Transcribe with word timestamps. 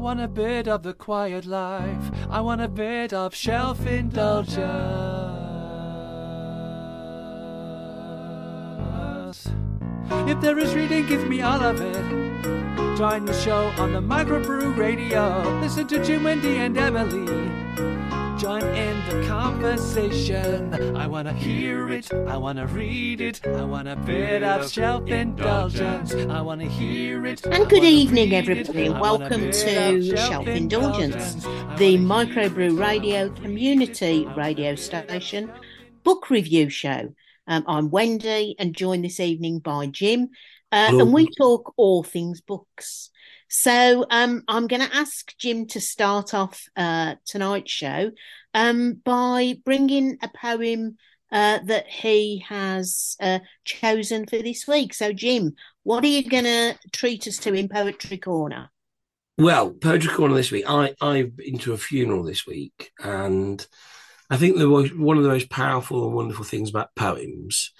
want 0.00 0.20
a 0.20 0.28
bit 0.28 0.66
of 0.66 0.82
the 0.82 0.94
quiet 0.94 1.44
life. 1.44 2.10
I 2.30 2.40
want 2.40 2.62
a 2.62 2.68
bit 2.68 3.12
of 3.12 3.34
shelf 3.34 3.86
indulgence. 3.86 4.56
If 10.26 10.40
there 10.40 10.58
is 10.58 10.74
reading, 10.74 11.06
give 11.06 11.28
me 11.28 11.42
all 11.42 11.62
of 11.62 11.80
it. 11.80 12.96
Join 12.96 13.26
the 13.26 13.38
show 13.44 13.66
on 13.78 13.92
the 13.92 14.00
Microbrew 14.00 14.76
Radio. 14.76 15.60
Listen 15.60 15.86
to 15.88 16.02
Jim, 16.02 16.24
Wendy, 16.24 16.56
and 16.56 16.76
Emily. 16.78 17.99
Join 18.40 18.64
in 18.74 18.96
the 19.06 19.28
conversation. 19.28 20.96
I 20.96 21.06
wanna 21.06 21.34
hear 21.34 21.90
it. 21.90 22.10
I 22.10 22.38
wanna 22.38 22.66
read 22.68 23.20
it. 23.20 23.46
I 23.46 23.64
want 23.64 23.86
a 23.86 23.96
bit 23.96 24.42
of 24.42 24.72
shelf 24.72 25.06
indulgence. 25.08 26.14
I 26.14 26.40
wanna 26.40 26.64
hear 26.64 27.26
it. 27.26 27.44
And 27.44 27.68
good 27.68 27.84
evening, 27.84 28.32
everybody, 28.32 28.88
welcome 28.88 29.50
to 29.50 30.16
Shelf 30.16 30.46
Indulgence, 30.46 31.34
the 31.76 31.98
Microbrew 31.98 32.80
Radio 32.80 33.28
community 33.28 34.26
radio 34.34 34.74
station 34.74 35.52
book 36.02 36.30
review 36.30 36.70
show. 36.70 37.14
Um, 37.46 37.64
I'm 37.66 37.90
Wendy, 37.90 38.56
and 38.58 38.74
joined 38.74 39.04
this 39.04 39.20
evening 39.20 39.58
by 39.58 39.88
Jim, 39.88 40.30
uh, 40.72 40.88
and 40.88 41.12
we 41.12 41.28
talk 41.36 41.74
all 41.76 42.02
things 42.02 42.40
books. 42.40 43.09
So 43.50 44.06
um, 44.10 44.44
I'm 44.46 44.68
going 44.68 44.80
to 44.80 44.96
ask 44.96 45.36
Jim 45.36 45.66
to 45.68 45.80
start 45.80 46.34
off 46.34 46.62
uh, 46.76 47.16
tonight's 47.26 47.72
show 47.72 48.12
um, 48.54 49.00
by 49.04 49.56
bringing 49.64 50.18
a 50.22 50.28
poem 50.28 50.96
uh, 51.32 51.58
that 51.64 51.88
he 51.88 52.44
has 52.48 53.16
uh, 53.20 53.40
chosen 53.64 54.26
for 54.26 54.38
this 54.38 54.68
week. 54.68 54.94
So, 54.94 55.12
Jim, 55.12 55.56
what 55.82 56.04
are 56.04 56.08
you 56.08 56.28
going 56.28 56.44
to 56.44 56.78
treat 56.92 57.26
us 57.26 57.38
to 57.38 57.52
in 57.52 57.68
Poetry 57.68 58.18
Corner? 58.18 58.70
Well, 59.36 59.70
Poetry 59.70 60.14
Corner 60.14 60.34
this 60.34 60.52
week, 60.52 60.66
I, 60.68 60.94
I've 61.00 61.36
been 61.36 61.58
to 61.58 61.72
a 61.72 61.76
funeral 61.76 62.22
this 62.22 62.46
week, 62.46 62.92
and 63.02 63.66
I 64.30 64.36
think 64.36 64.58
the 64.58 64.70
one 64.70 65.16
of 65.16 65.24
the 65.24 65.28
most 65.28 65.50
powerful 65.50 66.06
and 66.06 66.14
wonderful 66.14 66.44
things 66.44 66.70
about 66.70 66.94
poems 66.94 67.72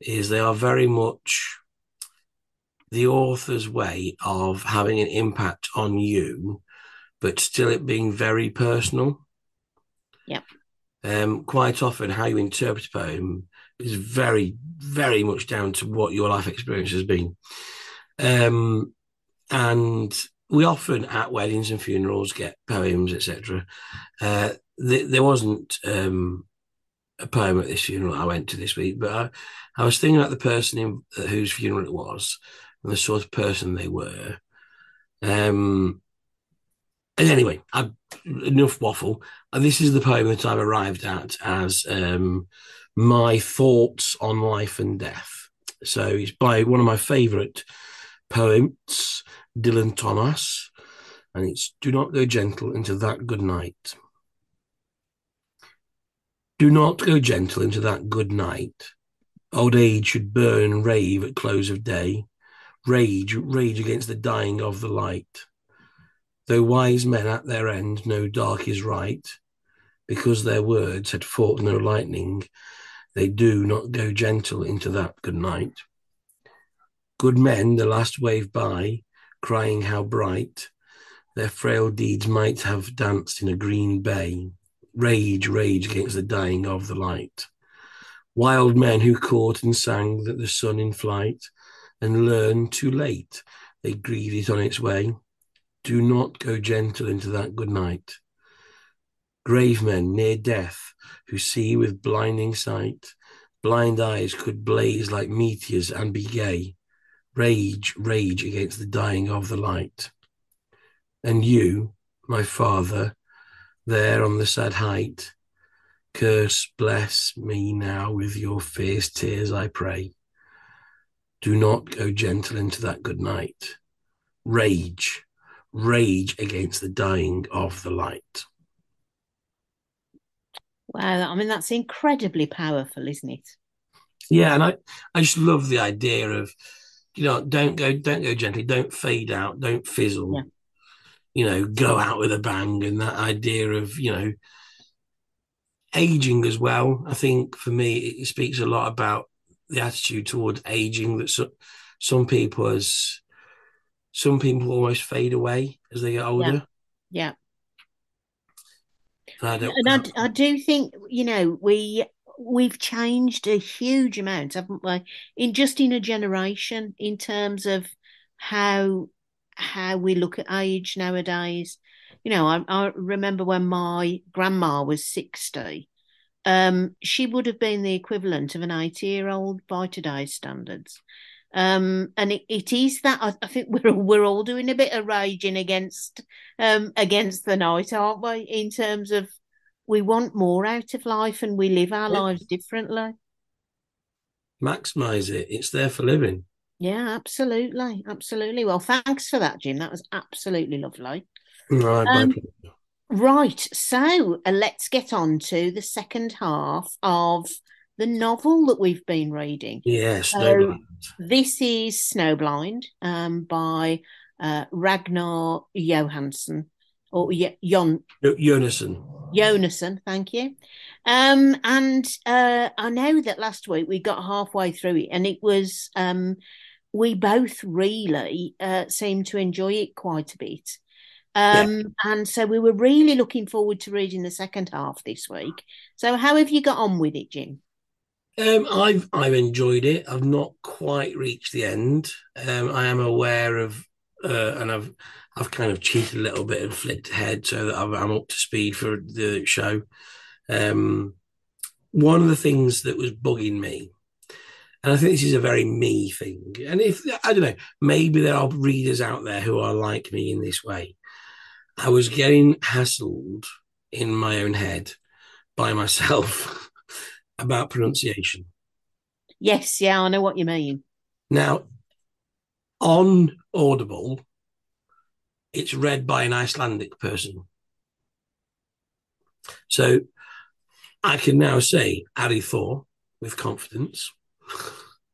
is 0.00 0.28
they 0.28 0.40
are 0.40 0.54
very 0.54 0.86
much 0.86 1.58
the 2.94 3.08
author's 3.08 3.68
way 3.68 4.16
of 4.24 4.62
having 4.62 5.00
an 5.00 5.08
impact 5.08 5.68
on 5.74 5.98
you, 5.98 6.62
but 7.20 7.40
still 7.40 7.68
it 7.68 7.84
being 7.84 8.12
very 8.12 8.50
personal. 8.50 9.26
Yeah. 10.26 10.40
Um, 11.02 11.44
quite 11.44 11.82
often, 11.82 12.10
how 12.10 12.26
you 12.26 12.38
interpret 12.38 12.86
a 12.86 12.90
poem 12.90 13.48
is 13.78 13.94
very, 13.94 14.56
very 14.78 15.24
much 15.24 15.46
down 15.46 15.72
to 15.74 15.86
what 15.86 16.14
your 16.14 16.28
life 16.28 16.46
experience 16.46 16.92
has 16.92 17.02
been. 17.02 17.36
Um, 18.18 18.94
and 19.50 20.16
we 20.48 20.64
often 20.64 21.04
at 21.06 21.32
weddings 21.32 21.70
and 21.70 21.82
funerals 21.82 22.32
get 22.32 22.56
poems, 22.68 23.12
etc. 23.12 23.66
Uh, 24.20 24.50
th- 24.80 25.08
there 25.08 25.22
wasn't 25.22 25.78
um, 25.84 26.44
a 27.18 27.26
poem 27.26 27.60
at 27.60 27.66
this 27.66 27.82
funeral 27.82 28.14
I 28.14 28.24
went 28.24 28.50
to 28.50 28.56
this 28.56 28.76
week, 28.76 28.98
but 28.98 29.12
I, 29.12 29.82
I 29.82 29.84
was 29.84 29.98
thinking 29.98 30.18
about 30.18 30.30
the 30.30 30.36
person 30.36 30.78
in, 30.78 31.02
uh, 31.18 31.22
whose 31.22 31.52
funeral 31.52 31.84
it 31.84 31.92
was, 31.92 32.38
the 32.84 32.96
sort 32.96 33.24
of 33.24 33.30
person 33.30 33.74
they 33.74 33.88
were. 33.88 34.36
Um, 35.22 36.02
and 37.16 37.28
anyway, 37.28 37.62
I, 37.72 37.90
enough 38.26 38.80
waffle. 38.80 39.22
This 39.52 39.80
is 39.80 39.92
the 39.94 40.00
poem 40.00 40.28
that 40.28 40.44
I've 40.44 40.58
arrived 40.58 41.04
at 41.04 41.36
as 41.42 41.86
um, 41.88 42.48
my 42.94 43.38
thoughts 43.38 44.16
on 44.20 44.40
life 44.40 44.78
and 44.78 44.98
death. 44.98 45.48
So 45.82 46.08
it's 46.08 46.32
by 46.32 46.62
one 46.64 46.80
of 46.80 46.86
my 46.86 46.96
favourite 46.96 47.64
poets, 48.28 49.22
Dylan 49.58 49.96
Thomas, 49.96 50.70
and 51.34 51.48
it's 51.48 51.74
"Do 51.80 51.92
not 51.92 52.12
go 52.12 52.26
gentle 52.26 52.72
into 52.72 52.96
that 52.96 53.26
good 53.26 53.42
night." 53.42 53.96
Do 56.58 56.70
not 56.70 56.98
go 56.98 57.18
gentle 57.18 57.62
into 57.62 57.80
that 57.80 58.08
good 58.08 58.30
night. 58.30 58.90
Old 59.52 59.74
age 59.74 60.06
should 60.08 60.32
burn 60.32 60.72
and 60.72 60.84
rave 60.84 61.24
at 61.24 61.34
close 61.34 61.68
of 61.68 61.82
day 61.84 62.26
rage, 62.86 63.34
rage 63.34 63.80
against 63.80 64.08
the 64.08 64.14
dying 64.14 64.60
of 64.60 64.80
the 64.80 64.88
light. 64.88 65.46
Though 66.46 66.62
wise 66.62 67.06
men 67.06 67.26
at 67.26 67.46
their 67.46 67.68
end 67.68 68.06
know 68.06 68.28
dark 68.28 68.68
is 68.68 68.82
right, 68.82 69.26
because 70.06 70.44
their 70.44 70.62
words 70.62 71.12
had 71.12 71.24
fought 71.24 71.60
no 71.60 71.76
lightning, 71.76 72.44
they 73.14 73.28
do 73.28 73.64
not 73.64 73.92
go 73.92 74.12
gentle 74.12 74.62
into 74.62 74.90
that 74.90 75.20
good 75.22 75.34
night. 75.34 75.80
Good 77.18 77.38
men, 77.38 77.76
the 77.76 77.86
last 77.86 78.20
wave 78.20 78.52
by, 78.52 79.02
crying 79.40 79.82
how 79.82 80.02
bright 80.02 80.68
their 81.36 81.48
frail 81.48 81.90
deeds 81.90 82.28
might 82.28 82.62
have 82.62 82.94
danced 82.94 83.42
in 83.42 83.48
a 83.48 83.56
green 83.56 84.02
bay. 84.02 84.50
Rage, 84.94 85.48
rage 85.48 85.90
against 85.90 86.14
the 86.14 86.22
dying 86.22 86.66
of 86.66 86.86
the 86.86 86.94
light. 86.94 87.46
Wild 88.34 88.76
men 88.76 89.00
who 89.00 89.16
caught 89.16 89.62
and 89.62 89.74
sang 89.74 90.24
that 90.24 90.38
the 90.38 90.46
sun 90.46 90.78
in 90.78 90.92
flight 90.92 91.44
and 92.04 92.26
learn 92.26 92.68
too 92.68 92.90
late. 92.90 93.42
They 93.82 93.94
greet 93.94 94.34
it 94.34 94.50
on 94.50 94.60
its 94.60 94.78
way. 94.78 95.14
Do 95.84 96.02
not 96.02 96.38
go 96.38 96.58
gentle 96.58 97.08
into 97.08 97.30
that 97.30 97.56
good 97.56 97.70
night. 97.70 98.16
Grave 99.46 99.82
men 99.82 100.14
near 100.14 100.36
death 100.36 100.92
who 101.28 101.38
see 101.38 101.76
with 101.76 102.02
blinding 102.02 102.54
sight, 102.54 103.14
blind 103.62 104.00
eyes 104.00 104.34
could 104.34 104.66
blaze 104.66 105.10
like 105.10 105.30
meteors 105.30 105.90
and 105.90 106.12
be 106.12 106.24
gay. 106.24 106.76
Rage, 107.34 107.94
rage 107.96 108.44
against 108.44 108.78
the 108.78 108.86
dying 108.86 109.30
of 109.30 109.48
the 109.48 109.56
light. 109.56 110.10
And 111.22 111.42
you, 111.42 111.94
my 112.28 112.42
father, 112.42 113.14
there 113.86 114.22
on 114.22 114.36
the 114.36 114.46
sad 114.46 114.74
height, 114.74 115.32
curse, 116.12 116.70
bless 116.76 117.32
me 117.36 117.72
now 117.72 118.12
with 118.12 118.36
your 118.36 118.60
fierce 118.60 119.10
tears, 119.10 119.52
I 119.52 119.68
pray. 119.68 120.12
Do 121.44 121.54
not 121.54 121.90
go 121.90 122.10
gentle 122.10 122.56
into 122.56 122.80
that 122.80 123.02
good 123.02 123.20
night. 123.20 123.76
Rage, 124.46 125.24
rage 125.72 126.38
against 126.38 126.80
the 126.80 126.88
dying 126.88 127.44
of 127.52 127.82
the 127.82 127.90
light. 127.90 128.46
Wow, 130.88 131.30
I 131.30 131.34
mean 131.34 131.48
that's 131.48 131.70
incredibly 131.70 132.46
powerful, 132.46 133.06
isn't 133.06 133.28
it? 133.28 133.46
Yeah, 134.30 134.54
and 134.54 134.64
I, 134.64 134.76
I 135.14 135.20
just 135.20 135.36
love 135.36 135.68
the 135.68 135.80
idea 135.80 136.30
of, 136.30 136.50
you 137.14 137.24
know, 137.24 137.44
don't 137.44 137.76
go, 137.76 137.92
don't 137.92 138.22
go 138.22 138.34
gently, 138.34 138.62
don't 138.62 138.90
fade 138.90 139.30
out, 139.30 139.60
don't 139.60 139.86
fizzle. 139.86 140.32
Yeah. 140.32 140.42
You 141.34 141.44
know, 141.44 141.66
go 141.66 141.98
out 141.98 142.18
with 142.18 142.32
a 142.32 142.38
bang, 142.38 142.82
and 142.84 143.02
that 143.02 143.18
idea 143.18 143.70
of, 143.70 143.98
you 143.98 144.12
know, 144.12 144.32
aging 145.94 146.46
as 146.46 146.58
well. 146.58 147.04
I 147.06 147.12
think 147.12 147.54
for 147.54 147.70
me, 147.70 147.98
it 147.98 148.28
speaks 148.28 148.60
a 148.60 148.66
lot 148.66 148.90
about 148.90 149.28
the 149.74 149.82
attitude 149.82 150.26
towards 150.26 150.62
aging 150.66 151.18
that 151.18 151.30
so, 151.30 151.50
some 151.98 152.26
people 152.26 152.66
as 152.66 153.20
some 154.12 154.38
people 154.38 154.70
almost 154.70 155.02
fade 155.02 155.32
away 155.32 155.78
as 155.92 156.02
they 156.02 156.12
get 156.12 156.24
older. 156.24 156.66
Yeah. 157.10 157.32
yeah. 157.32 157.32
And, 159.42 159.64
I, 159.64 159.70
and 159.74 160.12
I, 160.16 160.24
I 160.24 160.28
do 160.28 160.58
think 160.58 160.94
you 161.08 161.24
know 161.24 161.58
we 161.60 162.04
we've 162.38 162.78
changed 162.78 163.46
a 163.46 163.58
huge 163.58 164.18
amount, 164.18 164.54
haven't 164.54 164.84
we? 164.84 165.04
In 165.36 165.52
just 165.52 165.80
in 165.80 165.92
a 165.92 166.00
generation, 166.00 166.94
in 166.98 167.16
terms 167.16 167.66
of 167.66 167.86
how 168.36 169.08
how 169.56 169.96
we 169.96 170.14
look 170.14 170.38
at 170.38 170.46
age 170.50 170.96
nowadays. 170.96 171.78
You 172.22 172.30
know, 172.30 172.46
I, 172.46 172.64
I 172.68 172.92
remember 172.94 173.44
when 173.44 173.66
my 173.66 174.20
grandma 174.32 174.82
was 174.82 175.04
sixty, 175.06 175.88
um, 176.44 176.94
she 177.02 177.26
would 177.26 177.46
have 177.46 177.58
been 177.58 177.82
the 177.82 177.94
equivalent 177.94 178.54
of 178.54 178.62
an 178.62 178.70
80 178.70 179.06
year 179.06 179.28
old 179.28 179.66
by 179.66 179.86
today's 179.86 180.34
standards. 180.34 181.02
Um, 181.54 182.12
and 182.16 182.32
it, 182.32 182.42
it 182.48 182.72
is 182.72 183.00
that 183.02 183.18
I, 183.22 183.32
I, 183.40 183.46
think 183.46 183.68
we're 183.70 183.92
we're 183.94 184.24
all 184.24 184.42
doing 184.42 184.68
a 184.68 184.74
bit 184.74 184.92
of 184.92 185.06
raging 185.06 185.56
against 185.56 186.20
um, 186.58 186.92
against 186.96 187.44
the 187.44 187.56
night, 187.56 187.92
aren't 187.92 188.22
we? 188.22 188.40
In 188.40 188.70
terms 188.70 189.12
of 189.12 189.28
we 189.86 190.02
want 190.02 190.34
more 190.34 190.66
out 190.66 190.94
of 190.94 191.06
life 191.06 191.42
and 191.42 191.56
we 191.56 191.68
live 191.68 191.92
our 191.92 192.10
yeah. 192.10 192.18
lives 192.18 192.44
differently. 192.44 193.12
Maximize 194.60 195.30
it; 195.30 195.46
it's 195.48 195.70
there 195.70 195.90
for 195.90 196.02
living. 196.02 196.44
Yeah, 196.80 197.10
absolutely, 197.10 198.04
absolutely. 198.08 198.64
Well, 198.64 198.80
thanks 198.80 199.28
for 199.28 199.38
that, 199.38 199.60
Jim. 199.60 199.78
That 199.78 199.92
was 199.92 200.06
absolutely 200.10 200.78
lovely. 200.78 201.24
Right, 201.70 202.06
um, 202.06 202.34
Right. 203.14 203.68
So 203.72 204.40
uh, 204.44 204.50
let's 204.50 204.88
get 204.88 205.12
on 205.12 205.38
to 205.38 205.70
the 205.70 205.82
second 205.82 206.32
half 206.32 206.96
of 207.00 207.48
the 207.96 208.06
novel 208.06 208.66
that 208.66 208.80
we've 208.80 209.06
been 209.06 209.30
reading. 209.30 209.82
Yes. 209.84 210.30
So 210.30 210.76
this 211.20 211.62
is 211.62 211.96
Snowblind 212.12 212.86
um, 213.00 213.44
by 213.44 214.00
uh, 214.40 214.64
Ragnar 214.72 215.62
Johansson 215.74 216.70
or 217.12 217.28
y- 217.28 217.56
Jon 217.62 218.02
Jonasson. 218.24 219.32
Jonasson, 219.32 220.00
thank 220.04 220.32
you. 220.32 220.56
Um, 221.06 221.56
and 221.62 222.04
uh, 222.26 222.70
I 222.76 222.90
know 222.90 223.20
that 223.22 223.38
last 223.38 223.68
week 223.68 223.86
we 223.88 224.00
got 224.00 224.24
halfway 224.24 224.72
through 224.72 224.96
it, 224.96 225.08
and 225.12 225.24
it 225.24 225.38
was 225.40 225.88
um, 225.94 226.36
we 226.92 227.14
both 227.14 227.62
really 227.62 228.56
uh, 228.58 228.86
seemed 228.88 229.26
to 229.28 229.38
enjoy 229.38 229.74
it 229.74 229.94
quite 229.94 230.34
a 230.34 230.38
bit. 230.38 230.78
Um, 231.34 231.94
And 232.04 232.28
so 232.28 232.46
we 232.46 232.58
were 232.58 232.72
really 232.72 233.14
looking 233.14 233.46
forward 233.46 233.80
to 233.80 233.90
reading 233.90 234.22
the 234.22 234.30
second 234.30 234.70
half 234.72 235.02
this 235.04 235.28
week. 235.28 235.64
So, 235.96 236.16
how 236.16 236.36
have 236.36 236.50
you 236.50 236.62
got 236.62 236.78
on 236.78 236.98
with 236.98 237.14
it, 237.16 237.30
Jim? 237.30 237.60
Um, 238.36 238.66
I've 238.70 239.08
I've 239.12 239.34
enjoyed 239.34 239.84
it. 239.84 240.08
I've 240.08 240.24
not 240.24 240.54
quite 240.62 241.16
reached 241.16 241.52
the 241.52 241.64
end. 241.64 242.10
Um, 242.36 242.68
I 242.70 242.86
am 242.86 242.98
aware 242.98 243.58
of, 243.58 243.86
uh, 244.24 244.56
and 244.58 244.72
I've 244.72 244.92
I've 245.36 245.50
kind 245.52 245.70
of 245.70 245.80
cheated 245.80 246.18
a 246.18 246.22
little 246.22 246.44
bit 246.44 246.62
and 246.62 246.74
flicked 246.74 247.10
ahead 247.10 247.46
so 247.46 247.66
that 247.66 247.76
I'm, 247.76 247.94
I'm 247.94 248.10
up 248.10 248.28
to 248.28 248.34
speed 248.34 248.76
for 248.76 248.96
the 248.96 249.44
show. 249.46 249.82
Um, 250.48 251.14
one 251.92 252.22
of 252.22 252.28
the 252.28 252.36
things 252.36 252.82
that 252.82 252.98
was 252.98 253.12
bugging 253.12 253.60
me, 253.60 253.90
and 254.82 254.92
I 254.92 254.96
think 254.96 255.12
this 255.12 255.24
is 255.24 255.34
a 255.34 255.40
very 255.40 255.64
me 255.64 256.10
thing, 256.10 256.56
and 256.66 256.80
if 256.80 257.02
I 257.24 257.32
don't 257.32 257.42
know, 257.42 257.54
maybe 257.80 258.20
there 258.20 258.36
are 258.36 258.48
readers 258.50 259.00
out 259.00 259.24
there 259.24 259.40
who 259.40 259.60
are 259.60 259.74
like 259.74 260.12
me 260.12 260.32
in 260.32 260.42
this 260.42 260.64
way. 260.64 260.96
I 261.76 261.88
was 261.88 262.08
getting 262.08 262.54
hassled 262.56 263.44
in 263.90 264.14
my 264.14 264.40
own 264.42 264.54
head 264.54 264.92
by 265.56 265.72
myself 265.72 266.70
about 267.38 267.70
pronunciation. 267.70 268.46
Yes, 269.40 269.80
yeah, 269.80 270.00
I 270.00 270.08
know 270.08 270.22
what 270.22 270.38
you 270.38 270.44
mean. 270.44 270.84
Now, 271.30 271.64
on 272.80 273.36
Audible, 273.52 274.20
it's 275.52 275.74
read 275.74 276.06
by 276.06 276.24
an 276.24 276.32
Icelandic 276.32 276.98
person. 276.98 277.44
So 279.68 280.00
I 281.02 281.16
can 281.16 281.38
now 281.38 281.58
say 281.58 282.04
Ari 282.16 282.40
Thor 282.40 282.86
with 283.20 283.36
confidence. 283.36 284.12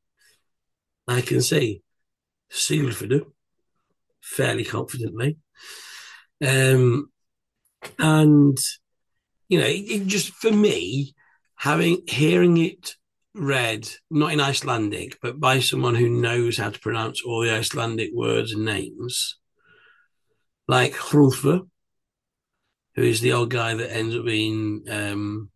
I 1.08 1.20
can 1.20 1.40
say 1.40 1.82
Silfidu 2.50 3.32
fairly 4.20 4.64
confidently. 4.64 5.38
Um, 6.46 7.10
and 7.98 8.58
you 9.48 9.58
know, 9.58 9.66
it, 9.66 9.90
it 9.90 10.06
just 10.06 10.32
for 10.34 10.50
me, 10.50 11.14
having 11.56 12.02
hearing 12.06 12.56
it 12.56 12.94
read 13.34 13.88
not 14.10 14.32
in 14.32 14.40
Icelandic, 14.40 15.18
but 15.20 15.38
by 15.38 15.60
someone 15.60 15.94
who 15.94 16.08
knows 16.08 16.56
how 16.56 16.70
to 16.70 16.78
pronounce 16.78 17.22
all 17.22 17.40
the 17.40 17.52
Icelandic 17.52 18.10
words 18.14 18.52
and 18.52 18.64
names, 18.64 19.36
like 20.66 20.94
Hrólfur, 20.94 21.68
who 22.94 23.02
is 23.02 23.20
the 23.20 23.32
old 23.32 23.50
guy 23.50 23.74
that 23.74 23.94
ends 23.94 24.16
up 24.16 24.24
being 24.24 24.84
um, 24.88 25.50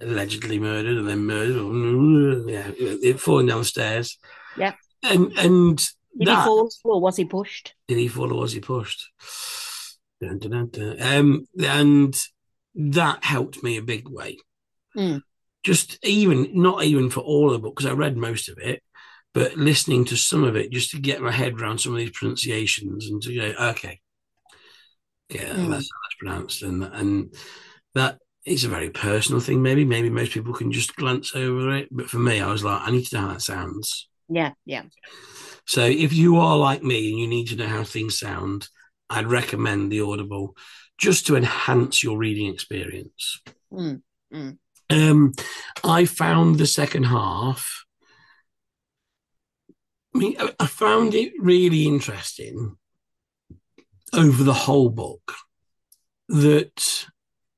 allegedly 0.00 0.58
murdered 0.58 0.98
and 0.98 1.08
then 1.08 1.24
murdered, 1.24 2.48
yeah, 2.48 3.16
falling 3.16 3.46
down 3.46 3.60
the 3.60 3.64
stairs. 3.64 4.18
Yeah, 4.56 4.74
and 5.02 5.32
and 5.38 5.86
did 6.18 6.28
that, 6.28 6.40
he 6.40 6.44
fall 6.44 6.70
or 6.84 7.00
was 7.00 7.16
he 7.16 7.24
pushed? 7.24 7.74
Did 7.88 7.98
he 7.98 8.08
fall 8.08 8.32
or 8.32 8.40
was 8.40 8.52
he 8.52 8.60
pushed? 8.60 9.06
Dun, 10.20 10.38
dun, 10.38 10.68
dun, 10.68 10.96
um, 11.02 11.46
and 11.62 12.16
that 12.74 13.24
helped 13.24 13.62
me 13.62 13.76
a 13.76 13.82
big 13.82 14.08
way. 14.08 14.38
Mm. 14.96 15.22
Just 15.62 15.98
even 16.04 16.50
not 16.54 16.84
even 16.84 17.10
for 17.10 17.20
all 17.20 17.48
of 17.48 17.52
the 17.52 17.58
book 17.58 17.76
because 17.76 17.90
I 17.90 17.94
read 17.94 18.16
most 18.16 18.48
of 18.48 18.58
it, 18.58 18.82
but 19.34 19.56
listening 19.56 20.04
to 20.06 20.16
some 20.16 20.44
of 20.44 20.56
it 20.56 20.72
just 20.72 20.90
to 20.92 20.98
get 20.98 21.20
my 21.20 21.32
head 21.32 21.60
around 21.60 21.78
some 21.80 21.92
of 21.92 21.98
these 21.98 22.12
pronunciations 22.12 23.10
and 23.10 23.20
to 23.22 23.34
go, 23.34 23.68
okay, 23.70 24.00
yeah, 25.28 25.52
mm. 25.54 25.70
that's 25.70 25.90
how 25.90 25.98
that's 26.04 26.14
pronounced, 26.18 26.62
and 26.62 26.84
and 26.84 27.34
that 27.94 28.18
is 28.46 28.64
a 28.64 28.68
very 28.68 28.90
personal 28.90 29.40
thing. 29.40 29.60
Maybe 29.60 29.84
maybe 29.84 30.08
most 30.08 30.32
people 30.32 30.54
can 30.54 30.72
just 30.72 30.96
glance 30.96 31.34
over 31.34 31.76
it, 31.76 31.88
but 31.90 32.08
for 32.08 32.18
me, 32.18 32.40
I 32.40 32.50
was 32.50 32.64
like, 32.64 32.80
I 32.82 32.90
need 32.90 33.04
to 33.06 33.16
know 33.16 33.28
how 33.28 33.34
it 33.34 33.42
sounds. 33.42 34.08
Yeah, 34.28 34.52
yeah. 34.64 34.84
So 35.66 35.84
if 35.84 36.12
you 36.12 36.36
are 36.36 36.56
like 36.56 36.82
me 36.82 37.10
and 37.10 37.18
you 37.18 37.26
need 37.26 37.48
to 37.48 37.56
know 37.56 37.66
how 37.66 37.84
things 37.84 38.18
sound, 38.18 38.68
I'd 39.10 39.26
recommend 39.26 39.90
the 39.90 40.00
Audible 40.00 40.56
just 40.98 41.26
to 41.26 41.36
enhance 41.36 42.02
your 42.02 42.16
reading 42.18 42.52
experience. 42.52 43.40
Mm, 43.72 44.02
mm. 44.32 44.58
Um, 44.88 45.32
I 45.84 46.04
found 46.04 46.58
the 46.58 46.66
second 46.66 47.04
half. 47.04 47.84
I 50.14 50.18
mean, 50.18 50.36
I 50.58 50.66
found 50.66 51.14
it 51.14 51.32
really 51.38 51.86
interesting 51.86 52.76
over 54.12 54.42
the 54.42 54.54
whole 54.54 54.88
book 54.88 55.34
that 56.28 57.06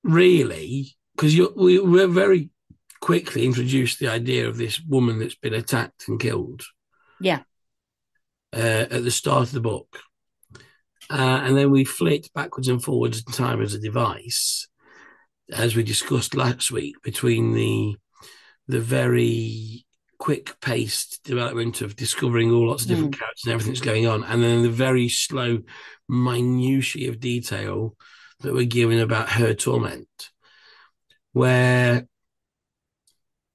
really, 0.03 0.97
because 1.15 1.39
we 1.57 1.79
were 1.79 2.07
very 2.07 2.51
quickly 3.01 3.45
introduced 3.45 4.01
the 4.01 4.09
idea 4.09 4.49
of 4.49 4.57
this 4.57 4.81
woman 4.81 5.19
that's 5.19 5.37
been 5.37 5.55
attacked 5.55 6.09
and 6.09 6.19
killed. 6.19 6.63
Yeah. 7.21 7.43
Uh, 8.51 8.87
at 8.91 9.05
the 9.05 9.11
start 9.11 9.43
of 9.43 9.53
the 9.53 9.61
book. 9.61 10.01
Uh, 11.11 11.43
and 11.45 11.55
then 11.55 11.71
we 11.71 11.85
flit 11.85 12.31
backwards 12.35 12.69
and 12.69 12.83
forwards 12.83 13.23
in 13.27 13.33
time 13.33 13.61
as 13.61 13.75
a 13.75 13.79
device, 13.79 14.67
as 15.53 15.77
we 15.77 15.83
discussed 15.83 16.35
last 16.35 16.71
week, 16.71 16.97
between 17.03 17.53
the 17.53 17.97
the 18.67 18.81
very 18.81 19.85
quick 20.19 20.59
paced 20.61 21.23
development 21.25 21.83
of 21.83 21.95
discovering 21.95 22.51
all 22.51 22.69
lots 22.69 22.85
of 22.85 22.89
different 22.89 23.15
mm. 23.15 23.19
characters 23.19 23.45
and 23.45 23.53
everything 23.53 23.73
that's 23.73 23.85
going 23.85 24.07
on, 24.07 24.25
and 24.25 24.43
then 24.43 24.63
the 24.63 24.71
very 24.71 25.11
slow 25.11 25.59
minutiae 26.09 27.11
of 27.11 27.21
detail 27.21 27.97
that 28.41 28.55
we're 28.55 28.65
given 28.65 28.99
about 28.99 29.29
her 29.29 29.53
torment, 29.53 30.31
where 31.33 32.07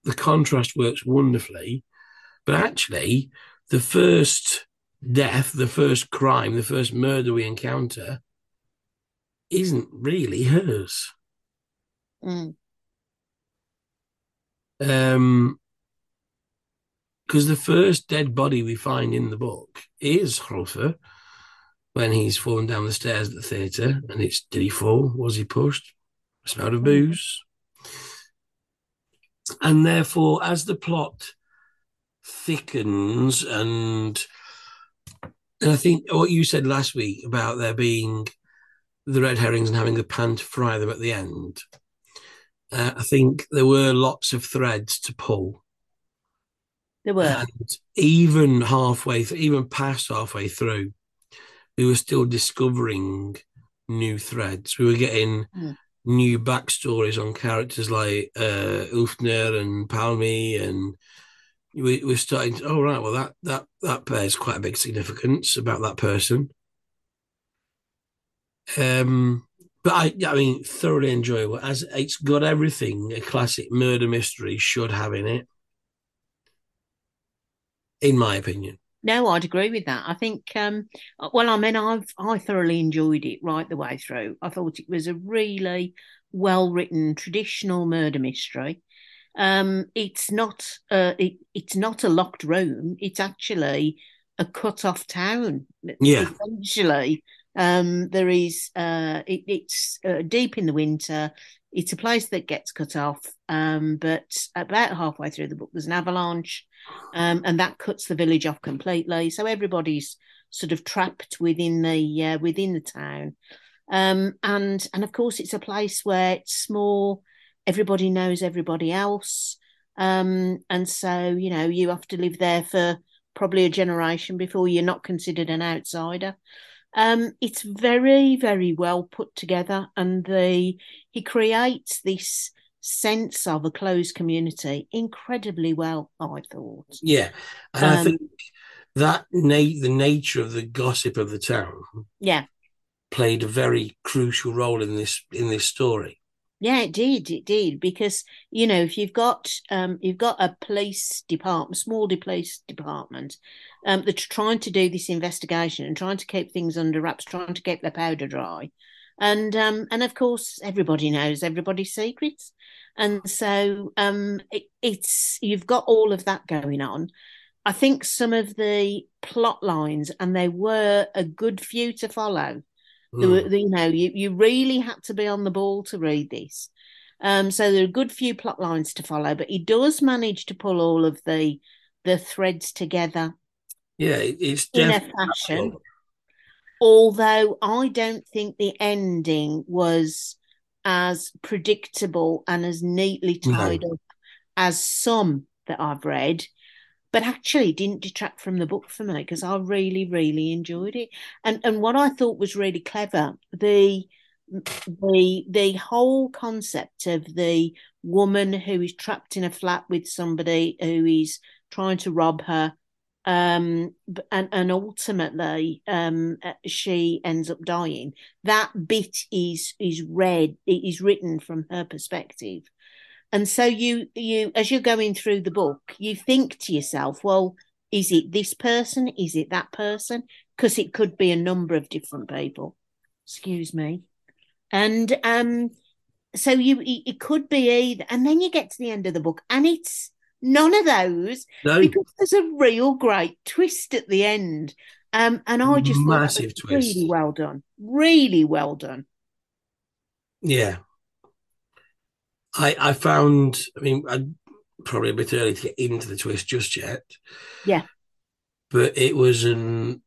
the 0.03 0.13
contrast 0.13 0.75
works 0.75 1.03
wonderfully. 1.03 1.83
But 2.45 2.55
actually, 2.55 3.31
the 3.69 3.79
first 3.79 4.67
death, 5.11 5.51
the 5.53 5.67
first 5.67 6.09
crime, 6.09 6.55
the 6.55 6.63
first 6.63 6.93
murder 6.93 7.33
we 7.33 7.45
encounter 7.45 8.21
isn't 9.49 9.87
really 9.91 10.43
hers. 10.43 11.11
Mm. 12.23 12.55
Um, 14.81 15.59
because 17.27 17.47
the 17.47 17.55
first 17.55 18.07
dead 18.07 18.35
body 18.35 18.61
we 18.63 18.75
find 18.75 19.13
in 19.13 19.29
the 19.29 19.37
book 19.37 19.81
is 19.99 20.39
Hrólfur 20.39 20.95
when 21.93 22.11
he's 22.11 22.37
fallen 22.37 22.65
down 22.65 22.85
the 22.85 22.93
stairs 22.93 23.29
at 23.29 23.35
the 23.35 23.41
theatre, 23.41 24.01
and 24.09 24.21
it's 24.21 24.45
did 24.51 24.61
he 24.61 24.69
fall? 24.69 25.11
Was 25.15 25.35
he 25.35 25.43
pushed? 25.43 25.93
Smelled 26.45 26.73
of 26.73 26.81
mm. 26.81 26.85
booze. 26.85 27.41
And 29.61 29.85
therefore, 29.85 30.43
as 30.43 30.65
the 30.65 30.75
plot 30.75 31.33
thickens 32.25 33.43
and 33.43 34.25
and 35.63 35.71
I 35.71 35.75
think 35.75 36.11
what 36.11 36.29
you 36.29 36.43
said 36.43 36.67
last 36.67 36.95
week 36.95 37.25
about 37.25 37.57
there 37.57 37.73
being 37.73 38.27
the 39.05 39.21
red 39.21 39.37
herrings 39.37 39.69
and 39.69 39.77
having 39.77 39.95
the 39.95 40.03
pan 40.03 40.35
to 40.35 40.43
fry 40.43 40.77
them 40.77 40.89
at 40.89 40.99
the 40.99 41.13
end, 41.13 41.61
uh, 42.71 42.91
I 42.97 43.03
think 43.03 43.47
there 43.51 43.65
were 43.65 43.93
lots 43.93 44.33
of 44.33 44.43
threads 44.43 44.99
to 45.01 45.15
pull. 45.15 45.63
There 47.05 47.13
were. 47.13 47.23
And 47.23 47.69
even 47.95 48.61
halfway, 48.61 49.23
th- 49.23 49.39
even 49.39 49.67
past 49.67 50.09
halfway 50.09 50.47
through, 50.47 50.93
we 51.77 51.85
were 51.85 51.95
still 51.95 52.25
discovering 52.25 53.35
new 53.87 54.17
threads. 54.17 54.77
We 54.77 54.85
were 54.85 54.93
getting 54.93 55.45
mm. 55.55 55.75
new 56.05 56.39
backstories 56.39 57.21
on 57.21 57.33
characters 57.33 57.91
like 57.91 58.31
uh, 58.35 58.87
Ulfner 58.93 59.59
and 59.59 59.89
Pálmi 59.89 60.61
and 60.61 60.95
we, 61.73 62.03
we're 62.03 62.17
starting 62.17 62.55
to, 62.55 62.65
oh 62.65 62.81
right 62.81 63.01
well 63.01 63.13
that 63.13 63.33
that 63.43 63.65
that 63.81 64.05
bears 64.05 64.35
quite 64.35 64.57
a 64.57 64.61
big 64.61 64.77
significance 64.77 65.57
about 65.57 65.81
that 65.81 65.97
person. 65.97 66.49
Um 68.77 69.47
but 69.83 69.93
i 69.93 70.13
i 70.27 70.35
mean 70.35 70.63
thoroughly 70.63 71.11
enjoyable. 71.11 71.59
As 71.59 71.83
it's 71.93 72.17
got 72.17 72.43
everything 72.43 73.11
a 73.13 73.21
classic 73.21 73.71
murder 73.71 74.07
mystery 74.07 74.57
should 74.57 74.91
have 74.91 75.13
in 75.13 75.27
it. 75.27 75.47
In 78.01 78.17
my 78.17 78.35
opinion. 78.35 78.79
No 79.03 79.27
i'd 79.27 79.45
agree 79.45 79.69
with 79.69 79.85
that. 79.85 80.03
I 80.07 80.13
think 80.13 80.43
um 80.55 80.87
well 81.33 81.49
i 81.49 81.57
mean 81.57 81.75
i've 81.75 82.05
i 82.17 82.37
thoroughly 82.37 82.79
enjoyed 82.79 83.25
it 83.25 83.39
right 83.41 83.67
the 83.67 83.77
way 83.77 83.97
through. 83.97 84.37
I 84.41 84.49
thought 84.49 84.79
it 84.79 84.89
was 84.89 85.07
a 85.07 85.15
really 85.15 85.93
well 86.31 86.71
written 86.71 87.15
traditional 87.15 87.85
murder 87.85 88.19
mystery 88.19 88.81
um, 89.37 89.85
it's 89.95 90.31
not 90.31 90.67
uh, 90.91 91.13
it, 91.17 91.33
it's 91.53 91.75
not 91.75 92.03
a 92.03 92.09
locked 92.09 92.43
room. 92.43 92.97
It's 92.99 93.19
actually 93.19 93.97
a 94.37 94.45
cut 94.45 94.85
off 94.85 95.07
town. 95.07 95.67
Yeah, 95.99 96.29
essentially, 96.29 97.23
um, 97.57 98.09
there 98.09 98.29
is 98.29 98.69
uh, 98.75 99.23
it, 99.25 99.43
it's 99.47 99.99
uh, 100.05 100.21
deep 100.27 100.57
in 100.57 100.65
the 100.65 100.73
winter. 100.73 101.31
It's 101.71 101.93
a 101.93 101.97
place 101.97 102.29
that 102.29 102.47
gets 102.47 102.71
cut 102.71 102.95
off, 102.95 103.25
um, 103.49 103.97
but 103.97 104.47
about 104.55 104.95
halfway 104.95 105.31
through 105.31 105.47
the 105.47 105.55
book, 105.55 105.71
there's 105.73 105.87
an 105.87 105.91
avalanche, 105.91 106.67
um, 107.15 107.41
and 107.45 107.59
that 107.59 107.79
cuts 107.79 108.05
the 108.05 108.15
village 108.15 108.45
off 108.45 108.61
completely. 108.61 109.31
So 109.31 109.47
everybody's 109.47 110.17
sort 110.51 110.71
of 110.71 110.83
trapped 110.83 111.37
within 111.39 111.81
the 111.81 112.23
uh, 112.23 112.37
within 112.37 112.73
the 112.73 112.81
town, 112.81 113.35
um, 113.91 114.33
and 114.43 114.87
and 114.93 115.03
of 115.03 115.11
course 115.11 115.39
it's 115.39 115.55
a 115.55 115.59
place 115.59 116.01
where 116.03 116.35
it's 116.35 116.53
small 116.53 117.23
everybody 117.65 118.09
knows 118.09 118.41
everybody 118.41 118.91
else. 118.91 119.57
Um, 119.97 120.59
and 120.69 120.87
so, 120.87 121.29
you 121.29 121.49
know, 121.49 121.65
you 121.65 121.89
have 121.89 122.07
to 122.07 122.17
live 122.19 122.39
there 122.39 122.63
for 122.63 122.97
probably 123.33 123.65
a 123.65 123.69
generation 123.69 124.37
before 124.37 124.67
you're 124.67 124.83
not 124.83 125.03
considered 125.03 125.49
an 125.49 125.61
outsider. 125.61 126.35
Um, 126.95 127.31
it's 127.41 127.63
very, 127.63 128.35
very 128.35 128.73
well 128.73 129.03
put 129.03 129.35
together, 129.35 129.87
and 129.97 130.23
the 130.23 130.77
he 131.11 131.21
creates 131.23 132.01
this 132.01 132.51
sense 132.81 133.47
of 133.47 133.65
a 133.65 133.71
closed 133.71 134.13
community 134.13 134.87
incredibly 134.91 135.73
well. 135.73 136.11
I 136.19 136.41
thought. 136.51 136.85
Yeah, 137.01 137.29
and 137.73 137.83
um, 137.83 137.91
I 137.91 138.03
think 138.03 138.21
that 138.95 139.25
na- 139.31 139.81
the 139.81 139.89
nature 139.89 140.41
of 140.41 140.53
the 140.53 140.61
gossip 140.65 141.17
of 141.17 141.31
the 141.31 141.39
town, 141.39 141.81
yeah, 142.19 142.45
played 143.09 143.41
a 143.41 143.47
very 143.47 143.97
crucial 144.03 144.53
role 144.53 144.83
in 144.83 144.95
this 144.95 145.23
in 145.31 145.49
this 145.49 145.65
story. 145.65 146.19
Yeah, 146.63 146.79
it 146.79 146.93
did. 146.93 147.29
It 147.29 147.43
did 147.43 147.81
because 147.81 148.23
you 148.49 148.67
know 148.67 148.81
if 148.81 148.97
you've 148.97 149.11
got 149.11 149.51
um, 149.69 149.99
you've 150.01 150.17
got 150.17 150.37
a 150.39 150.55
police 150.61 151.21
department, 151.27 151.75
small 151.75 152.07
police 152.07 152.59
department, 152.69 153.35
um, 153.85 154.03
that's 154.05 154.23
trying 154.23 154.59
to 154.59 154.71
do 154.71 154.89
this 154.89 155.09
investigation 155.09 155.85
and 155.85 155.97
trying 155.97 156.15
to 156.15 156.25
keep 156.25 156.53
things 156.53 156.77
under 156.77 157.01
wraps, 157.01 157.25
trying 157.25 157.53
to 157.53 157.61
keep 157.61 157.81
their 157.81 157.91
powder 157.91 158.27
dry, 158.27 158.71
and 159.19 159.53
um, 159.57 159.87
and 159.91 160.03
of 160.03 160.13
course 160.13 160.57
everybody 160.63 161.11
knows 161.11 161.43
everybody's 161.43 161.93
secrets, 161.93 162.53
and 162.97 163.29
so 163.29 163.91
um, 163.97 164.39
it, 164.49 164.63
it's 164.81 165.39
you've 165.41 165.67
got 165.67 165.83
all 165.85 166.13
of 166.13 166.23
that 166.23 166.47
going 166.47 166.79
on. 166.79 167.09
I 167.65 167.73
think 167.73 168.05
some 168.05 168.31
of 168.31 168.55
the 168.55 169.05
plot 169.21 169.63
lines, 169.63 170.11
and 170.17 170.33
they 170.33 170.47
were 170.47 171.07
a 171.13 171.25
good 171.25 171.59
few 171.59 171.91
to 171.97 172.07
follow 172.07 172.63
were, 173.13 173.41
hmm. 173.41 173.53
you 173.53 173.69
know, 173.69 173.85
you, 173.85 174.11
you 174.13 174.33
really 174.33 174.79
had 174.79 175.01
to 175.03 175.13
be 175.13 175.27
on 175.27 175.43
the 175.43 175.51
ball 175.51 175.83
to 175.83 175.97
read 175.97 176.29
this. 176.29 176.69
Um, 177.21 177.51
so 177.51 177.71
there 177.71 177.81
are 177.81 177.85
a 177.85 177.91
good 177.91 178.11
few 178.11 178.35
plot 178.35 178.59
lines 178.59 178.93
to 178.95 179.03
follow, 179.03 179.33
but 179.33 179.49
he 179.49 179.59
does 179.59 180.01
manage 180.01 180.45
to 180.47 180.55
pull 180.55 180.81
all 180.81 181.05
of 181.05 181.21
the 181.25 181.59
the 182.03 182.17
threads 182.17 182.73
together. 182.73 183.33
Yeah, 183.97 184.17
it's 184.17 184.69
in 184.73 184.91
a 184.91 184.99
fashion. 184.99 185.73
Although 186.81 187.57
I 187.61 187.87
don't 187.87 188.27
think 188.27 188.57
the 188.57 188.75
ending 188.79 189.63
was 189.67 190.35
as 190.83 191.31
predictable 191.41 192.43
and 192.45 192.65
as 192.65 192.83
neatly 192.83 193.37
tied 193.37 193.83
no. 193.83 193.93
up 193.93 194.01
as 194.57 194.83
some 194.83 195.47
that 195.67 195.79
I've 195.79 196.03
read 196.03 196.43
but 197.13 197.23
actually 197.23 197.71
didn't 197.71 198.01
detract 198.01 198.41
from 198.41 198.57
the 198.57 198.65
book 198.65 198.89
for 198.89 199.05
me 199.05 199.13
because 199.21 199.43
I 199.43 199.55
really, 199.57 200.09
really 200.09 200.51
enjoyed 200.51 200.97
it. 200.97 201.09
And 201.45 201.61
and 201.63 201.81
what 201.81 201.95
I 201.95 202.09
thought 202.09 202.39
was 202.39 202.57
really 202.57 202.81
clever, 202.81 203.35
the 203.53 204.03
the 204.49 205.45
the 205.49 205.73
whole 205.73 206.29
concept 206.29 207.07
of 207.07 207.23
the 207.35 207.73
woman 208.03 208.51
who 208.51 208.81
is 208.81 208.95
trapped 208.95 209.37
in 209.37 209.43
a 209.43 209.49
flat 209.49 209.85
with 209.89 210.07
somebody 210.07 210.75
who 210.81 211.05
is 211.05 211.39
trying 211.71 211.97
to 211.97 212.11
rob 212.11 212.41
her 212.43 212.73
um 213.25 213.95
and 214.31 214.49
and 214.51 214.69
ultimately 214.69 215.81
um 215.87 216.35
she 216.65 217.21
ends 217.23 217.49
up 217.49 217.57
dying 217.63 218.11
that 218.43 218.69
bit 218.85 219.17
is 219.31 219.73
is 219.79 220.03
read 220.03 220.57
it 220.67 220.85
is 220.85 220.99
written 220.99 221.39
from 221.39 221.65
her 221.71 221.85
perspective 221.85 222.63
and 223.33 223.49
so 223.49 223.65
you 223.65 224.07
you 224.15 224.53
as 224.55 224.71
you're 224.71 224.79
going 224.79 225.13
through 225.13 225.41
the 225.41 225.51
book 225.51 225.81
you 225.97 226.15
think 226.15 226.57
to 226.59 226.71
yourself 226.71 227.21
well 227.23 227.55
is 227.93 228.11
it 228.11 228.31
this 228.31 228.55
person? 228.55 229.07
Is 229.07 229.35
it 229.35 229.51
that 229.51 229.71
person? 229.71 230.23
Because 230.57 230.79
it 230.79 230.93
could 230.93 231.15
be 231.15 231.29
a 231.29 231.35
number 231.35 231.75
of 231.75 231.89
different 231.89 232.27
people. 232.27 232.75
Excuse 233.27 233.71
me. 233.71 234.01
And 234.71 235.15
um 235.23 235.69
so 236.35 236.49
you 236.49 236.81
it 236.83 237.19
could 237.19 237.47
be 237.47 237.69
either 237.69 238.05
and 238.09 238.25
then 238.25 238.41
you 238.41 238.49
get 238.49 238.71
to 238.71 238.77
the 238.79 238.89
end 238.89 239.05
of 239.05 239.13
the 239.13 239.19
book 239.19 239.43
and 239.47 239.67
it's 239.67 240.09
none 240.41 240.73
of 240.73 240.85
those 240.85 241.45
no. 241.63 241.79
because 241.79 242.11
there's 242.17 242.33
a 242.33 242.49
real 242.57 242.95
great 242.95 243.37
twist 243.45 243.93
at 243.93 244.07
the 244.07 244.25
end. 244.25 244.73
Um 245.13 245.43
and 245.45 245.61
i 245.61 245.79
just 245.79 245.99
massive 245.99 246.55
twist 246.59 246.95
really 246.95 247.07
well 247.07 247.31
done. 247.31 247.61
Really 247.79 248.43
well 248.43 248.75
done. 248.75 249.05
Yeah 250.41 250.77
I 252.55 252.75
I 252.79 252.93
found. 252.93 253.61
I 253.77 253.81
mean, 253.81 254.03
I 254.07 254.25
probably 254.85 255.09
a 255.09 255.13
bit 255.13 255.33
early 255.33 255.53
to 255.53 255.61
get 255.61 255.75
into 255.77 256.07
the 256.07 256.17
twist 256.17 256.47
just 256.47 256.75
yet. 256.75 257.03
Yeah, 257.65 257.83
but 258.69 258.97
it 258.97 259.15
was 259.15 259.43
an 259.43 260.01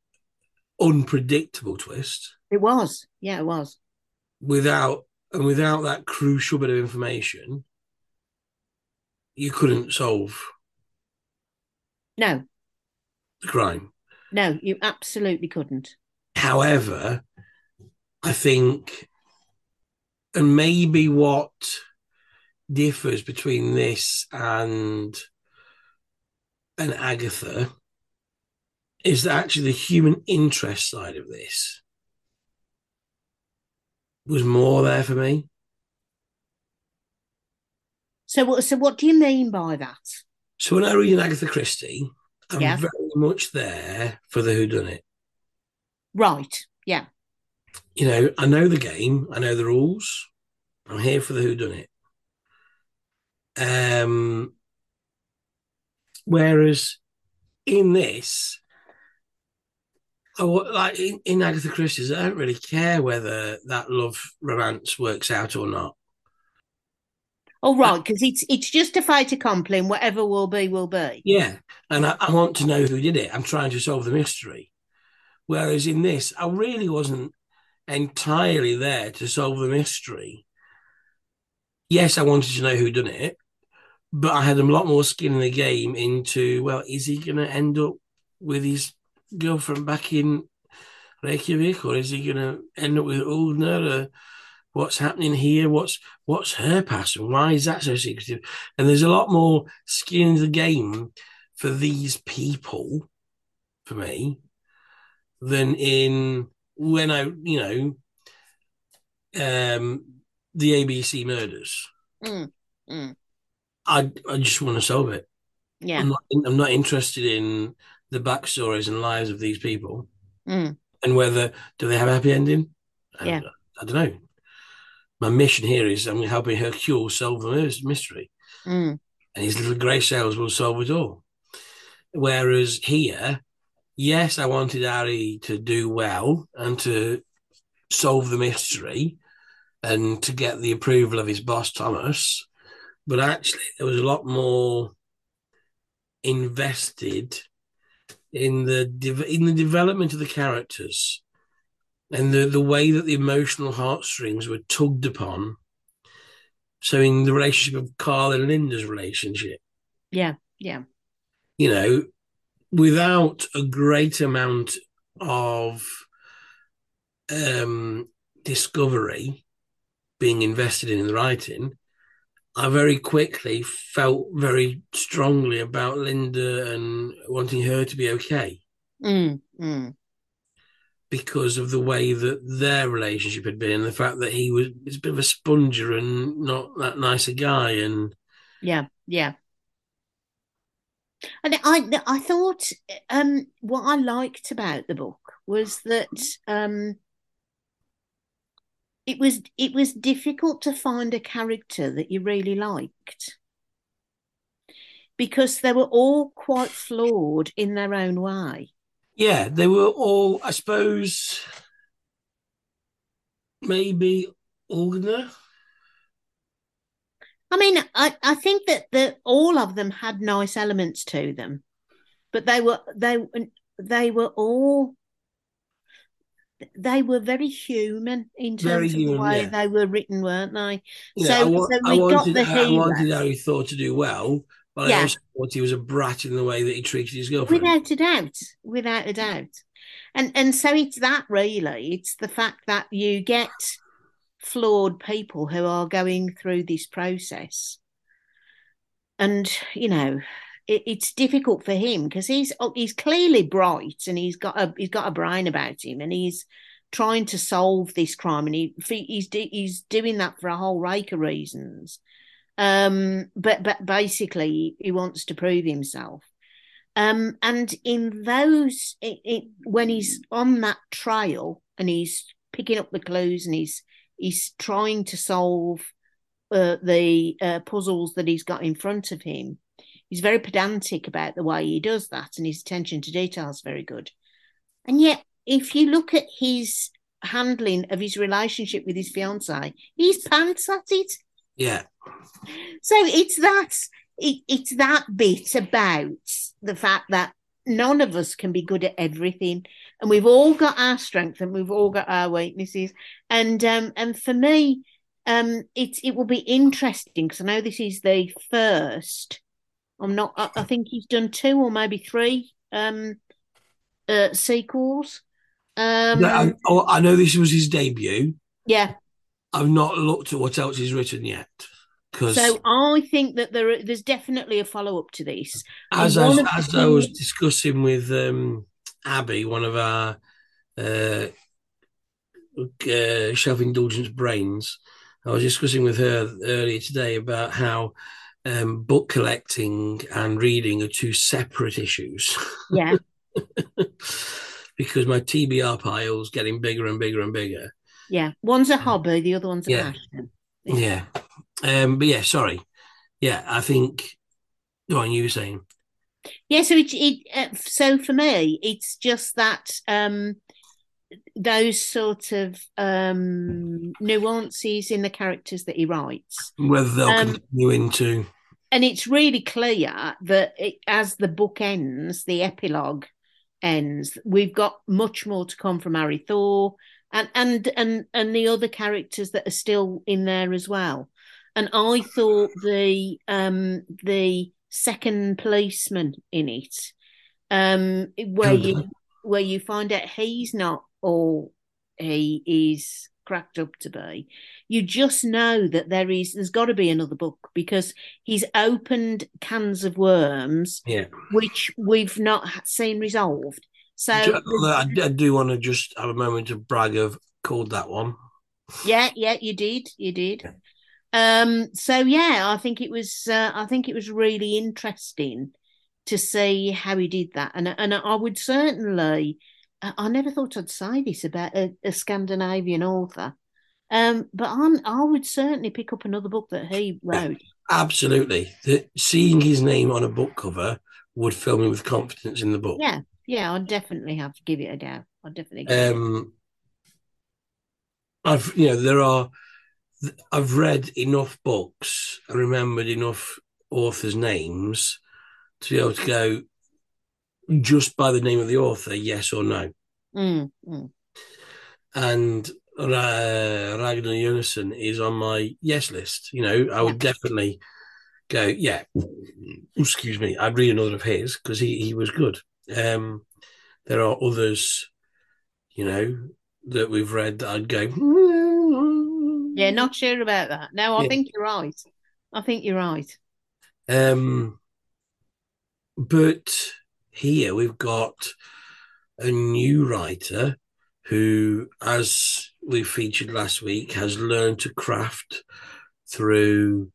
unpredictable 0.80 1.76
twist. 1.76 2.34
It 2.50 2.60
was. 2.60 3.06
Yeah, 3.20 3.38
it 3.38 3.46
was. 3.46 3.78
Without 4.40 5.04
and 5.32 5.44
without 5.44 5.82
that 5.82 6.06
crucial 6.06 6.58
bit 6.58 6.70
of 6.70 6.76
information, 6.76 7.64
you 9.34 9.50
couldn't 9.50 9.92
solve. 9.92 10.42
No. 12.18 12.44
The 13.42 13.48
crime. 13.48 13.92
No, 14.32 14.58
you 14.62 14.76
absolutely 14.82 15.48
couldn't. 15.48 15.96
However, 16.34 17.22
I 18.22 18.32
think, 18.32 19.08
and 20.34 20.56
maybe 20.56 21.08
what 21.08 21.52
differs 22.70 23.22
between 23.22 23.74
this 23.74 24.26
and 24.32 25.16
an 26.78 26.92
Agatha 26.92 27.70
is 29.04 29.22
that 29.22 29.44
actually 29.44 29.66
the 29.66 29.70
human 29.72 30.22
interest 30.26 30.90
side 30.90 31.16
of 31.16 31.28
this 31.28 31.82
was 34.26 34.42
more 34.42 34.82
there 34.82 35.04
for 35.04 35.14
me. 35.14 35.48
So 38.26 38.44
what? 38.44 38.64
So 38.64 38.76
what 38.76 38.98
do 38.98 39.06
you 39.06 39.18
mean 39.18 39.50
by 39.50 39.76
that? 39.76 39.96
So 40.58 40.76
when 40.76 40.84
I 40.84 40.92
read 40.94 41.12
an 41.12 41.20
Agatha 41.20 41.46
Christie, 41.46 42.10
I'm 42.50 42.60
yeah. 42.60 42.76
very 42.76 42.90
much 43.14 43.52
there 43.52 44.20
for 44.28 44.42
the 44.42 44.52
who 44.52 44.66
done 44.66 44.88
it. 44.88 45.04
Right. 46.14 46.64
Yeah. 46.84 47.06
You 47.94 48.08
know, 48.08 48.30
I 48.38 48.46
know 48.46 48.68
the 48.68 48.78
game. 48.78 49.28
I 49.32 49.38
know 49.38 49.54
the 49.54 49.64
rules. 49.64 50.28
I'm 50.88 50.98
here 50.98 51.20
for 51.20 51.32
the 51.32 51.40
whodunit. 51.40 51.86
Um, 53.56 54.54
whereas 56.24 56.98
in 57.64 57.92
this, 57.92 58.60
I, 60.38 60.42
like 60.42 60.98
in, 60.98 61.20
in 61.24 61.42
Agatha 61.42 61.68
Christie's, 61.68 62.12
I 62.12 62.22
don't 62.22 62.36
really 62.36 62.54
care 62.54 63.02
whether 63.02 63.58
that 63.66 63.90
love 63.90 64.22
romance 64.42 64.98
works 64.98 65.30
out 65.30 65.56
or 65.56 65.66
not. 65.66 65.96
Oh 67.62 67.76
right, 67.76 67.96
because 68.02 68.22
it's 68.22 68.44
it's 68.48 68.70
just 68.70 68.96
a 68.96 69.02
fait 69.02 69.32
accompli. 69.32 69.80
Whatever 69.80 70.24
will 70.24 70.46
be, 70.46 70.68
will 70.68 70.86
be. 70.86 71.22
Yeah, 71.24 71.56
and 71.90 72.06
I, 72.06 72.16
I, 72.20 72.30
want 72.30 72.54
to 72.56 72.66
know 72.66 72.82
who 72.84 73.00
did 73.00 73.16
it. 73.16 73.34
I'm 73.34 73.42
trying 73.42 73.70
to 73.70 73.80
solve 73.80 74.04
the 74.04 74.12
mystery. 74.12 74.70
Whereas 75.46 75.86
in 75.86 76.02
this, 76.02 76.32
I 76.38 76.48
really 76.48 76.88
wasn't 76.88 77.32
entirely 77.88 78.76
there 78.76 79.10
to 79.12 79.26
solve 79.26 79.58
the 79.58 79.68
mystery. 79.68 80.44
Yes, 81.88 82.18
I 82.18 82.22
wanted 82.22 82.52
to 82.56 82.62
know 82.62 82.76
who 82.76 82.90
done 82.90 83.06
it, 83.06 83.36
but 84.18 84.32
I 84.32 84.42
had 84.42 84.58
a 84.58 84.62
lot 84.62 84.86
more 84.86 85.04
skin 85.04 85.34
in 85.34 85.40
the 85.40 85.50
game 85.50 85.94
into 85.94 86.62
well, 86.64 86.82
is 86.88 87.04
he 87.04 87.18
going 87.18 87.36
to 87.36 87.46
end 87.46 87.78
up 87.78 87.96
with 88.40 88.64
his 88.64 88.94
girlfriend 89.36 89.84
back 89.84 90.10
in 90.10 90.48
Reykjavik, 91.22 91.84
or 91.84 91.96
is 91.96 92.10
he 92.10 92.24
going 92.24 92.36
to 92.36 92.62
end 92.78 92.98
up 92.98 93.04
with 93.04 93.20
Ullner? 93.20 94.08
what's 94.72 94.98
happening 94.98 95.34
here? 95.34 95.68
What's 95.68 95.98
what's 96.24 96.54
her 96.54 96.82
past, 96.82 97.16
and 97.16 97.28
why 97.28 97.52
is 97.52 97.66
that 97.66 97.82
so 97.82 97.94
secretive? 97.94 98.40
And 98.78 98.88
there's 98.88 99.02
a 99.02 99.08
lot 99.10 99.30
more 99.30 99.66
skin 99.84 100.28
in 100.28 100.34
the 100.36 100.48
game 100.48 101.12
for 101.54 101.68
these 101.68 102.16
people, 102.16 103.10
for 103.84 103.96
me, 103.96 104.38
than 105.42 105.74
in 105.74 106.48
when 106.76 107.10
I, 107.10 107.30
you 107.42 107.96
know, 109.34 109.76
um, 109.76 110.04
the 110.54 110.72
ABC 110.72 111.26
murders. 111.26 111.86
Mm, 112.24 112.50
mm. 112.90 113.16
I 113.86 114.10
I 114.28 114.38
just 114.38 114.62
want 114.62 114.76
to 114.76 114.82
solve 114.82 115.10
it. 115.10 115.28
Yeah, 115.80 116.00
I'm 116.00 116.08
not, 116.08 116.22
I'm 116.46 116.56
not 116.56 116.70
interested 116.70 117.24
in 117.24 117.74
the 118.10 118.20
backstories 118.20 118.88
and 118.88 119.02
lives 119.02 119.30
of 119.30 119.38
these 119.38 119.58
people, 119.58 120.08
mm. 120.48 120.76
and 121.02 121.16
whether 121.16 121.52
do 121.78 121.88
they 121.88 121.98
have 121.98 122.08
a 122.08 122.14
happy 122.14 122.32
ending. 122.32 122.70
Yeah, 123.22 123.40
I, 123.78 123.82
I 123.82 123.84
don't 123.84 123.94
know. 123.94 124.18
My 125.20 125.30
mission 125.30 125.66
here 125.66 125.86
is 125.86 126.06
I'm 126.06 126.22
helping 126.22 126.56
Hercule 126.56 127.10
solve 127.10 127.42
the 127.42 127.80
mystery, 127.84 128.30
mm. 128.66 128.98
and 129.34 129.44
his 129.44 129.58
little 129.58 129.78
grey 129.78 130.00
cells 130.00 130.36
will 130.36 130.50
solve 130.50 130.80
it 130.82 130.90
all. 130.90 131.22
Whereas 132.12 132.78
here, 132.82 133.40
yes, 133.96 134.38
I 134.38 134.46
wanted 134.46 134.84
Ari 134.84 135.40
to 135.42 135.58
do 135.58 135.88
well 135.88 136.48
and 136.54 136.78
to 136.80 137.22
solve 137.90 138.30
the 138.30 138.38
mystery 138.38 139.18
and 139.82 140.22
to 140.22 140.32
get 140.32 140.60
the 140.60 140.72
approval 140.72 141.18
of 141.18 141.26
his 141.26 141.40
boss 141.40 141.72
Thomas 141.72 142.46
but 143.06 143.20
actually 143.20 143.62
there 143.78 143.86
was 143.86 143.98
a 143.98 144.04
lot 144.04 144.26
more 144.26 144.92
invested 146.22 147.40
in 148.32 148.64
the 148.64 148.82
in 149.28 149.46
the 149.46 149.52
development 149.52 150.12
of 150.12 150.18
the 150.18 150.26
characters 150.26 151.22
and 152.10 152.32
the 152.32 152.46
the 152.46 152.60
way 152.60 152.90
that 152.90 153.06
the 153.06 153.14
emotional 153.14 153.72
heartstrings 153.72 154.48
were 154.48 154.58
tugged 154.68 155.06
upon. 155.06 155.56
So 156.80 157.00
in 157.00 157.24
the 157.24 157.32
relationship 157.32 157.82
of 157.82 157.96
Carl 157.96 158.32
and 158.32 158.46
Linda's 158.46 158.84
relationship, 158.84 159.60
yeah, 160.10 160.34
yeah, 160.58 160.82
you 161.58 161.70
know, 161.70 162.04
without 162.70 163.46
a 163.54 163.62
great 163.62 164.20
amount 164.20 164.76
of 165.20 165.82
um, 167.32 168.08
discovery 168.44 169.44
being 170.18 170.42
invested 170.42 170.90
in 170.90 171.06
the 171.06 171.14
writing, 171.14 171.72
I 172.56 172.70
very 172.70 172.98
quickly 172.98 173.62
felt 173.62 174.28
very 174.32 174.82
strongly 174.94 175.60
about 175.60 175.98
Linda 175.98 176.72
and 176.72 177.12
wanting 177.28 177.62
her 177.62 177.84
to 177.84 177.96
be 177.96 178.10
okay. 178.12 178.60
Mm, 179.04 179.40
mm. 179.60 179.94
Because 181.10 181.58
of 181.58 181.70
the 181.70 181.80
way 181.80 182.14
that 182.14 182.40
their 182.42 182.88
relationship 182.88 183.44
had 183.44 183.58
been, 183.58 183.72
and 183.72 183.84
the 183.84 183.92
fact 183.92 184.20
that 184.20 184.32
he 184.32 184.50
was 184.50 184.68
a 184.96 185.00
bit 185.00 185.12
of 185.12 185.18
a 185.18 185.22
sponger 185.22 185.96
and 185.96 186.40
not 186.40 186.78
that 186.78 186.98
nice 186.98 187.28
a 187.28 187.34
guy, 187.34 187.72
and 187.72 188.14
yeah, 188.62 188.86
yeah. 189.06 189.34
And 191.44 191.58
I, 191.62 192.02
I 192.06 192.18
thought 192.18 192.70
um, 193.10 193.46
what 193.60 193.82
I 193.82 193.96
liked 193.96 194.50
about 194.50 194.86
the 194.86 194.94
book 194.94 195.20
was 195.46 195.80
that 195.84 196.08
um, 196.46 196.96
it 199.06 199.18
was 199.18 199.42
it 199.56 199.72
was 199.72 199.92
difficult 199.92 200.60
to 200.62 200.72
find 200.72 201.14
a 201.14 201.20
character 201.20 201.90
that 201.90 202.10
you 202.10 202.20
really 202.20 202.56
liked 202.56 203.38
because 205.16 205.60
they 205.60 205.72
were 205.72 205.84
all 205.84 206.30
quite 206.30 206.70
flawed 206.70 207.50
in 207.56 207.74
their 207.74 207.94
own 207.94 208.20
way. 208.20 208.70
Yeah, 209.14 209.48
they 209.48 209.66
were 209.66 209.86
all, 209.86 210.40
I 210.44 210.50
suppose, 210.50 211.40
maybe 213.62 214.28
Ogner. 214.70 215.30
I 217.50 217.56
mean, 217.56 217.78
I, 217.94 218.14
I 218.22 218.34
think 218.34 218.66
that 218.66 218.86
the, 218.92 219.16
all 219.24 219.58
of 219.58 219.74
them 219.74 219.90
had 219.90 220.20
nice 220.20 220.56
elements 220.56 221.04
to 221.06 221.32
them, 221.32 221.62
but 222.32 222.44
they 222.44 222.60
were 222.60 222.80
they 222.94 223.18
they 223.78 224.10
were 224.10 224.32
all 224.36 224.94
they 226.76 227.02
were 227.02 227.20
very 227.20 227.48
human 227.48 228.30
in 228.36 228.56
terms 228.56 228.94
of 228.94 228.98
the 228.98 229.16
way 229.16 229.42
yeah. 229.42 229.48
they 229.48 229.66
were 229.66 229.86
written, 229.86 230.22
weren't 230.22 230.54
they? 230.54 230.82
Yeah, 231.14 231.26
so, 231.26 231.34
I, 231.34 231.40
so 231.42 231.80
we 231.90 232.00
wanted, 232.00 232.34
got 232.34 232.46
the. 232.46 232.60
I 232.60 232.70
wanted 232.70 233.12
Ari 233.12 233.34
Thor 233.36 233.64
to 233.64 233.76
do 233.76 233.94
well, 233.94 234.44
but 234.74 234.88
yeah. 234.88 234.98
I 234.98 235.02
also 235.02 235.18
thought 235.36 235.52
he 235.52 235.60
was 235.60 235.72
a 235.72 235.78
brat 235.78 236.24
in 236.24 236.34
the 236.34 236.44
way 236.44 236.62
that 236.62 236.74
he 236.74 236.82
treated 236.82 237.14
his 237.14 237.28
girlfriend. 237.28 237.62
Without 237.62 237.90
a 237.90 237.96
doubt, 237.96 238.38
without 238.62 239.06
a 239.06 239.12
doubt. 239.12 239.54
And 240.14 240.32
and 240.34 240.54
so 240.54 240.74
it's 240.74 241.00
that 241.00 241.26
really. 241.28 241.92
It's 241.92 242.16
the 242.16 242.28
fact 242.28 242.62
that 242.66 242.86
you 242.90 243.20
get 243.20 243.50
flawed 244.38 245.00
people 245.00 245.46
who 245.46 245.66
are 245.66 245.86
going 245.86 246.34
through 246.40 246.62
this 246.64 246.86
process, 246.86 247.78
and 249.18 249.50
you 249.74 249.88
know 249.88 250.20
it, 250.66 250.82
it's 250.86 251.12
difficult 251.12 251.64
for 251.64 251.74
him 251.74 252.04
because 252.04 252.26
he's 252.26 252.52
oh, 252.60 252.72
he's 252.74 252.92
clearly 252.92 253.42
bright 253.42 254.04
and 254.06 254.18
he's 254.18 254.36
got 254.36 254.60
a 254.60 254.74
he's 254.76 254.88
got 254.88 255.08
a 255.08 255.12
brain 255.12 255.46
about 255.46 255.84
him 255.84 256.00
and 256.00 256.12
he's 256.12 256.46
trying 256.92 257.26
to 257.26 257.38
solve 257.38 257.92
this 257.94 258.14
crime 258.14 258.46
and 258.46 258.54
he 258.54 258.74
he's 258.86 259.28
he's 259.32 259.82
doing 259.82 260.18
that 260.18 260.40
for 260.40 260.48
a 260.48 260.56
whole 260.56 260.80
rake 260.80 261.12
of 261.12 261.20
reasons. 261.20 261.98
Um, 262.58 263.30
but 263.36 263.62
but 263.62 263.84
basically 263.84 264.76
he 264.78 264.92
wants 264.92 265.26
to 265.26 265.34
prove 265.34 265.64
himself. 265.64 266.22
Um, 266.96 267.36
and 267.42 267.72
in 267.84 268.22
those, 268.22 268.96
it, 269.02 269.18
it, 269.22 269.44
when 269.64 269.90
he's 269.90 270.22
on 270.30 270.62
that 270.62 270.78
trail 270.90 271.60
and 271.76 271.90
he's 271.90 272.24
picking 272.54 272.78
up 272.78 272.90
the 272.90 273.00
clues 273.00 273.44
and 273.44 273.54
he's 273.54 273.82
he's 274.16 274.52
trying 274.58 275.04
to 275.04 275.16
solve 275.18 275.80
uh, 276.50 276.76
the 276.82 277.36
uh, 277.42 277.60
puzzles 277.60 278.14
that 278.14 278.26
he's 278.26 278.44
got 278.44 278.62
in 278.62 278.74
front 278.74 279.12
of 279.12 279.20
him, 279.20 279.58
He's 280.08 280.20
very 280.20 280.38
pedantic 280.38 281.08
about 281.08 281.34
the 281.34 281.42
way 281.42 281.64
he 281.64 281.80
does 281.80 282.08
that, 282.08 282.36
and 282.36 282.46
his 282.46 282.60
attention 282.60 283.00
to 283.02 283.12
detail 283.12 283.50
is 283.50 283.62
very 283.62 283.82
good. 283.82 284.10
And 284.84 285.00
yet, 285.00 285.22
if 285.46 285.74
you 285.74 285.90
look 285.90 286.14
at 286.14 286.24
his 286.38 286.90
handling 287.22 287.86
of 287.90 288.00
his 288.00 288.16
relationship 288.16 288.84
with 288.86 288.96
his 288.96 289.10
fiancee, 289.10 289.74
he's 289.94 290.26
pants 290.26 290.68
at 290.68 290.84
it. 290.90 291.12
Yeah. 291.56 291.82
So 292.82 292.94
it's 292.98 293.40
that 293.40 293.70
it, 294.18 294.42
it's 294.48 294.76
that 294.76 295.04
bit 295.14 295.54
about 295.54 296.10
the 296.62 296.76
fact 296.76 297.06
that 297.10 297.32
none 297.66 298.00
of 298.00 298.14
us 298.14 298.34
can 298.34 298.52
be 298.52 298.62
good 298.62 298.84
at 298.84 298.94
everything, 298.96 299.64
and 300.00 300.08
we've 300.08 300.26
all 300.26 300.54
got 300.54 300.78
our 300.78 300.98
strengths 300.98 301.40
and 301.40 301.52
we've 301.52 301.70
all 301.70 301.90
got 301.90 302.08
our 302.08 302.30
weaknesses. 302.30 302.92
And 303.28 303.64
um, 303.64 303.92
and 303.96 304.18
for 304.18 304.34
me, 304.34 304.84
um, 305.26 305.64
it 305.74 305.98
it 306.04 306.14
will 306.14 306.26
be 306.26 306.38
interesting 306.38 307.26
because 307.26 307.40
I 307.40 307.44
know 307.44 307.60
this 307.60 307.80
is 307.80 308.00
the 308.00 308.32
first 308.50 309.40
I'm 310.00 310.14
not. 310.14 310.34
I, 310.36 310.50
I 310.56 310.62
think 310.64 310.88
he's 310.88 311.06
done 311.06 311.30
two 311.30 311.58
or 311.58 311.70
maybe 311.70 311.98
three 311.98 312.52
um, 312.72 313.16
uh, 314.08 314.32
sequels. 314.32 315.22
Um, 315.76 316.24
I, 316.24 316.54
oh, 316.66 316.86
I 316.86 317.00
know 317.00 317.16
this 317.16 317.36
was 317.36 317.50
his 317.50 317.68
debut. 317.68 318.34
Yeah, 318.66 318.94
I've 319.52 319.68
not 319.68 319.96
looked 319.96 320.32
at 320.32 320.38
what 320.38 320.58
else 320.58 320.76
he's 320.76 320.92
written 320.92 321.24
yet. 321.24 321.48
Cause 322.12 322.34
So 322.34 322.60
I 322.64 323.02
think 323.10 323.36
that 323.36 323.52
there 323.52 323.82
there's 323.82 324.02
definitely 324.02 324.58
a 324.58 324.64
follow 324.64 324.98
up 324.98 325.10
to 325.12 325.24
this. 325.24 325.62
As 325.92 326.16
I, 326.16 326.28
as 326.56 326.74
I 326.74 326.86
was 326.86 327.08
discussing 327.08 327.82
with 327.82 328.10
um, 328.10 328.66
Abby, 329.04 329.44
one 329.44 329.64
of 329.64 329.76
our 329.76 330.18
uh, 330.78 331.26
uh, 332.58 333.34
Shelf 333.34 333.60
Indulgence 333.60 334.08
brains, 334.08 334.78
I 335.26 335.30
was 335.30 335.42
discussing 335.42 335.84
with 335.84 335.98
her 335.98 336.34
earlier 336.44 336.80
today 336.80 337.16
about 337.16 337.52
how 337.52 337.92
um, 338.46 338.84
book 338.84 339.08
collecting 339.08 340.02
and 340.14 340.40
reading 340.40 340.82
are 340.82 340.88
two 340.88 341.12
separate 341.12 341.78
issues. 341.78 342.38
Yeah. 342.70 342.96
because 344.76 345.06
my 345.06 345.20
TBR 345.20 345.80
pile's 345.80 346.30
getting 346.30 346.60
bigger 346.60 346.86
and 346.86 347.00
bigger 347.00 347.20
and 347.20 347.32
bigger. 347.32 347.74
Yeah. 348.08 348.32
One's 348.42 348.70
a 348.70 348.76
hobby, 348.76 349.20
the 349.20 349.34
other 349.34 349.48
one's 349.48 349.66
a 349.66 349.70
yeah. 349.72 349.92
passion. 349.92 350.30
Yeah. 350.64 351.04
Um, 351.62 351.98
but 351.98 352.06
yeah, 352.06 352.22
sorry. 352.22 352.60
Yeah, 353.20 353.44
I 353.46 353.60
think. 353.60 354.16
Go 354.88 354.98
on, 354.98 355.10
you 355.10 355.24
were 355.24 355.28
saying. 355.28 355.62
Yeah, 356.48 356.62
so 356.62 356.76
it, 356.76 356.92
it 356.92 357.26
uh, 357.34 357.54
so 357.54 357.98
for 357.98 358.12
me, 358.12 358.58
it's 358.62 358.96
just 358.96 359.36
that 359.36 359.70
um, 359.88 360.36
those 361.34 361.84
sort 361.84 362.30
of 362.32 362.60
um, 362.76 363.92
nuances 364.00 364.90
in 364.90 365.02
the 365.02 365.10
characters 365.10 365.64
that 365.64 365.76
he 365.76 365.86
writes. 365.86 366.52
Whether 366.56 366.90
they'll 366.90 367.08
um, 367.08 367.34
continue 367.34 367.70
into 367.70 368.26
and 368.70 368.84
it's 368.84 369.06
really 369.06 369.40
clear 369.42 370.14
that 370.22 370.54
it, 370.58 370.76
as 370.86 371.16
the 371.16 371.28
book 371.28 371.60
ends, 371.60 372.24
the 372.24 372.42
epilogue 372.42 373.04
ends, 373.62 374.18
we've 374.24 374.54
got 374.54 374.78
much 374.86 375.26
more 375.26 375.46
to 375.46 375.56
come 375.56 375.78
from 375.78 375.96
Ari 375.96 376.24
Thor 376.26 376.74
and 377.12 377.28
and 377.34 377.68
and 377.76 378.04
and 378.12 378.34
the 378.34 378.48
other 378.48 378.68
characters 378.68 379.30
that 379.30 379.46
are 379.46 379.52
still 379.52 380.02
in 380.06 380.24
there 380.24 380.52
as 380.52 380.68
well. 380.68 381.08
And 381.54 381.70
I 381.72 382.02
thought 382.14 382.50
the 382.62 383.18
um 383.28 383.82
the 384.02 384.52
second 384.68 385.38
policeman 385.38 386.14
in 386.32 386.48
it, 386.48 386.76
um, 387.50 388.12
where 388.18 388.52
you 388.54 388.88
where 389.22 389.40
you 389.40 389.60
find 389.60 389.92
out 389.92 390.08
he's 390.08 390.52
not 390.52 390.82
all 391.00 391.52
he 391.98 392.42
is 392.46 393.08
cracked 393.26 393.58
up 393.58 393.76
to 393.80 393.90
be. 393.90 394.28
You 394.68 394.82
just 394.82 395.24
know 395.24 395.68
that 395.68 395.90
there 395.90 396.10
is 396.10 396.32
there's 396.32 396.50
got 396.50 396.66
to 396.66 396.74
be 396.74 396.88
another 396.88 397.14
book 397.14 397.50
because 397.52 397.92
he's 398.22 398.44
opened 398.54 399.24
cans 399.40 399.84
of 399.84 399.98
worms 399.98 400.80
yeah. 400.86 401.06
which 401.32 401.72
we've 401.76 402.18
not 402.18 402.48
seen 402.66 402.98
resolved. 402.98 403.66
So 403.96 404.12
I, 404.14 404.86
I 405.02 405.08
do 405.08 405.34
want 405.34 405.50
to 405.50 405.58
just 405.58 405.94
have 405.98 406.08
a 406.08 406.14
moment 406.14 406.50
of 406.50 406.66
brag 406.66 406.96
of 406.96 407.18
called 407.42 407.70
that 407.70 407.88
one. 407.88 408.14
Yeah 408.84 409.10
yeah 409.14 409.36
you 409.40 409.54
did 409.54 409.88
you 409.96 410.12
did. 410.12 410.42
Yeah. 411.12 411.40
um 411.40 411.68
so 411.74 411.98
yeah 411.98 412.42
i 412.52 412.56
think 412.56 412.80
it 412.80 412.90
was 412.90 413.28
uh, 413.30 413.52
i 413.54 413.64
think 413.66 413.88
it 413.88 413.94
was 413.94 414.10
really 414.10 414.56
interesting 414.56 415.52
to 416.06 416.18
see 416.18 416.70
how 416.70 416.96
he 416.96 417.08
did 417.08 417.28
that. 417.34 417.52
And 417.54 417.68
and 417.68 417.94
i 417.94 418.14
would 418.14 418.38
certainly 418.38 419.38
I 419.82 420.08
never 420.08 420.30
thought 420.30 420.56
I'd 420.56 420.70
say 420.70 421.02
this 421.02 421.24
about 421.24 421.56
a, 421.56 421.74
a 421.84 421.92
Scandinavian 421.92 422.82
author, 422.82 423.34
um, 423.90 424.28
but 424.32 424.48
I'm, 424.48 424.80
I 424.84 425.04
would 425.04 425.26
certainly 425.26 425.70
pick 425.70 425.92
up 425.92 426.04
another 426.04 426.28
book 426.28 426.48
that 426.50 426.66
he 426.66 426.98
wrote. 427.04 427.36
Absolutely. 427.70 428.52
The, 428.64 428.88
seeing 428.96 429.40
his 429.40 429.62
name 429.62 429.90
on 429.90 430.04
a 430.04 430.08
book 430.08 430.36
cover 430.36 430.78
would 431.14 431.34
fill 431.34 431.58
me 431.58 431.68
with 431.68 431.84
confidence 431.84 432.42
in 432.42 432.52
the 432.52 432.58
book. 432.58 432.78
Yeah, 432.80 433.00
yeah, 433.26 433.52
I'd 433.52 433.66
definitely 433.66 434.16
have 434.16 434.34
to 434.34 434.42
give 434.44 434.60
it 434.60 434.72
a 434.72 434.76
go. 434.76 435.04
I'd 435.24 435.34
definitely. 435.34 435.74
Um, 435.74 436.32
I've 438.24 438.52
you 438.56 438.68
know 438.68 438.76
there 438.76 439.02
are, 439.02 439.30
I've 440.32 440.56
read 440.56 440.90
enough 440.96 441.38
books 441.44 442.20
and 442.28 442.38
remembered 442.38 442.88
enough 442.88 443.38
authors' 443.70 444.16
names 444.16 444.98
to 445.62 445.74
be 445.74 445.80
able 445.80 445.92
to 445.94 446.06
go 446.06 446.42
just 447.60 447.96
by 447.96 448.12
the 448.12 448.20
name 448.20 448.40
of 448.40 448.48
the 448.48 448.56
author, 448.58 448.94
yes 448.94 449.32
or 449.32 449.42
no. 449.44 449.72
Mm, 450.14 450.50
mm. 450.66 450.90
And 451.94 452.48
uh, 452.78 453.76
Ragnar 453.78 454.12
Jonasson 454.12 454.76
is 454.78 455.00
on 455.00 455.14
my 455.14 455.56
yes 455.62 455.90
list. 455.90 456.30
You 456.32 456.42
know, 456.42 456.68
I 456.72 456.82
would 456.82 456.98
definitely 456.98 457.58
go, 458.28 458.46
yeah, 458.46 458.84
excuse 459.76 460.18
me, 460.18 460.36
I'd 460.36 460.58
read 460.58 460.70
another 460.70 460.94
of 460.94 461.02
his 461.02 461.38
because 461.42 461.60
he, 461.60 461.80
he 461.84 461.94
was 461.94 462.10
good. 462.10 462.38
Um, 462.76 463.24
there 463.86 464.02
are 464.02 464.16
others, 464.22 464.90
you 465.74 465.84
know, 465.84 466.28
that 466.68 466.90
we've 466.90 467.12
read 467.12 467.40
that 467.40 467.48
I'd 467.48 467.68
go. 467.68 467.86
Yeah, 469.54 469.70
not 469.70 469.94
sure 469.94 470.20
about 470.20 470.50
that. 470.50 470.70
No, 470.74 470.96
I 470.96 471.02
Yeah. 471.02 471.08
think 471.08 471.28
you're 471.32 471.42
right. 471.42 471.74
I 472.32 472.42
think 472.42 472.64
you're 472.64 472.76
right. 472.76 473.10
Um, 473.88 474.58
but 475.96 476.72
here 477.16 477.54
we've 477.54 477.78
got 477.78 478.28
a 479.18 479.30
new 479.30 479.88
writer 479.88 480.56
who, 481.06 481.68
as 481.80 482.50
we 482.66 482.82
featured 482.82 483.30
last 483.30 483.62
week, 483.62 483.92
has 483.92 484.18
learned 484.18 484.58
to 484.60 484.74
craft 484.74 485.42
through 486.10 486.92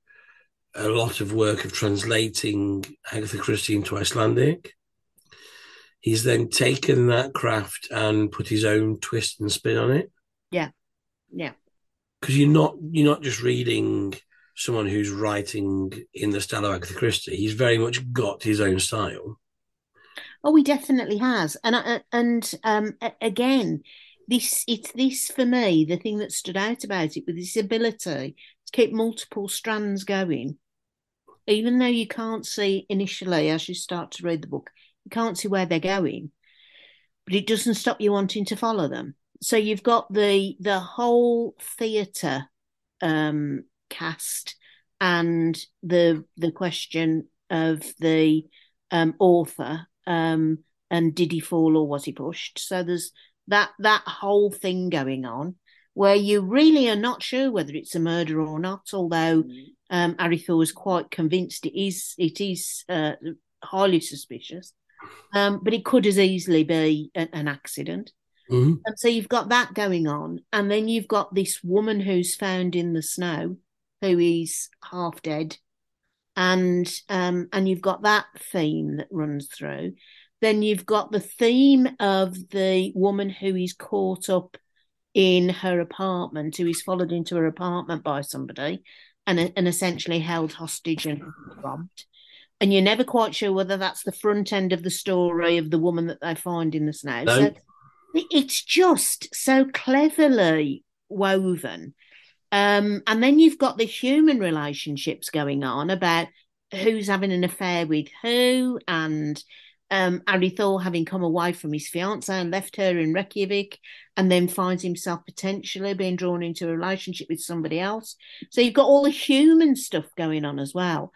a 0.76 0.88
lot 0.88 1.22
of 1.22 1.34
work 1.34 1.66
of 1.66 1.74
translating 1.74 2.86
Agatha 3.12 3.38
Christie 3.38 3.76
into 3.76 3.98
Icelandic. 3.98 4.74
He's 6.00 6.24
then 6.24 6.50
taken 6.50 7.08
that 7.08 7.34
craft 7.34 7.88
and 7.92 8.32
put 8.32 8.48
his 8.48 8.66
own 8.66 9.00
twist 9.00 9.40
and 9.40 9.52
spin 9.52 9.78
on 9.78 9.92
it. 9.92 10.12
Yeah. 10.52 10.70
Yeah. 11.34 11.52
Because 12.20 12.38
you're 12.38 12.50
not 12.50 12.76
you're 12.92 13.12
not 13.12 13.24
just 13.24 13.42
reading 13.42 14.14
someone 14.56 14.88
who's 14.88 15.10
writing 15.10 15.92
in 16.14 16.30
the 16.30 16.42
style 16.42 16.66
of 16.66 16.76
Agatha 16.76 16.94
Christie. 16.94 17.36
He's 17.36 17.54
very 17.54 17.78
much 17.78 18.12
got 18.12 18.44
his 18.44 18.62
own 18.62 18.80
style. 18.80 19.40
Oh, 20.44 20.56
he 20.56 20.64
definitely 20.64 21.18
has, 21.18 21.56
and 21.64 21.76
I- 21.76 22.02
and 22.12 22.52
um, 22.64 22.98
again, 23.22 23.84
this 24.28 24.64
it's 24.68 24.92
this 24.94 25.28
for 25.30 25.46
me 25.46 25.86
the 25.86 25.98
thing 25.98 26.18
that 26.18 26.32
stood 26.32 26.58
out 26.58 26.84
about 26.84 27.16
it 27.18 27.26
with 27.28 27.36
this 27.36 27.56
ability 27.58 28.36
to 28.66 28.72
keep 28.72 28.92
multiple 28.92 29.48
strands 29.48 30.04
going, 30.04 30.58
even 31.48 31.78
though 31.78 31.86
you 31.86 32.08
can't 32.08 32.46
see 32.46 32.86
initially 32.90 33.50
as 33.50 33.68
you 33.70 33.76
start 33.76 34.12
to 34.14 34.24
read 34.24 34.42
the 34.42 34.48
book, 34.48 34.72
you 35.06 35.10
can't 35.10 35.38
see 35.38 35.48
where 35.48 35.66
they're 35.66 35.80
going, 35.80 36.32
but 37.26 37.36
it 37.36 37.46
doesn't 37.48 37.76
stop 37.76 38.02
you 38.02 38.12
wanting 38.12 38.46
to 38.46 38.56
follow 38.56 38.88
them. 38.88 39.16
So 39.42 39.58
you've 39.58 39.84
got 39.84 40.12
the 40.12 40.56
the 40.60 40.80
whole 40.80 41.56
theatre 41.78 42.46
um, 43.02 43.66
cast 43.90 44.56
and 45.00 45.60
the 45.84 46.26
the 46.38 46.52
question 46.52 47.28
of 47.50 47.82
the 48.00 48.46
um, 48.92 49.16
author 49.20 49.88
um, 50.08 50.60
and 50.90 51.16
did 51.16 51.32
he 51.32 51.40
fall 51.40 51.78
or 51.78 51.88
was 51.88 52.06
he 52.06 52.12
pushed? 52.12 52.60
So 52.60 52.84
there's 52.84 53.12
that 53.48 53.70
that 53.80 54.04
whole 54.06 54.52
thing 54.52 54.90
going 54.90 55.26
on 55.26 55.56
where 55.94 56.16
you 56.16 56.42
really 56.42 56.90
are 56.90 56.96
not 56.96 57.22
sure 57.22 57.52
whether 57.52 57.74
it's 57.74 57.96
a 57.96 58.00
murder 58.00 58.40
or 58.40 58.60
not. 58.60 58.90
Although 58.94 59.44
um, 59.90 60.16
Ari 60.20 60.38
Thor 60.38 60.64
is 60.64 60.72
quite 60.72 61.12
convinced 61.12 61.66
it 61.66 61.80
is 61.80 62.14
it 62.18 62.40
is 62.40 62.84
uh, 62.88 63.14
highly 63.64 64.00
suspicious, 64.00 64.74
um, 65.34 65.60
but 65.64 65.74
it 65.74 65.86
could 65.86 66.06
as 66.06 66.18
easily 66.18 66.64
be 66.64 67.12
a- 67.16 67.34
an 67.36 67.48
accident. 67.48 68.12
Mhm. 68.50 68.80
And 68.86 69.00
so 69.00 69.08
you've 69.08 69.30
got 69.30 69.50
that 69.50 69.74
going 69.74 70.08
on, 70.08 70.40
and 70.52 70.70
then 70.70 70.88
you've 70.88 71.08
got 71.08 71.34
this 71.34 71.64
woman 71.64 72.00
who's 72.02 72.36
found 72.36 72.76
in 72.76 72.94
the 72.94 73.02
snow, 73.02 73.58
who 74.02 74.20
is 74.20 74.70
half 74.84 75.22
dead, 75.22 75.58
and 76.36 76.92
um, 77.10 77.48
and 77.52 77.68
you've 77.68 77.82
got 77.82 78.04
that 78.04 78.26
theme 78.52 78.98
that 78.98 79.08
runs 79.12 79.48
through. 79.48 79.94
Then 80.42 80.64
you've 80.64 80.86
got 80.86 81.12
the 81.12 81.20
theme 81.20 81.88
of 82.00 82.50
the 82.50 82.92
woman 82.96 83.30
who 83.30 83.56
is 83.56 83.74
caught 83.74 84.30
up 84.30 84.58
in 85.14 85.50
her 85.50 85.80
apartment, 85.80 86.58
who 86.58 86.68
is 86.68 86.82
followed 86.82 87.12
into 87.12 87.36
her 87.36 87.46
apartment 87.46 88.04
by 88.04 88.22
somebody, 88.22 88.84
and 89.28 89.52
and 89.56 89.68
essentially 89.68 90.20
held 90.20 90.54
hostage 90.54 91.06
and 91.06 91.24
robbed. 91.62 92.06
And 92.60 92.72
you're 92.72 92.84
never 92.84 93.04
quite 93.04 93.34
sure 93.34 93.52
whether 93.52 93.78
that's 93.78 94.04
the 94.04 94.12
front 94.12 94.54
end 94.54 94.72
of 94.72 94.84
the 94.84 94.92
story 94.92 95.58
of 95.58 95.72
the 95.72 95.80
woman 95.80 96.08
that 96.08 96.22
they 96.22 96.36
find 96.36 96.76
in 96.76 96.86
the 96.86 96.94
snow. 96.94 97.24
No. 97.24 97.36
So 97.36 97.56
it's 98.14 98.64
just 98.64 99.34
so 99.34 99.66
cleverly 99.74 100.84
woven. 101.10 101.94
Um, 102.52 103.02
and 103.08 103.24
then 103.24 103.40
you've 103.40 103.58
got 103.58 103.78
the 103.78 103.86
human 103.86 104.40
relationships 104.40 105.30
going 105.30 105.64
on 105.64 105.90
about 105.90 106.28
who's 106.74 107.08
having 107.08 107.32
an 107.32 107.44
affair 107.44 107.86
with 107.86 108.08
who, 108.22 108.80
and 108.88 109.42
um, 109.90 110.22
Ari 110.28 110.50
Thor 110.52 110.82
having 110.82 111.06
come 111.06 111.24
away 111.24 111.54
from 111.54 111.74
his 111.74 111.90
fiancée 111.90 112.30
and 112.30 112.52
left 112.52 112.78
her 112.78 112.98
in 112.98 113.14
Reykjavik, 113.14 113.78
and 114.18 114.32
then 114.32 114.48
finds 114.48 114.84
himself 114.84 115.26
potentially 115.26 115.94
being 115.94 116.16
drawn 116.16 116.44
into 116.44 116.70
a 116.70 116.76
relationship 116.76 117.28
with 117.30 117.42
somebody 117.42 117.80
else. 117.80 118.16
So 118.50 118.62
you've 118.62 118.74
got 118.74 118.88
all 118.88 119.04
the 119.04 119.10
human 119.10 119.76
stuff 119.76 120.06
going 120.18 120.46
on 120.46 120.60
as 120.60 120.74
well. 120.74 121.12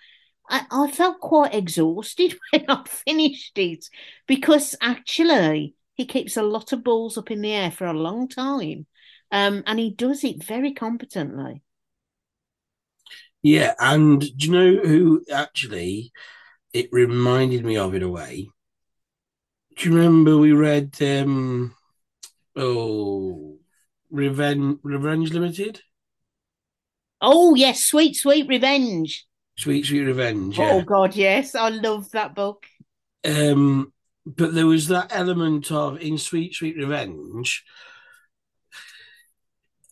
I, 0.49 0.65
I 0.69 0.91
felt 0.91 1.19
quite 1.19 1.53
exhausted 1.55 2.37
when 2.51 2.65
I 2.69 2.83
finished 2.87 3.57
it 3.57 3.85
because 4.27 4.75
actually 4.81 5.75
he 5.95 6.05
keeps 6.05 6.37
a 6.37 6.43
lot 6.43 6.73
of 6.73 6.83
balls 6.83 7.17
up 7.17 7.31
in 7.31 7.41
the 7.41 7.51
air 7.51 7.71
for 7.71 7.87
a 7.87 7.93
long 7.93 8.27
time. 8.27 8.85
Um, 9.31 9.63
and 9.65 9.79
he 9.79 9.91
does 9.91 10.23
it 10.23 10.43
very 10.43 10.73
competently. 10.73 11.61
Yeah, 13.41 13.73
and 13.79 14.21
do 14.21 14.47
you 14.47 14.51
know 14.51 14.81
who 14.83 15.25
actually 15.31 16.11
it 16.73 16.89
reminded 16.91 17.63
me 17.63 17.77
of 17.77 17.93
in 17.93 18.03
a 18.03 18.09
way? 18.09 18.49
Do 19.77 19.89
you 19.89 19.95
remember 19.95 20.37
we 20.37 20.51
read 20.53 20.95
um 21.01 21.75
oh 22.55 23.57
Revenge 24.09 24.79
Revenge 24.83 25.31
Limited? 25.31 25.81
Oh 27.21 27.55
yes, 27.55 27.83
sweet, 27.83 28.15
sweet 28.15 28.47
revenge. 28.47 29.25
Sweet 29.57 29.85
Sweet 29.85 30.01
Revenge, 30.01 30.59
Oh. 30.59 30.81
God, 30.81 31.15
yes, 31.15 31.55
I 31.55 31.69
love 31.69 32.11
that 32.11 32.35
book. 32.35 32.65
Um 33.23 33.93
but 34.25 34.53
there 34.53 34.65
was 34.65 34.87
that 34.87 35.11
element 35.15 35.71
of 35.71 36.01
in 36.01 36.17
Sweet 36.17 36.55
Sweet 36.55 36.77
Revenge 36.77 37.63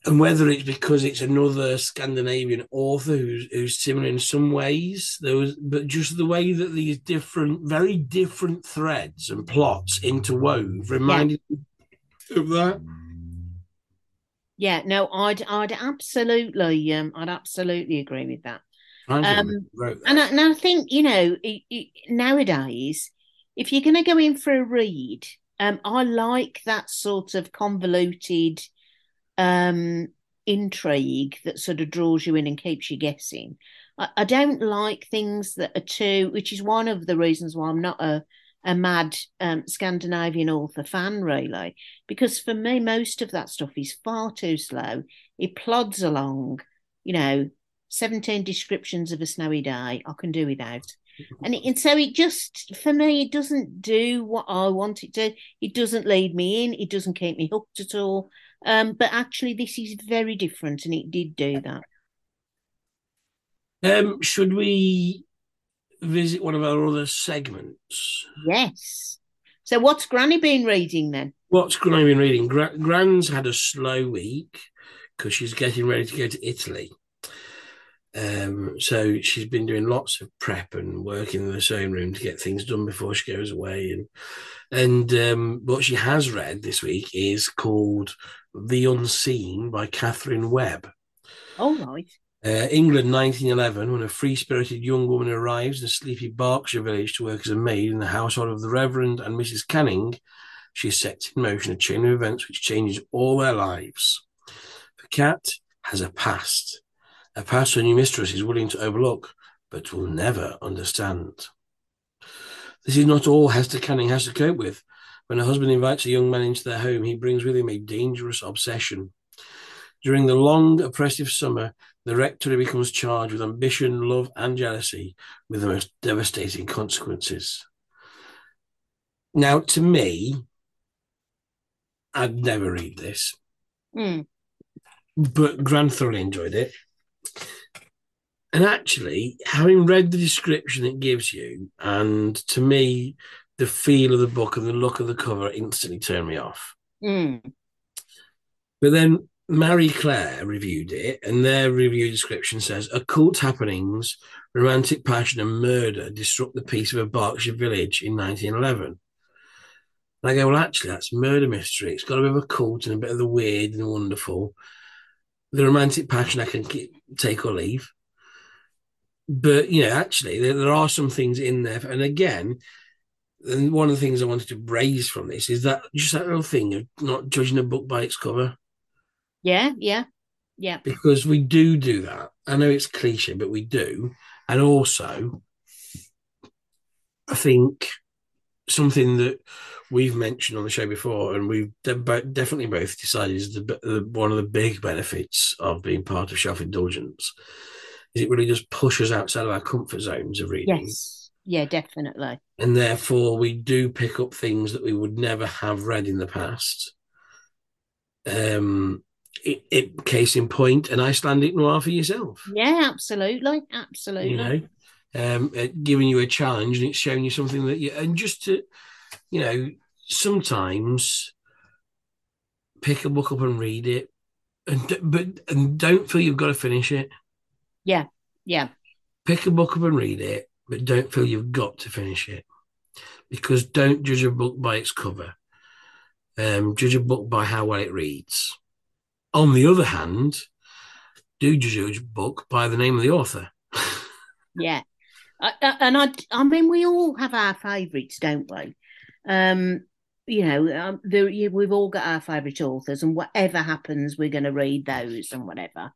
and 0.06 0.20
whether 0.20 0.50
it's 0.50 0.63
because 0.63 1.04
it's 1.04 1.22
another 1.22 1.78
Scandinavian 1.78 2.66
author 2.72 3.16
who's 3.16 3.48
who's 3.52 3.78
similar 3.78 4.08
in 4.08 4.20
some 4.20 4.52
ways, 4.52 5.18
there 5.22 5.38
was, 5.38 5.56
but 5.56 5.88
just 5.88 6.18
the 6.18 6.26
way 6.26 6.52
that 6.52 6.74
these 6.74 6.98
different, 6.98 7.62
very 7.63 7.98
different 7.98 8.66
threads 8.66 9.30
and 9.30 9.48
plots 9.48 10.00
interwove 10.00 10.89
reminded 10.89 11.39
me 11.50 11.60
of 12.36 12.50
that. 12.50 12.82
Yeah, 14.58 14.82
no, 14.86 15.08
I'd, 15.08 15.42
I'd 15.44 15.72
absolutely, 15.72 16.94
um, 16.94 17.13
I'd 17.16 17.30
absolutely 17.30 18.00
agree 18.00 18.26
with 18.26 18.44
that. 18.44 18.62
Um, 19.08 19.24
that. 19.24 20.00
And 20.06 20.20
I, 20.20 20.28
and 20.28 20.39
I 20.39 20.54
think 20.54 20.92
you 20.92 21.04
know 21.04 21.36
it, 21.42 21.62
it, 21.70 21.88
nowadays, 22.10 23.12
if 23.56 23.72
you're 23.72 23.82
going 23.82 23.96
to 23.96 24.04
go 24.04 24.18
in 24.18 24.38
for 24.38 24.54
a 24.54 24.63
read, 24.63 25.26
um, 25.60 25.80
I 25.86 26.04
like 26.04 26.62
that 26.66 26.89
sort 26.89 27.36
of 27.36 27.52
convoluted 27.52 28.62
um, 29.38 30.08
intrigue 30.46 31.38
that 31.46 31.60
sort 31.60 31.82
of 31.82 31.89
draws 31.89 32.26
you 32.26 32.36
in 32.36 32.48
and 32.48 32.58
keeps 32.58 32.89
you 32.89 32.98
guessing. 32.98 33.58
I, 33.98 34.10
I 34.17 34.24
don't 34.26 34.62
like 34.62 35.08
things 35.10 35.56
that 35.56 35.72
are 35.76 35.82
too, 35.82 36.30
which 36.34 36.54
is 36.54 36.62
one 36.62 36.88
of 36.88 37.06
the 37.06 37.17
reasons 37.17 37.56
why 37.56 37.69
I'm 37.69 37.82
not 37.82 38.02
a 38.02 38.24
a 38.65 38.76
mad 38.76 39.17
um, 39.39 39.67
Scandinavian 39.67 40.50
author 40.50 40.84
fan, 40.84 41.22
really, 41.22 41.76
because 42.08 42.39
for 42.39 42.54
me, 42.54 42.80
most 42.80 43.22
of 43.22 43.32
that 43.32 43.50
stuff 43.50 43.72
is 43.76 43.98
far 44.04 44.32
too 44.32 44.58
slow. 44.58 45.04
It 45.38 45.56
plods 45.56 46.02
along, 46.02 46.60
you 47.04 47.13
know, 47.13 47.50
17 47.89 48.43
descriptions 48.43 49.12
of 49.12 49.22
a 49.22 49.26
snowy 49.26 49.62
day, 49.62 50.02
I 50.06 50.13
can 50.17 50.32
do 50.32 50.48
without. 50.48 50.86
And, 51.43 51.54
it, 51.54 51.63
and 51.63 51.78
so 51.78 51.96
it 51.96 52.15
just, 52.15 52.76
for 52.82 52.91
me, 52.91 53.22
it 53.22 53.32
doesn't 53.32 53.84
do 53.84 54.24
what 54.24 54.46
I 54.48 54.69
want 54.69 55.04
it 55.04 55.13
to. 55.13 55.32
It 55.62 55.76
doesn't 55.76 56.08
lead 56.08 56.34
me 56.34 56.65
in, 56.65 56.74
it 56.74 56.89
doesn't 56.89 57.19
keep 57.19 57.38
me 57.38 57.50
hooked 57.52 57.80
at 57.80 57.93
all. 57.93 58.32
Um, 58.65 58.93
but 58.93 59.10
actually, 59.12 59.54
this 59.54 59.78
is 59.78 59.95
very 60.08 60.36
different, 60.36 60.86
and 60.86 60.93
it 60.93 61.12
did 61.12 61.36
do 61.36 61.62
that. 61.62 61.84
Um, 63.84 64.21
should 64.21 64.54
we 64.54 65.26
visit 66.02 66.43
one 66.43 66.56
of 66.56 66.63
our 66.63 66.86
other 66.86 67.06
segments? 67.06 68.26
Yes. 68.47 69.19
So, 69.63 69.80
what's 69.80 70.06
Granny 70.06 70.39
been 70.39 70.63
reading 70.63 71.12
then? 71.12 71.34
What's 71.49 71.76
Granny 71.76 72.06
been 72.06 72.17
reading? 72.17 72.47
Gra- 72.47 72.78
Gran's 72.78 73.30
had 73.30 73.45
a 73.45 73.54
slow 73.54 74.08
week 74.08 74.60
because 75.17 75.34
she's 75.34 75.54
getting 75.54 75.88
ready 75.88 76.06
to 76.06 76.17
go 76.17 76.28
to 76.28 76.47
Italy. 76.47 76.91
Um, 78.15 78.80
so 78.80 79.19
she's 79.21 79.45
been 79.45 79.65
doing 79.65 79.88
lots 79.88 80.21
of 80.21 80.30
prep 80.39 80.76
and 80.76 81.04
working 81.04 81.47
in 81.47 81.52
the 81.52 81.62
sewing 81.62 81.91
room 81.91 82.13
to 82.13 82.21
get 82.21 82.39
things 82.39 82.63
done 82.63 82.86
before 82.86 83.15
she 83.15 83.34
goes 83.34 83.52
away. 83.52 83.91
And 83.91 84.08
and 84.71 85.13
um, 85.13 85.62
what 85.65 85.84
she 85.84 85.95
has 85.95 86.32
read 86.32 86.62
this 86.62 86.82
week 86.84 87.10
is 87.13 87.49
called 87.49 88.15
The 88.54 88.86
Unseen 88.86 89.70
by 89.70 89.88
Katherine 89.88 90.52
Webb. 90.52 90.89
All 91.58 91.76
right. 91.76 92.08
Uh, 92.46 92.68
England, 92.70 93.12
1911, 93.12 93.92
when 93.92 94.04
a 94.04 94.10
free 94.10 94.36
spirited 94.36 94.84
young 94.84 95.08
woman 95.08 95.30
arrives 95.30 95.80
in 95.80 95.86
a 95.86 95.89
sleepy 95.89 96.30
Berkshire 96.30 96.82
village 96.82 97.13
to 97.13 97.24
work 97.24 97.42
as 97.46 97.52
a 97.52 97.56
maid 97.56 97.89
in 97.89 98.00
the 98.00 98.08
household 98.08 98.50
of 98.50 98.62
the 98.62 98.70
Reverend 98.70 99.22
and 99.22 99.36
Mrs. 99.36 99.66
Canning, 99.66 100.20
she 100.74 100.92
sets 100.92 101.32
in 101.32 101.42
motion 101.42 101.72
a 101.72 101.78
chain 101.78 102.06
of 102.06 102.12
events 102.12 102.48
which 102.48 102.62
changes 102.62 103.02
all 103.12 103.38
their 103.38 103.54
lives. 103.54 104.26
The 105.02 105.08
cat 105.10 105.46
has 105.84 106.02
a 106.02 106.10
past, 106.10 106.82
a 107.36 107.44
past 107.44 107.76
her 107.76 107.82
new 107.82 107.96
mistress 107.96 108.34
is 108.34 108.44
willing 108.44 108.68
to 108.70 108.80
overlook, 108.80 109.34
but 109.72 109.94
will 109.94 110.08
never 110.08 110.58
understand. 110.62 111.48
This 112.86 112.98
is 112.98 113.06
not 113.06 113.26
all 113.26 113.48
Hester 113.50 113.80
Canning 113.80 114.10
has 114.10 114.26
to 114.26 114.34
cope 114.34 114.58
with. 114.58 114.84
When 115.28 115.40
a 115.40 115.46
husband 115.46 115.72
invites 115.72 116.06
a 116.06 116.12
young 116.12 116.30
man 116.30 116.42
into 116.42 116.64
their 116.64 116.80
home, 116.80 117.04
he 117.04 117.16
brings 117.16 117.44
with 117.44 117.56
him 117.56 117.70
a 117.70 117.80
dangerous 117.80 118.42
obsession. 118.42 119.14
During 120.04 120.26
the 120.26 120.36
long, 120.36 120.82
oppressive 120.82 121.30
summer, 121.30 121.74
the 122.06 122.16
rectory 122.16 122.58
becomes 122.58 122.92
charged 122.92 123.32
with 123.32 123.42
ambition, 123.42 124.10
love, 124.10 124.30
and 124.36 124.58
jealousy 124.58 125.16
with 125.50 125.62
the 125.62 125.68
most 125.68 125.92
devastating 126.02 126.66
consequences. 126.66 127.66
Now, 129.34 129.62
to 129.62 129.82
me, 129.82 130.36
I'd 132.14 132.36
never 132.36 132.72
read 132.72 132.98
this, 132.98 133.34
Mm. 133.96 134.28
but 135.16 135.64
Gran 135.64 135.90
thoroughly 135.90 136.22
enjoyed 136.22 136.54
it. 136.54 136.74
And 138.52 138.64
actually, 138.64 139.38
having 139.46 139.86
read 139.88 140.12
the 140.12 140.18
description 140.18 140.86
it 140.86 141.00
gives 141.00 141.34
you, 141.34 141.72
and 141.80 142.36
to 142.50 142.62
me, 142.62 143.16
the 143.58 143.68
feel 143.68 144.13
of 144.13 144.20
the 144.20 144.28
book 144.28 144.58
and 144.58 144.66
the 144.66 144.74
look 144.74 145.00
of 145.00 145.08
the 145.08 145.16
cover 145.16 145.50
instantly 145.50 146.00
turned 146.00 146.28
me 146.28 146.38
off. 146.38 146.76
Mm. 147.04 147.42
But 148.82 148.92
then 148.92 149.30
Marie 149.50 149.89
Claire 149.89 150.46
reviewed 150.46 150.92
it, 150.92 151.20
and 151.24 151.44
their 151.44 151.72
review 151.72 152.10
description 152.10 152.60
says 152.60 152.89
occult 152.94 153.39
happenings, 153.39 154.18
romantic 154.54 155.06
passion, 155.06 155.42
and 155.42 155.62
murder 155.62 156.10
disrupt 156.10 156.56
the 156.56 156.62
peace 156.62 156.94
of 156.94 157.00
a 157.00 157.06
Berkshire 157.06 157.54
village 157.54 158.02
in 158.02 158.16
1911. 158.16 159.00
And 160.24 160.32
I 160.32 160.36
go, 160.36 160.48
well, 160.48 160.58
actually, 160.58 160.92
that's 160.92 161.12
murder 161.12 161.48
mystery. 161.50 161.92
It's 161.92 162.06
got 162.06 162.20
a 162.20 162.22
bit 162.22 162.32
of 162.32 162.38
a 162.38 162.46
cult 162.48 162.86
and 162.86 162.96
a 162.96 162.98
bit 162.98 163.12
of 163.12 163.18
the 163.18 163.28
weird 163.28 163.74
and 163.74 163.86
wonderful. 163.86 164.54
The 165.52 165.66
romantic 165.66 166.10
passion 166.10 166.39
I 166.39 166.46
can 166.46 166.63
keep, 166.63 166.94
take 167.18 167.46
or 167.46 167.52
leave. 167.52 167.92
But, 169.28 169.70
you 169.70 169.84
know, 169.84 169.92
actually, 169.92 170.39
there, 170.39 170.54
there 170.54 170.74
are 170.74 170.89
some 170.89 171.10
things 171.10 171.39
in 171.39 171.63
there. 171.63 171.80
And 171.86 172.02
again, 172.02 172.60
and 173.46 173.72
one 173.72 173.90
of 173.90 173.96
the 173.96 174.00
things 174.00 174.22
I 174.22 174.26
wanted 174.26 174.48
to 174.50 174.64
raise 174.66 175.10
from 175.10 175.28
this 175.28 175.50
is 175.50 175.64
that 175.64 175.84
just 175.96 176.14
that 176.14 176.26
little 176.26 176.42
thing 176.42 176.74
of 176.74 176.88
not 177.02 177.30
judging 177.30 177.58
a 177.58 177.64
book 177.64 177.88
by 177.88 178.02
its 178.02 178.18
cover 178.18 178.56
Yeah, 179.42 179.72
yeah, 179.78 180.06
yeah. 180.58 180.80
because 180.84 181.26
we 181.26 181.40
do 181.40 181.78
do 181.78 182.04
that. 182.04 182.30
I 182.48 182.56
know 182.56 182.70
it's 182.70 182.88
cliche, 182.88 183.34
but 183.34 183.50
we 183.50 183.64
do. 183.66 184.12
And 184.48 184.62
also, 184.62 185.42
I 187.30 187.36
think 187.36 187.88
something 188.70 189.18
that 189.18 189.40
we've 189.92 190.16
mentioned 190.16 190.58
on 190.58 190.64
the 190.64 190.70
show 190.70 190.88
before, 190.88 191.36
and 191.36 191.48
we've 191.48 191.72
de- 191.84 191.96
definitely 191.96 192.66
both 192.66 193.00
decided 193.00 193.36
is 193.36 193.54
the, 193.54 193.62
the 193.62 194.08
one 194.12 194.32
of 194.32 194.38
the 194.38 194.44
big 194.44 194.82
benefits 194.82 195.56
of 195.60 195.82
being 195.82 196.04
part 196.04 196.32
of 196.32 196.40
Shelf 196.40 196.62
Indulgence 196.62 197.34
is 198.16 198.22
it 198.22 198.30
really 198.30 198.46
just 198.46 198.70
pushes 198.70 199.12
us 199.12 199.18
outside 199.18 199.46
of 199.46 199.52
our 199.52 199.62
comfort 199.62 200.00
zones 200.02 200.40
of 200.40 200.50
reading, 200.50 200.82
Yes. 200.82 201.12
Yeah, 201.46 201.66
definitely. 201.66 202.40
and 202.58 202.76
therefore 202.78 203.38
we 203.38 203.54
do 203.54 203.90
pick 203.90 204.20
up 204.20 204.34
things 204.34 204.74
that 204.74 204.84
we 204.84 204.94
would 204.94 205.18
never 205.18 205.46
have 205.46 205.84
read 205.84 206.08
in 206.08 206.18
the 206.18 206.28
past. 206.28 206.94
Um, 208.26 209.04
it, 209.44 209.64
it 209.72 210.06
case 210.06 210.36
in 210.36 210.48
point, 210.48 210.90
an 210.90 211.00
Icelandic 211.00 211.56
noir 211.56 211.82
for 211.82 211.90
yourself. 211.90 212.44
Yeah, 212.54 212.90
absolutely. 212.92 213.62
Absolutely. 213.72 214.32
you 214.32 214.38
know, 214.38 214.62
um, 215.16 215.52
uh, 215.58 215.68
giving 215.84 216.08
you 216.08 216.20
a 216.20 216.28
challenge 216.28 216.78
and 216.80 216.88
it's 216.88 216.98
showing 216.98 217.24
you 217.24 217.30
something 217.30 217.66
that 217.66 217.80
you, 217.80 217.92
and 217.92 218.16
just 218.16 218.44
to, 218.46 218.64
you 219.32 219.42
know, 219.42 219.70
sometimes 220.08 221.34
pick 222.82 223.06
a 223.06 223.10
book 223.10 223.32
up 223.32 223.42
and 223.42 223.60
read 223.60 223.88
it, 223.88 224.10
and 224.68 224.98
but 225.02 225.42
and 225.50 225.78
don't 225.78 226.10
feel 226.10 226.22
you've 226.22 226.38
got 226.38 226.48
to 226.48 226.54
finish 226.54 226.92
it. 226.92 227.10
Yeah. 227.84 228.06
Yeah. 228.46 228.70
Pick 229.26 229.46
a 229.46 229.52
book 229.52 229.76
up 229.76 229.84
and 229.84 229.96
read 229.96 230.22
it, 230.22 230.50
but 230.74 230.86
don't 230.86 231.14
feel 231.14 231.24
you've 231.24 231.52
got 231.52 231.78
to 231.78 231.90
finish 231.92 232.28
it, 232.28 232.46
because 233.30 233.64
don't 233.64 234.02
judge 234.02 234.24
a 234.24 234.32
book 234.32 234.60
by 234.60 234.78
its 234.78 234.92
cover. 234.92 235.36
Um, 236.36 236.76
judge 236.76 236.96
a 236.96 237.00
book 237.00 237.30
by 237.30 237.46
how 237.46 237.66
well 237.66 237.80
it 237.80 237.94
reads. 237.94 238.58
On 239.36 239.54
the 239.54 239.68
other 239.68 239.84
hand, 239.84 240.42
do 241.40 241.56
judge 241.58 242.00
a 242.00 242.02
book 242.02 242.48
by 242.50 242.68
the 242.68 242.78
name 242.78 242.96
of 242.96 243.04
the 243.04 243.12
author. 243.12 243.50
Yeah. 244.56 244.82
And 245.62 245.98
I, 245.98 246.10
I 246.32 246.44
mean, 246.44 246.70
we 246.70 246.86
all 246.86 247.16
have 247.18 247.34
our 247.34 247.56
favourites, 247.56 248.20
don't 248.20 248.50
we? 248.50 248.76
Um, 249.28 249.82
you 250.28 250.46
know, 250.46 250.76
um, 250.80 251.02
there, 251.04 251.28
you, 251.28 251.50
we've 251.50 251.72
all 251.72 251.90
got 251.90 252.06
our 252.06 252.22
favourite 252.22 252.62
authors, 252.62 253.02
and 253.02 253.16
whatever 253.16 253.58
happens, 253.58 254.16
we're 254.16 254.30
going 254.30 254.44
to 254.44 254.52
read 254.52 254.86
those 254.86 255.32
and 255.32 255.48
whatever. 255.48 255.92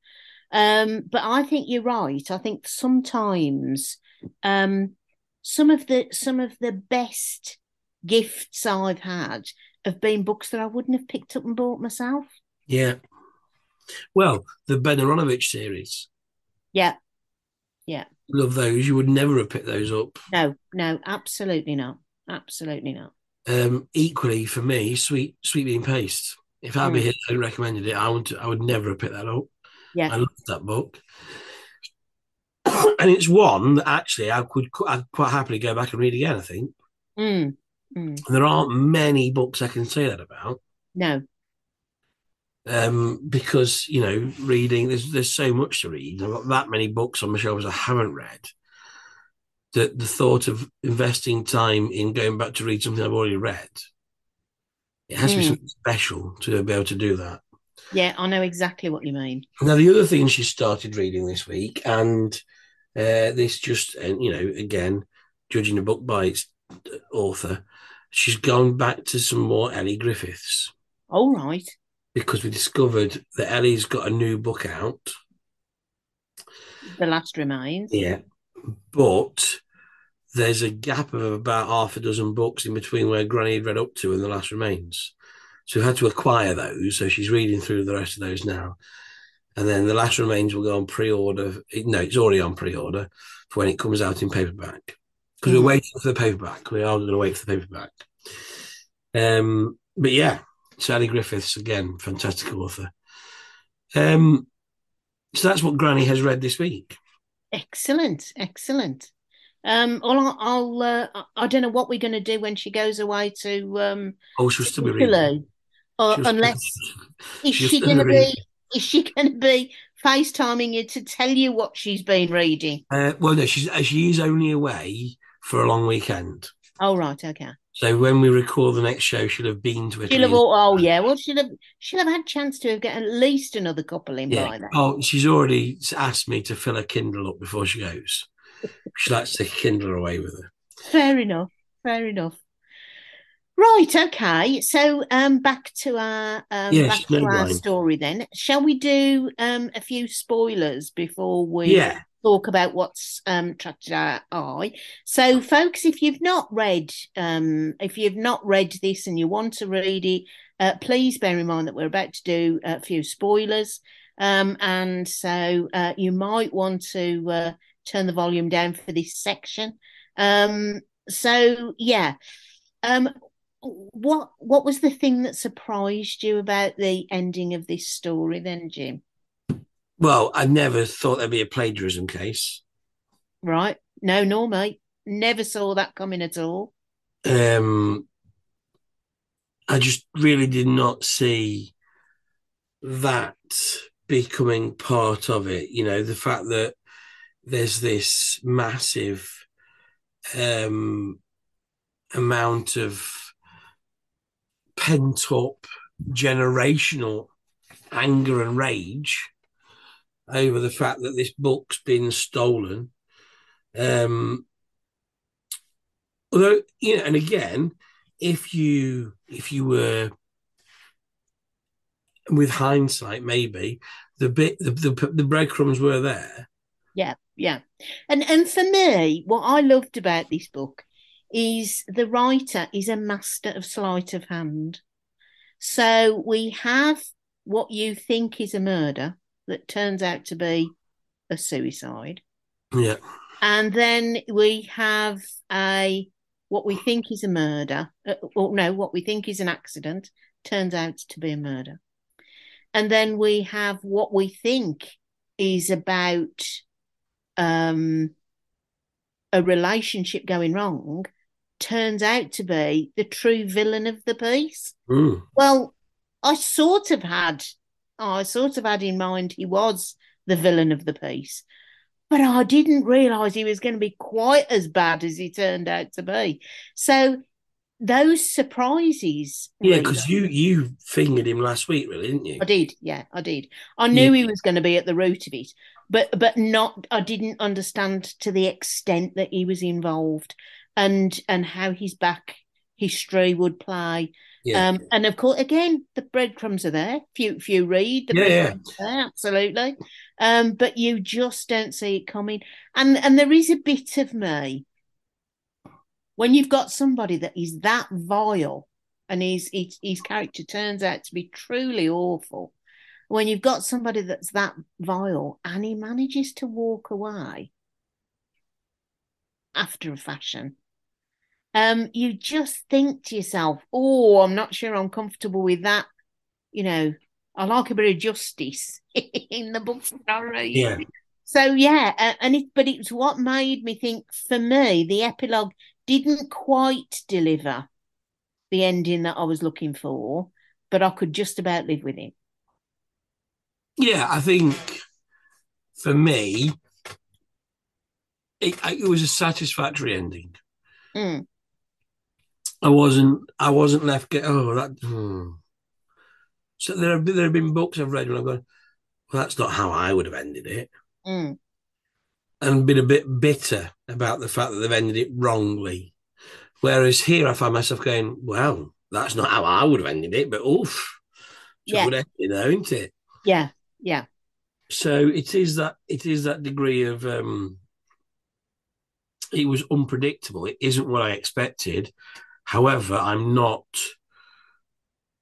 Um, 0.51 1.03
but 1.09 1.21
I 1.23 1.43
think 1.43 1.67
you're 1.69 1.83
right. 1.83 2.31
I 2.31 2.39
think 2.39 2.67
sometimes 2.67 3.97
um, 4.43 4.93
some 5.41 5.69
of 5.69 5.87
the 5.87 6.07
some 6.11 6.39
of 6.39 6.57
the 6.59 6.71
best 6.71 7.57
gifts 8.05 8.65
I've 8.65 8.99
had 8.99 9.43
have 9.85 10.01
been 10.01 10.23
books 10.23 10.49
that 10.49 10.59
I 10.61 10.65
wouldn't 10.65 10.97
have 10.97 11.07
picked 11.07 11.35
up 11.35 11.45
and 11.45 11.55
bought 11.55 11.79
myself. 11.79 12.25
Yeah. 12.65 12.95
Well, 14.13 14.45
the 14.67 14.77
Ben 14.77 14.97
Aaronovitch 14.97 15.43
series. 15.43 16.09
Yeah. 16.73 16.95
Yeah. 17.85 18.03
Love 18.29 18.53
those. 18.55 18.85
You 18.85 18.95
would 18.95 19.07
never 19.07 19.37
have 19.37 19.49
picked 19.49 19.65
those 19.65 19.91
up. 19.91 20.19
No, 20.33 20.55
no, 20.73 20.99
absolutely 21.05 21.75
not. 21.75 21.97
Absolutely 22.29 22.93
not. 22.93 23.13
Um, 23.47 23.87
equally 23.93 24.43
for 24.45 24.61
me, 24.61 24.95
sweet 24.95 25.37
sweet 25.43 25.63
bean 25.63 25.83
paste. 25.83 26.35
If 26.61 26.75
Abby 26.75 27.03
Mm. 27.03 27.13
had 27.29 27.37
recommended 27.37 27.87
it, 27.87 27.95
I 27.95 28.09
would 28.09 28.35
I 28.35 28.47
would 28.47 28.61
never 28.61 28.89
have 28.89 28.99
picked 28.99 29.13
that 29.13 29.29
up. 29.29 29.45
Yeah. 29.95 30.09
I 30.11 30.17
love 30.17 30.27
that 30.47 30.63
book. 30.65 30.99
and 32.99 33.09
it's 33.09 33.27
one 33.27 33.75
that 33.75 33.87
actually 33.87 34.31
I 34.31 34.43
could 34.43 34.69
I'd 34.87 35.09
quite 35.11 35.31
happily 35.31 35.59
go 35.59 35.75
back 35.75 35.91
and 35.93 35.99
read 35.99 36.13
again, 36.13 36.35
I 36.35 36.41
think. 36.41 36.71
Mm. 37.17 37.55
Mm. 37.95 38.19
There 38.29 38.45
aren't 38.45 38.75
many 38.75 39.31
books 39.31 39.61
I 39.61 39.67
can 39.67 39.85
say 39.85 40.07
that 40.07 40.19
about. 40.19 40.61
No. 40.95 41.21
Um, 42.65 43.21
because 43.29 43.87
you 43.87 44.01
know, 44.01 44.31
reading 44.41 44.89
there's 44.89 45.11
there's 45.11 45.33
so 45.33 45.53
much 45.53 45.81
to 45.81 45.89
read. 45.89 46.21
I've 46.21 46.31
got 46.31 46.47
that 46.49 46.69
many 46.69 46.87
books 46.87 47.23
on 47.23 47.31
my 47.31 47.37
shelves 47.37 47.65
I 47.65 47.71
haven't 47.71 48.13
read. 48.13 48.41
That 49.73 49.97
the 49.97 50.05
thought 50.05 50.47
of 50.47 50.69
investing 50.83 51.45
time 51.45 51.89
in 51.91 52.13
going 52.13 52.37
back 52.37 52.55
to 52.55 52.65
read 52.65 52.83
something 52.83 53.03
I've 53.03 53.13
already 53.13 53.37
read, 53.37 53.69
it 55.07 55.17
has 55.17 55.31
to 55.31 55.37
be 55.37 55.43
Mm. 55.43 55.47
something 55.47 55.67
special 55.67 56.35
to 56.41 56.63
be 56.63 56.73
able 56.73 56.83
to 56.85 56.95
do 56.95 57.15
that. 57.17 57.41
Yeah, 57.93 58.15
I 58.17 58.27
know 58.27 58.41
exactly 58.41 58.89
what 58.89 59.05
you 59.05 59.13
mean. 59.13 59.43
Now, 59.61 59.75
the 59.75 59.89
other 59.89 60.05
thing 60.05 60.27
she 60.27 60.43
started 60.43 60.97
reading 60.97 61.25
this 61.25 61.47
week, 61.47 61.81
and 61.85 62.37
uh, 62.97 63.31
this 63.31 63.59
just, 63.59 63.95
and 63.95 64.23
you 64.23 64.31
know, 64.31 64.59
again, 64.59 65.05
judging 65.49 65.77
a 65.77 65.83
book 65.83 66.05
by 66.05 66.25
its 66.25 66.47
author, 67.13 67.63
she's 68.09 68.37
gone 68.37 68.75
back 68.75 69.05
to 69.05 69.19
some 69.19 69.39
more 69.39 69.71
Elly 69.71 69.97
Griffiths 69.97 70.73
All 71.09 71.33
right. 71.35 71.69
because 72.13 72.43
we 72.43 72.49
discovered 72.49 73.23
that 73.37 73.51
Ellie's 73.51 73.85
got 73.85 74.07
a 74.07 74.11
new 74.11 74.37
book 74.37 74.65
out. 74.65 75.11
The 76.97 77.05
last 77.05 77.37
remains. 77.37 77.93
Yeah. 77.93 78.19
But 78.91 79.59
there's 80.33 80.61
a 80.61 80.69
gap 80.69 81.13
of 81.13 81.21
about 81.21 81.67
half 81.67 81.97
a 81.97 81.99
dozen 81.99 82.33
books 82.33 82.65
in 82.65 82.73
between 82.73 83.09
where 83.09 83.23
Granny 83.23 83.55
had 83.55 83.65
read 83.65 83.77
up 83.77 83.93
to 83.95 84.13
and 84.13 84.21
the 84.23 84.27
last 84.27 84.51
remains. 84.51 85.13
So 85.65 85.79
we 85.79 85.85
had 85.85 85.97
to 85.97 86.07
acquire 86.07 86.53
those. 86.53 86.97
So 86.97 87.09
she's 87.09 87.29
reading 87.29 87.59
through 87.59 87.85
the 87.85 87.93
rest 87.93 88.17
of 88.17 88.21
those 88.21 88.45
now. 88.45 88.77
And 89.57 89.67
then 89.67 89.87
the 89.87 89.93
last 89.93 90.19
remains 90.19 90.53
will 90.55 90.63
go 90.63 90.77
on 90.77 90.85
pre-order. 90.85 91.55
No, 91.75 91.99
it's 91.99 92.15
already 92.15 92.39
on 92.39 92.55
pre-order 92.55 93.09
for 93.49 93.59
when 93.61 93.69
it 93.69 93.79
comes 93.79 94.01
out 94.01 94.21
in 94.21 94.29
paperback. 94.29 94.95
Because 95.41 95.53
Mhm. 95.53 95.59
we're 95.59 95.65
waiting 95.67 95.91
for 96.01 96.13
the 96.13 96.19
paperback. 96.19 96.71
We 96.71 96.83
are 96.83 96.97
going 96.97 97.09
to 97.09 97.17
wait 97.17 97.37
for 97.37 97.45
the 97.47 97.57
paperback. 97.57 97.89
Um, 99.15 99.79
but 99.95 100.11
yeah, 100.11 100.39
Sally 100.77 101.07
Griffiths 101.07 101.57
again, 101.57 101.97
fantastic 101.97 102.53
author. 102.53 102.91
Um, 103.95 104.47
so 105.35 105.47
that's 105.47 105.63
what 105.63 105.77
Granny 105.77 106.05
has 106.05 106.21
read 106.21 106.39
this 106.41 106.59
week. 106.59 106.95
Excellent. 107.51 108.31
Excellent. 108.35 109.09
Um, 109.63 109.99
well, 110.03 110.19
I'll, 110.19 110.37
I'll 110.39 110.83
uh, 111.15 111.23
I- 111.35 111.47
don't 111.47 111.63
know 111.63 111.69
what 111.69 111.89
we're 111.89 111.99
going 111.99 112.11
to 112.13 112.19
do 112.19 112.39
when 112.39 112.55
she 112.55 112.69
goes 112.69 112.99
away 112.99 113.33
to 113.41 113.79
um 113.79 114.13
Oh, 114.39 114.49
she'll 114.49 114.65
still 114.65 114.83
be 114.83 114.91
reading. 114.91 115.09
Italy, 115.09 115.43
or 115.97 116.15
She'll- 116.15 116.27
unless 116.27 116.59
is 117.43 117.55
she 117.55 117.79
going 117.81 117.97
to 117.97 118.05
be 118.05 118.33
is 118.75 118.81
she 118.83 119.03
going 119.03 119.33
to 119.33 119.37
be 119.39 119.73
FaceTiming 120.05 120.73
you 120.73 120.85
to 120.87 121.03
tell 121.03 121.29
you 121.29 121.51
what 121.51 121.75
she's 121.75 122.03
been 122.03 122.31
reading? 122.31 122.85
Uh, 122.91 123.13
well, 123.19 123.35
no, 123.35 123.45
she's 123.45 123.69
uh, 123.69 123.81
she 123.81 124.09
is 124.09 124.19
only 124.19 124.51
away 124.51 125.17
for 125.41 125.63
a 125.63 125.67
long 125.67 125.87
weekend. 125.87 126.49
Oh 126.79 126.95
right, 126.95 127.21
okay. 127.23 127.49
So 127.73 127.97
when 127.97 128.21
we 128.21 128.29
record 128.29 128.75
the 128.75 128.81
next 128.81 129.03
show, 129.03 129.27
she'll 129.27 129.45
have 129.47 129.61
been 129.61 129.91
to 129.91 130.01
Italy. 130.01 130.07
She'll 130.09 130.27
have 130.27 130.33
all, 130.33 130.53
oh 130.53 130.77
yeah, 130.77 130.99
well 130.99 131.15
she'll 131.15 131.37
have 131.37 131.49
she'll 131.79 131.99
have 131.99 132.07
had 132.07 132.25
chance 132.25 132.59
to 132.59 132.71
have 132.71 132.81
get 132.81 132.95
at 133.01 133.07
least 133.09 133.55
another 133.55 133.83
couple 133.83 134.17
in 134.17 134.31
Yeah. 134.31 134.47
by 134.47 134.57
then. 134.57 134.69
Oh, 134.73 134.99
she's 135.01 135.25
already 135.27 135.79
asked 135.95 136.27
me 136.27 136.41
to 136.43 136.55
fill 136.55 136.75
her 136.75 136.83
Kindle 136.83 137.29
up 137.29 137.39
before 137.39 137.65
she 137.65 137.79
goes. 137.79 138.27
She 138.97 139.13
likes 139.13 139.33
to 139.33 139.43
take 139.43 139.53
Kindle 139.53 139.93
away 139.93 140.19
with 140.19 140.33
her. 140.41 140.51
Fair 140.91 141.19
enough. 141.19 141.51
Fair 141.83 142.07
enough. 142.07 142.35
Right, 143.57 143.95
okay. 143.95 144.61
So 144.61 145.03
um 145.09 145.39
back 145.39 145.71
to 145.81 145.97
our 145.97 146.45
um 146.51 146.73
Yes, 146.73 146.85
back 146.85 147.07
to 147.17 147.25
our 147.25 147.47
story 147.47 147.95
then. 147.97 148.27
Shall 148.33 148.63
we 148.63 148.77
do 148.77 149.31
um 149.39 149.71
a 149.73 149.81
few 149.81 150.07
spoilers 150.07 150.91
before 150.91 151.45
we 151.47 151.71
Yeah, 151.71 152.01
talk 152.23 152.47
about 152.47 152.73
what's 152.73 153.21
um, 153.25 153.49
attracted 153.51 153.93
our 153.93 154.21
eye. 154.31 154.73
So, 155.05 155.39
folks, 155.39 155.85
if 155.85 156.01
you've 156.01 156.21
not 156.21 156.47
read, 156.51 156.91
um, 157.15 157.73
if 157.79 157.97
you've 157.97 158.15
not 158.15 158.45
read 158.45 158.73
this 158.81 159.07
and 159.07 159.17
you 159.19 159.27
want 159.27 159.53
to 159.53 159.67
read 159.67 160.03
it, 160.05 160.23
uh, 160.59 160.73
please 160.81 161.17
bear 161.19 161.37
in 161.37 161.47
mind 161.47 161.67
that 161.67 161.75
we're 161.75 161.85
about 161.85 162.13
to 162.13 162.23
do 162.23 162.59
a 162.63 162.81
few 162.81 163.03
spoilers, 163.03 163.79
um, 164.19 164.57
and 164.59 165.07
so 165.07 165.69
uh, 165.73 165.93
you 165.97 166.11
might 166.11 166.53
want 166.53 166.83
to 166.91 167.29
uh, 167.31 167.51
turn 167.85 168.07
the 168.07 168.13
volume 168.13 168.49
down 168.49 168.73
for 168.73 168.91
this 168.91 169.15
section. 169.15 169.73
Um, 170.17 170.81
so, 171.07 171.73
yeah. 171.77 172.15
Um, 172.83 173.09
what 173.61 174.31
what 174.39 174.65
was 174.65 174.79
the 174.79 174.89
thing 174.89 175.23
that 175.23 175.35
surprised 175.35 176.23
you 176.23 176.37
about 176.37 176.77
the 176.77 177.07
ending 177.11 177.53
of 177.53 177.67
this 177.67 177.87
story 177.87 178.39
then 178.39 178.69
jim? 178.69 179.01
Well 179.97 180.31
i 180.33 180.45
never 180.45 180.85
thought 180.85 181.17
there'd 181.17 181.31
be 181.31 181.41
a 181.41 181.45
plagiarism 181.45 182.07
case. 182.07 182.61
Right. 183.41 183.77
No 184.01 184.23
no 184.23 184.47
mate. 184.47 184.79
Never 185.05 185.43
saw 185.43 185.75
that 185.75 185.95
coming 185.95 186.21
at 186.21 186.37
all. 186.37 186.73
Um 187.25 188.07
i 189.67 189.79
just 189.79 190.05
really 190.15 190.47
did 190.47 190.67
not 190.67 191.03
see 191.03 191.73
that 192.81 193.35
becoming 194.07 194.75
part 194.75 195.29
of 195.29 195.47
it. 195.47 195.69
You 195.69 195.83
know 195.83 196.03
the 196.03 196.15
fact 196.15 196.45
that 196.49 196.75
there's 197.43 197.81
this 197.81 198.39
massive 198.43 199.29
um 200.37 201.19
amount 202.13 202.75
of 202.75 203.26
pent 204.77 205.31
up 205.31 205.65
generational 206.11 207.27
anger 207.91 208.41
and 208.41 208.57
rage 208.57 209.29
over 210.29 210.59
the 210.59 210.69
fact 210.69 211.01
that 211.01 211.15
this 211.15 211.31
book's 211.31 211.81
been 211.81 212.11
stolen. 212.11 212.91
Um, 213.77 214.45
although, 216.31 216.61
you 216.79 216.97
know, 216.97 217.03
and 217.03 217.15
again, 217.15 217.71
if 218.19 218.53
you 218.53 219.13
if 219.27 219.51
you 219.51 219.65
were 219.65 220.11
with 222.29 222.49
hindsight, 222.49 223.23
maybe 223.23 223.79
the 224.17 224.29
bit 224.29 224.57
the, 224.59 224.71
the, 224.71 225.11
the 225.13 225.23
breadcrumbs 225.23 225.79
were 225.79 226.01
there. 226.01 226.49
Yeah, 226.93 227.13
yeah, 227.35 227.59
and 228.09 228.23
and 228.29 228.47
for 228.47 228.63
me, 228.63 229.23
what 229.25 229.41
I 229.41 229.61
loved 229.61 229.97
about 229.97 230.29
this 230.29 230.47
book 230.47 230.83
is 231.31 231.83
the 231.87 232.07
writer 232.07 232.67
is 232.73 232.89
a 232.89 232.95
master 232.95 233.51
of 233.55 233.65
sleight 233.65 234.13
of 234.13 234.25
hand. 234.25 234.81
So 235.59 236.23
we 236.25 236.51
have 236.51 237.01
what 237.43 237.71
you 237.71 237.95
think 237.95 238.39
is 238.39 238.53
a 238.53 238.59
murder 238.59 239.17
that 239.47 239.67
turns 239.67 240.03
out 240.03 240.25
to 240.25 240.35
be 240.35 240.69
a 241.29 241.37
suicide. 241.37 242.21
Yeah. 242.75 242.97
And 243.41 243.71
then 243.73 244.19
we 244.31 244.63
have 244.73 245.21
a 245.51 246.09
what 246.49 246.65
we 246.65 246.75
think 246.75 247.11
is 247.11 247.23
a 247.23 247.27
murder, 247.27 247.89
uh, 248.07 248.15
or 248.35 248.55
no, 248.55 248.71
what 248.71 248.93
we 248.93 249.01
think 249.01 249.27
is 249.27 249.39
an 249.39 249.49
accident 249.49 250.09
turns 250.45 250.73
out 250.73 250.97
to 250.97 251.19
be 251.19 251.31
a 251.31 251.37
murder. 251.37 251.81
And 252.73 252.89
then 252.89 253.17
we 253.17 253.41
have 253.43 253.79
what 253.81 254.13
we 254.13 254.29
think 254.29 254.87
is 255.37 255.69
about 255.69 256.47
um, 257.35 258.11
a 259.33 259.43
relationship 259.43 260.25
going 260.25 260.53
wrong 260.53 261.05
turns 261.59 262.03
out 262.03 262.31
to 262.33 262.43
be 262.43 262.91
the 262.95 263.03
true 263.03 263.47
villain 263.47 263.87
of 263.87 264.03
the 264.05 264.15
piece. 264.15 264.73
Mm. 264.89 265.23
Well, 265.35 265.73
I 266.23 266.35
sort 266.35 266.91
of 266.91 267.03
had, 267.03 267.43
I 267.99 268.23
sort 268.23 268.57
of 268.57 268.65
had 268.65 268.83
in 268.83 268.97
mind 268.97 269.33
he 269.33 269.45
was 269.45 269.95
the 270.25 270.35
villain 270.35 270.71
of 270.71 270.85
the 270.85 270.93
piece, 270.93 271.43
but 272.09 272.21
I 272.21 272.43
didn't 272.43 272.85
realise 272.85 273.33
he 273.33 273.43
was 273.43 273.59
going 273.59 273.75
to 273.75 273.79
be 273.79 273.95
quite 273.97 274.49
as 274.49 274.67
bad 274.67 275.03
as 275.03 275.17
he 275.17 275.31
turned 275.31 275.67
out 275.67 275.93
to 275.93 276.03
be. 276.03 276.41
So 276.75 277.21
those 277.79 278.29
surprises. 278.29 279.49
Yeah, 279.59 279.77
because 279.77 280.07
you 280.07 280.25
you 280.25 280.71
fingered 280.83 281.27
him 281.27 281.39
last 281.39 281.67
week, 281.67 281.87
really, 281.89 282.07
didn't 282.07 282.25
you? 282.25 282.39
I 282.41 282.45
did. 282.45 282.73
Yeah, 282.81 283.03
I 283.11 283.21
did. 283.21 283.47
I 283.77 283.87
knew 283.87 284.11
yeah. 284.11 284.17
he 284.17 284.25
was 284.25 284.41
going 284.41 284.55
to 284.55 284.61
be 284.61 284.77
at 284.77 284.85
the 284.85 284.95
root 284.95 285.27
of 285.27 285.33
it, 285.33 285.53
but 285.89 286.17
but 286.17 286.37
not. 286.37 286.87
I 286.89 287.01
didn't 287.01 287.39
understand 287.39 288.05
to 288.21 288.31
the 288.31 288.47
extent 288.47 289.15
that 289.15 289.29
he 289.31 289.45
was 289.45 289.61
involved 289.61 290.35
and 290.77 291.19
and 291.27 291.45
how 291.45 291.71
his 291.71 291.95
back 291.95 292.35
history 292.77 293.33
would 293.33 293.59
play. 293.59 294.13
Yeah. 294.45 294.69
Um, 294.69 294.79
and 294.93 295.05
of 295.05 295.17
course, 295.17 295.39
again, 295.39 295.85
the 295.95 296.03
breadcrumbs 296.03 296.63
are 296.63 296.71
there. 296.71 296.97
If 297.13 297.19
you 297.19 297.35
if 297.35 297.49
you 297.49 297.65
read, 297.65 298.07
the 298.07 298.15
yeah, 298.15 298.27
yeah. 298.27 298.53
There, 298.79 299.05
absolutely. 299.07 299.75
Um, 300.21 300.53
but 300.53 300.77
you 300.77 301.01
just 301.01 301.49
don't 301.49 301.73
see 301.73 301.97
it 301.97 302.07
coming. 302.07 302.41
And 302.73 302.95
and 302.95 303.19
there 303.19 303.31
is 303.31 303.49
a 303.49 303.57
bit 303.57 303.97
of 303.97 304.13
me 304.13 304.65
when 306.15 306.33
you've 306.33 306.47
got 306.47 306.71
somebody 306.71 307.17
that 307.17 307.33
is 307.35 307.59
that 307.61 307.87
vile, 307.91 308.67
and 309.09 309.21
his 309.21 309.49
his, 309.51 309.79
his 309.81 309.99
character 309.99 310.43
turns 310.43 310.83
out 310.83 311.03
to 311.05 311.13
be 311.13 311.29
truly 311.33 311.89
awful. 311.89 312.53
When 313.09 313.27
you've 313.27 313.41
got 313.41 313.63
somebody 313.63 314.01
that's 314.01 314.31
that 314.31 314.53
vile 314.79 315.39
and 315.43 315.65
he 315.65 315.75
manages 315.75 316.33
to 316.33 316.45
walk 316.45 316.91
away 316.91 317.51
after 319.55 319.91
a 319.91 319.97
fashion, 319.97 320.57
um, 321.57 321.89
you 321.91 322.13
just 322.13 322.69
think 322.69 323.03
to 323.05 323.15
yourself, 323.15 323.63
oh, 323.73 324.21
I'm 324.21 324.35
not 324.35 324.53
sure 324.53 324.75
I'm 324.75 324.91
comfortable 324.91 325.41
with 325.41 325.63
that. 325.63 325.87
You 326.51 326.61
know, 326.61 326.93
I 327.35 327.45
like 327.45 327.71
a 327.71 327.75
bit 327.75 327.95
of 327.95 327.99
justice 327.99 328.79
in 328.93 329.53
the 329.53 329.59
book. 329.59 329.81
that 329.83 329.97
I 330.07 330.21
read. 330.21 330.51
Yeah. 330.51 330.77
So 331.23 331.55
yeah, 331.55 332.13
and 332.21 332.35
it, 332.35 332.45
but 332.53 332.67
it's 332.67 332.91
what 332.91 333.17
made 333.17 333.63
me 333.63 333.73
think. 333.73 334.05
For 334.27 334.37
me, 334.37 334.85
the 334.87 335.01
epilogue 335.01 335.51
didn't 335.87 336.29
quite 336.29 337.01
deliver 337.07 337.67
the 338.51 338.63
ending 338.63 339.03
that 339.03 339.17
I 339.17 339.23
was 339.23 339.41
looking 339.41 339.73
for, 339.73 340.29
but 340.69 340.83
I 340.83 340.91
could 340.91 341.11
just 341.11 341.39
about 341.39 341.65
live 341.65 341.83
with 341.83 341.97
it. 341.97 342.13
Yeah, 343.77 344.05
I 344.07 344.21
think 344.21 344.55
for 345.73 345.95
me, 345.95 346.51
it, 348.39 348.59
it 348.63 348.87
was 348.87 349.01
a 349.01 349.07
satisfactory 349.07 349.97
ending. 349.97 350.35
Mm. 350.95 351.25
I 352.61 352.69
wasn't 352.69 353.29
I 353.39 353.49
wasn't 353.51 353.85
left 353.85 354.09
get 354.09 354.25
oh 354.25 354.55
that 354.55 354.77
hmm. 354.81 355.31
so 356.57 356.75
there 356.75 356.91
have 356.91 357.05
been, 357.05 357.15
there 357.15 357.25
have 357.25 357.33
been 357.33 357.53
books 357.53 357.79
I've 357.79 357.91
read 357.91 358.07
and 358.07 358.17
I've 358.17 358.25
gone 358.25 358.45
well 359.11 359.21
that's 359.23 359.37
not 359.37 359.51
how 359.51 359.71
I 359.71 359.93
would 359.93 360.05
have 360.05 360.15
ended 360.15 360.47
it 360.47 360.69
mm. 361.05 361.37
and 362.41 362.65
been 362.65 362.79
a 362.79 362.83
bit 362.83 363.05
bitter 363.19 363.71
about 363.87 364.19
the 364.19 364.27
fact 364.27 364.51
that 364.51 364.57
they've 364.57 364.71
ended 364.71 364.97
it 364.97 365.09
wrongly 365.13 365.93
whereas 366.61 367.01
here 367.01 367.27
I 367.27 367.33
find 367.33 367.53
myself 367.53 367.81
going 367.81 368.17
well 368.23 368.73
that's 368.91 369.15
not 369.15 369.29
how 369.29 369.43
I 369.43 369.63
would 369.63 369.79
have 369.79 369.89
ended 369.89 370.13
it 370.13 370.29
but 370.29 370.41
oof 370.41 370.99
yeah. 371.65 371.85
good 371.85 371.93
ending 371.93 372.35
though 372.35 372.47
isn't 372.47 372.71
it 372.71 372.93
yeah 373.23 373.49
yeah 373.79 374.05
so 374.69 375.07
it 375.07 375.35
is 375.35 375.57
that 375.57 375.75
it 375.87 376.05
is 376.05 376.23
that 376.23 376.43
degree 376.43 376.83
of 376.83 377.05
um 377.05 377.57
it 379.31 379.45
was 379.45 379.63
unpredictable 379.69 380.45
it 380.45 380.57
isn't 380.59 380.87
what 380.87 381.01
I 381.01 381.11
expected 381.11 381.91
However, 382.47 382.95
I'm 382.95 383.33
not 383.33 383.65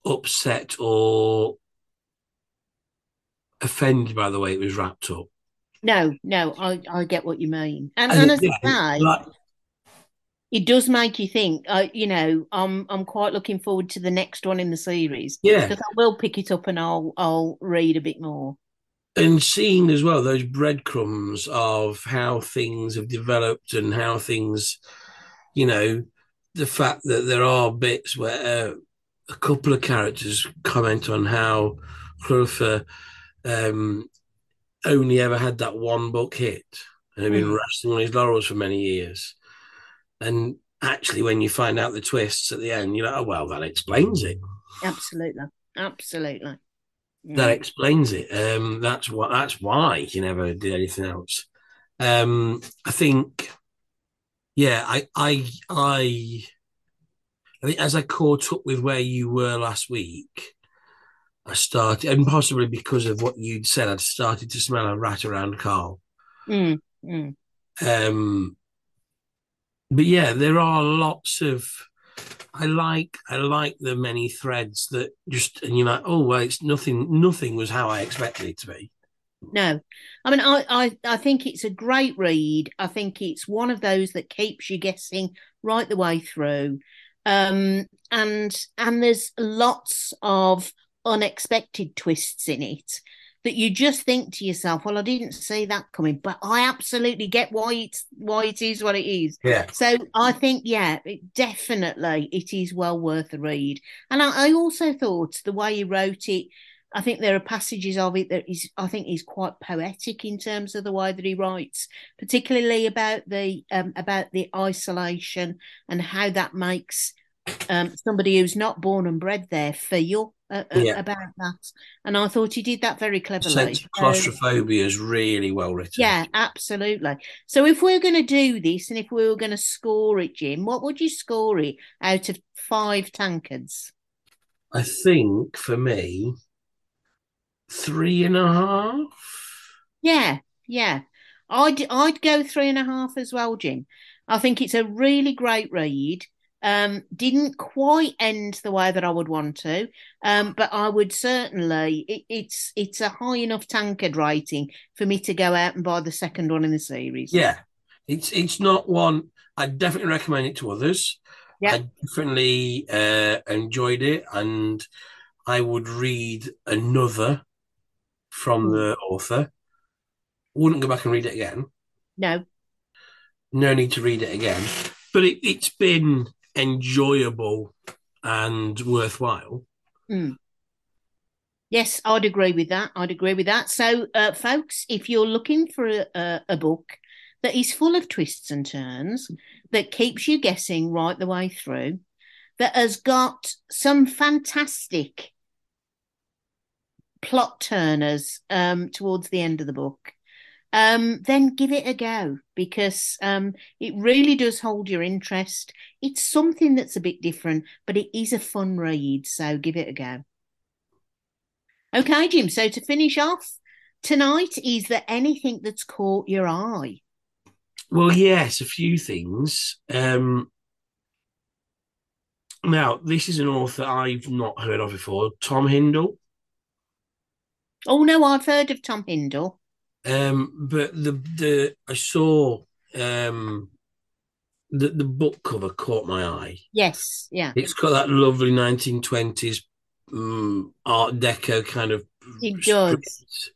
upset 0.06 0.76
or 0.80 1.56
offended 3.60 4.16
by 4.16 4.30
the 4.30 4.40
way 4.40 4.54
it 4.54 4.60
was 4.60 4.76
wrapped 4.76 5.10
up. 5.10 5.26
No, 5.82 6.14
no, 6.24 6.54
I, 6.60 6.80
I 6.88 7.04
get 7.06 7.26
what 7.26 7.42
you 7.42 7.48
mean. 7.48 7.90
And, 7.98 8.12
and, 8.12 8.22
and 8.22 8.32
as 8.32 8.44
yeah, 8.44 8.52
I 8.64 8.98
say, 8.98 9.04
like, 9.04 9.26
it 10.52 10.68
does 10.68 10.88
make 10.88 11.18
you 11.18 11.28
think. 11.28 11.66
Uh, 11.68 11.88
you 11.94 12.06
know, 12.06 12.46
I'm 12.52 12.86
I'm 12.90 13.06
quite 13.06 13.34
looking 13.34 13.58
forward 13.58 13.90
to 13.92 14.00
the 14.00 14.12
next 14.12 14.46
one 14.46 14.60
in 14.60 14.70
the 14.70 14.78
series. 14.78 15.40
Yeah, 15.42 15.66
because 15.66 15.82
I 15.82 15.94
will 15.98 16.18
pick 16.18 16.38
it 16.38 16.52
up 16.52 16.68
and 16.68 16.80
I'll 16.80 17.12
I'll 17.18 17.58
read 17.60 17.98
a 17.98 18.02
bit 18.02 18.22
more. 18.22 18.56
And 19.16 19.42
seeing 19.42 19.90
as 19.90 20.04
well 20.04 20.22
those 20.22 20.44
breadcrumbs 20.44 21.48
of 21.48 22.04
how 22.04 22.40
things 22.42 22.96
have 22.96 23.08
developed 23.08 23.74
and 23.74 23.96
how 23.96 24.20
things, 24.20 24.78
you 25.56 25.66
know, 25.66 26.04
the 26.56 26.66
fact 26.66 27.02
that 27.04 27.26
there 27.26 27.44
are 27.44 27.72
bits 27.72 28.18
where 28.18 28.70
uh, 28.70 28.74
a 29.30 29.36
couple 29.36 29.74
of 29.74 29.82
characters 29.82 30.48
comment 30.64 31.10
on 31.10 31.26
how 31.26 31.78
Clutha 32.24 32.86
um, 33.44 34.10
only 34.86 35.20
ever 35.20 35.38
had 35.38 35.60
that 35.60 35.78
one 35.78 36.12
book 36.12 36.36
hit 36.36 36.66
and 37.16 37.24
had 37.24 37.34
been 37.34 37.46
mm. 37.46 37.58
resting 37.58 37.92
on 37.92 38.00
his 38.00 38.14
laurels 38.14 38.46
for 38.46 38.56
many 38.56 38.82
years. 38.82 39.36
And 40.22 40.56
actually, 40.82 41.24
when 41.24 41.42
you 41.42 41.50
find 41.50 41.78
out 41.78 41.92
the 41.92 42.02
twists 42.02 42.52
at 42.52 42.60
the 42.60 42.72
end, 42.72 42.96
you're 42.96 43.06
like, 43.06 43.18
oh, 43.18 43.24
well, 43.24 43.48
that 43.50 43.64
explains 43.64 44.24
it. 44.24 44.40
Absolutely. 44.84 45.44
Absolutely. 45.78 46.58
Yeah. 47.24 47.36
That 47.36 47.50
explains 47.50 48.14
it. 48.14 48.32
Um, 48.32 48.80
that's 48.80 49.10
what. 49.10 49.32
That's 49.32 49.60
why 49.60 50.02
he 50.02 50.22
never 50.22 50.54
did 50.54 50.74
anything 50.74 51.06
else. 51.06 51.46
Um, 52.00 52.62
I 52.86 52.92
think 52.92 53.52
yeah, 54.56 54.84
I, 54.88 55.08
I, 55.16 55.46
I, 55.70 56.44
I 57.62 57.68
think 57.68 57.80
as 57.80 57.96
I 57.96 58.02
caught 58.02 58.52
up 58.54 58.62
with 58.66 58.80
where 58.80 59.00
you 59.00 59.30
were 59.30 59.58
last 59.58 59.90
week, 59.90 60.54
I 61.46 61.54
started, 61.54 62.10
and 62.12 62.26
possibly 62.26 62.66
because 62.66 63.06
of 63.06 63.22
what 63.22 63.38
you'd 63.38 63.68
said, 63.68 63.88
I'd 63.88 64.02
started 64.02 64.50
to 64.52 64.60
smell 64.60 64.88
a 64.88 64.98
rat 64.98 65.26
around 65.26 65.60
Karl. 65.60 66.00
Mm, 66.48 66.80
Mm. 67.06 67.36
Um, 67.86 68.58
but 69.92 70.06
yeah, 70.06 70.34
there 70.34 70.60
are 70.60 70.84
lots 70.84 71.42
of. 71.42 71.70
I 72.54 72.66
like 72.68 73.18
I 73.30 73.36
like 73.36 73.76
the 73.80 73.96
many 73.96 74.30
threads 74.30 74.88
that 74.92 75.12
just 75.30 75.62
and 75.62 75.78
you're 75.78 75.88
like, 75.88 76.04
oh 76.06 76.20
well, 76.20 76.40
it's 76.40 76.64
nothing. 76.64 77.20
Nothing 77.22 77.56
was 77.56 77.70
how 77.70 77.90
I 77.90 78.02
expected 78.02 78.48
it 78.48 78.58
to 78.60 78.68
be. 78.68 78.92
No, 79.54 79.80
I 80.24 80.32
mean, 80.32 80.40
I, 80.40 80.66
I, 80.70 80.98
I 81.04 81.18
think 81.18 81.46
it's 81.46 81.64
a 81.64 81.70
great 81.70 82.18
read. 82.18 82.72
I 82.80 82.88
think 82.88 83.22
it's 83.22 83.48
one 83.48 83.72
of 83.72 83.82
those 83.82 84.12
that 84.12 84.30
keeps 84.30 84.70
you 84.70 84.78
guessing 84.78 85.36
right 85.64 85.88
the 85.88 85.98
way 85.98 86.20
through, 86.20 86.80
um, 87.26 87.86
and 88.12 88.56
and 88.78 89.04
there's 89.04 89.32
lots 89.38 90.14
of 90.22 90.72
unexpected 91.06 91.96
twists 91.96 92.50
in 92.50 92.62
it 92.62 93.02
that 93.46 93.54
you 93.54 93.70
just 93.70 94.02
think 94.02 94.34
to 94.34 94.44
yourself, 94.44 94.84
well, 94.84 94.98
I 94.98 95.04
didn't 95.04 95.34
see 95.34 95.66
that 95.66 95.92
coming, 95.92 96.18
but 96.18 96.40
I 96.42 96.68
absolutely 96.68 97.28
get 97.28 97.52
why 97.52 97.74
it's 97.76 98.04
why 98.18 98.46
it 98.46 98.60
is 98.60 98.84
what 98.84 98.96
it 98.96 99.06
is. 99.06 99.38
Yeah. 99.44 99.68
So 99.72 99.98
I 100.16 100.32
think, 100.32 100.64
yeah, 100.66 100.98
it, 101.06 101.32
definitely 101.36 102.28
it 102.32 102.54
is 102.54 102.74
well 102.74 103.00
worth 103.00 103.34
a 103.34 103.38
read. 103.38 103.80
And 104.10 104.24
I, 104.24 104.48
I 104.48 104.54
also 104.54 104.94
thought 104.94 105.40
the 105.46 105.54
way 105.54 105.76
he 105.76 105.84
wrote 105.84 106.28
it, 106.28 106.48
I 106.96 107.02
think 107.02 107.20
there 107.20 107.36
are 107.36 107.42
passages 107.42 107.98
of 107.98 108.16
it 108.16 108.30
that 108.30 108.50
is, 108.50 108.70
I 108.78 108.88
think, 108.88 109.08
is 109.10 109.22
quite 109.22 109.60
poetic 109.62 110.24
in 110.24 110.38
terms 110.38 110.76
of 110.76 110.86
the 110.86 110.94
way 110.94 111.12
that 111.12 111.26
he 111.26 111.36
writes, 111.36 111.90
particularly 112.18 112.86
about 112.86 113.24
the 113.28 113.66
um, 113.70 113.92
about 113.98 114.28
the 114.32 114.50
isolation 114.56 115.60
and 115.90 116.02
how 116.02 116.30
that 116.30 116.54
makes 116.54 117.14
um, 117.70 117.96
somebody 117.98 118.40
who's 118.40 118.56
not 118.56 118.80
born 118.80 119.08
and 119.08 119.20
bred 119.20 119.48
there 119.52 119.74
feel 119.74 120.34
uh, 120.50 120.64
uh, 120.72 120.80
Yeah. 120.80 120.98
about 120.98 121.18
that. 121.38 121.72
And 122.06 122.18
I 122.18 122.30
thought 122.30 122.54
he 122.54 122.62
did 122.62 122.82
that 122.82 122.98
very 122.98 123.20
cleverly. 123.20 123.54
Sense 123.54 123.84
of 123.84 123.92
claustrophobia 123.92 124.86
is 124.86 124.98
really 124.98 125.52
well 125.52 125.76
written. 125.76 126.02
yeah, 126.02 126.26
absolutely. 126.34 127.18
So 127.48 127.66
if 127.66 127.82
we're 127.82 128.00
going 128.00 128.16
to 128.16 128.24
do 128.24 128.62
this 128.62 128.90
and 128.90 128.98
if 128.98 129.08
we 129.12 129.28
were 129.28 129.36
going 129.36 129.52
to 129.52 129.58
score 129.58 130.20
it, 130.20 130.36
Jim, 130.36 130.64
what 130.64 130.82
would 130.82 131.02
you 131.02 131.10
score 131.10 131.60
it 131.60 131.76
out 132.02 132.30
of 132.30 132.40
five 132.56 133.12
tankards? 133.12 133.92
I 134.74 134.82
think 134.82 135.58
for 135.58 135.78
me, 135.78 136.34
three 137.70 138.24
and 138.24 138.38
a 138.38 138.48
half. 138.48 139.08
Yeah, 140.02 140.40
yeah. 140.68 141.02
I'd 141.50 141.86
I'd 141.90 142.22
go 142.22 142.44
three 142.44 142.70
and 142.70 142.78
a 142.78 142.84
half 142.84 143.18
as 143.18 143.32
well, 143.32 143.56
Jim. 143.56 143.86
I 144.28 144.40
think 144.40 144.62
it's 144.62 144.74
a 144.74 144.86
really 144.86 145.34
great 145.34 145.72
read. 145.72 146.26
Um, 146.64 147.04
didn't 147.16 147.58
quite 147.58 148.14
end 148.20 148.60
the 148.64 148.72
way 148.72 148.92
that 148.92 149.04
I 149.04 149.12
would 149.12 149.28
want 149.28 149.58
to, 149.58 149.88
um, 150.24 150.54
but 150.58 150.74
I 150.74 150.90
would 150.90 151.12
certainly. 151.12 152.06
It, 152.08 152.24
it's 152.28 152.72
it's 152.76 153.02
a 153.02 153.10
high 153.10 153.38
enough 153.38 153.68
tankard 153.68 154.16
rating 154.16 154.72
for 154.96 155.06
me 155.06 155.20
to 155.22 155.34
go 155.36 155.54
out 155.54 155.76
and 155.76 155.84
buy 155.84 156.00
the 156.00 156.12
second 156.12 156.52
one 156.52 156.64
in 156.64 156.72
the 156.72 156.80
series. 156.80 157.32
Yeah, 157.34 157.58
it's 158.08 158.32
it's 158.32 158.60
not 158.60 158.90
one. 158.90 159.30
I'd 159.58 159.78
definitely 159.78 160.10
recommend 160.10 160.48
it 160.48 160.58
to 160.58 160.72
others. 160.72 161.20
Yeah. 161.62 161.76
I 161.76 161.90
definitely 162.04 162.88
uh, 162.92 163.40
enjoyed 163.48 164.02
it, 164.02 164.24
and 164.34 164.86
I 165.46 165.62
would 165.62 165.88
read 165.88 166.50
another 166.66 167.44
from 168.36 168.70
the 168.70 168.96
author. 169.10 169.52
Wouldn't 170.54 170.82
go 170.82 170.88
back 170.88 171.06
and 171.06 171.14
read 171.14 171.26
it 171.26 171.34
again. 171.34 171.66
No, 172.18 172.46
No 173.52 173.74
need 173.74 173.92
to 173.94 174.02
read 174.02 174.22
it 174.22 174.34
again. 174.34 174.62
But 175.14 175.24
it, 175.24 175.48
it's 175.48 175.70
been 175.70 176.28
enjoyable 176.56 177.74
and 178.24 178.80
worthwhile. 178.82 179.64
Yes, 181.70 182.02
I'd 182.06 182.26
agree 182.26 182.52
with 182.52 182.70
that. 182.70 182.92
I'd 182.96 183.12
agree 183.12 183.34
with 183.34 183.48
that. 183.48 183.70
So, 183.70 184.08
uh, 184.14 184.34
folks, 184.34 184.86
if 184.88 185.10
you're 185.10 185.26
looking 185.26 185.68
for 185.68 185.88
a, 185.88 186.06
a, 186.16 186.42
a 186.50 186.58
book 186.58 186.98
that 187.44 187.56
is 187.56 187.74
full 187.74 187.96
of 187.96 188.08
twists 188.08 188.52
and 188.52 188.66
turns, 188.66 189.30
that 189.72 189.92
keeps 189.92 190.28
you 190.28 190.40
guessing 190.40 190.92
right 190.92 191.18
the 191.18 191.28
way 191.28 191.50
through, 191.50 192.00
that 192.60 192.76
has 192.76 192.98
got 192.98 193.54
some 193.70 194.06
fantastic 194.06 195.32
plot 197.36 197.60
turners 197.60 198.40
um, 198.50 198.88
towards 198.88 199.28
the 199.28 199.42
end 199.42 199.60
of 199.60 199.68
the 199.68 199.74
book, 199.74 200.14
um, 200.72 201.22
then 201.24 201.54
give 201.54 201.74
it 201.74 201.86
a 201.86 201.94
go 201.94 202.38
because 202.56 203.18
um, 203.22 203.54
it 203.78 203.94
really 203.98 204.36
does 204.36 204.62
hold 204.62 204.88
your 204.88 205.04
interest. 205.04 205.74
It's 206.02 206.24
something 206.24 206.76
that's 206.76 206.96
a 206.96 207.02
bit 207.02 207.22
different, 207.22 207.66
but 207.86 207.98
it 207.98 208.18
is 208.18 208.32
a 208.32 208.40
fun 208.40 208.78
read. 208.78 209.28
So, 209.28 209.58
give 209.58 209.76
it 209.76 209.90
a 209.90 209.92
go. 209.92 210.24
Okay, 211.94 212.30
Jim. 212.30 212.48
So 212.48 212.70
to 212.70 212.86
finish 212.86 213.18
off 213.18 213.52
tonight, 214.02 214.58
is 214.64 214.86
there 214.86 215.04
anything 215.06 215.60
that's 215.62 215.84
caught 215.84 216.30
your 216.30 216.48
eye? 216.48 217.02
Well, 217.92 218.14
yes, 218.14 218.62
a 218.62 218.66
few 218.66 218.98
things. 218.98 219.78
Um, 219.94 220.50
now, 222.64 223.02
this 223.04 223.28
is 223.28 223.40
an 223.40 223.50
author 223.50 223.84
I've 223.84 224.30
not 224.30 224.62
heard 224.62 224.80
of 224.80 224.92
before, 224.92 225.32
Tom 225.42 225.68
Hindle. 225.68 226.18
Oh 227.88 228.04
no, 228.04 228.24
I've 228.24 228.46
heard 228.46 228.72
of 228.72 228.82
Tom 228.82 229.04
Hindle. 229.08 229.60
Um, 230.06 230.68
but 230.70 230.94
the 230.94 231.14
the 231.14 231.76
I 231.88 231.94
saw 231.96 232.64
um 232.96 233.70
the 234.70 234.90
the 234.90 235.04
book 235.04 235.42
cover 235.44 235.70
caught 235.70 236.08
my 236.08 236.24
eye. 236.26 236.58
Yes, 236.74 237.28
yeah, 237.32 237.54
It's 237.56 237.74
got 237.74 237.92
that 237.92 238.10
lovely 238.10 238.52
1920s 238.52 239.64
um, 240.14 240.74
Art 240.86 241.20
Deco 241.20 241.66
kind 241.66 241.92
of. 241.92 242.06
It 242.42 242.62
does. 242.64 243.52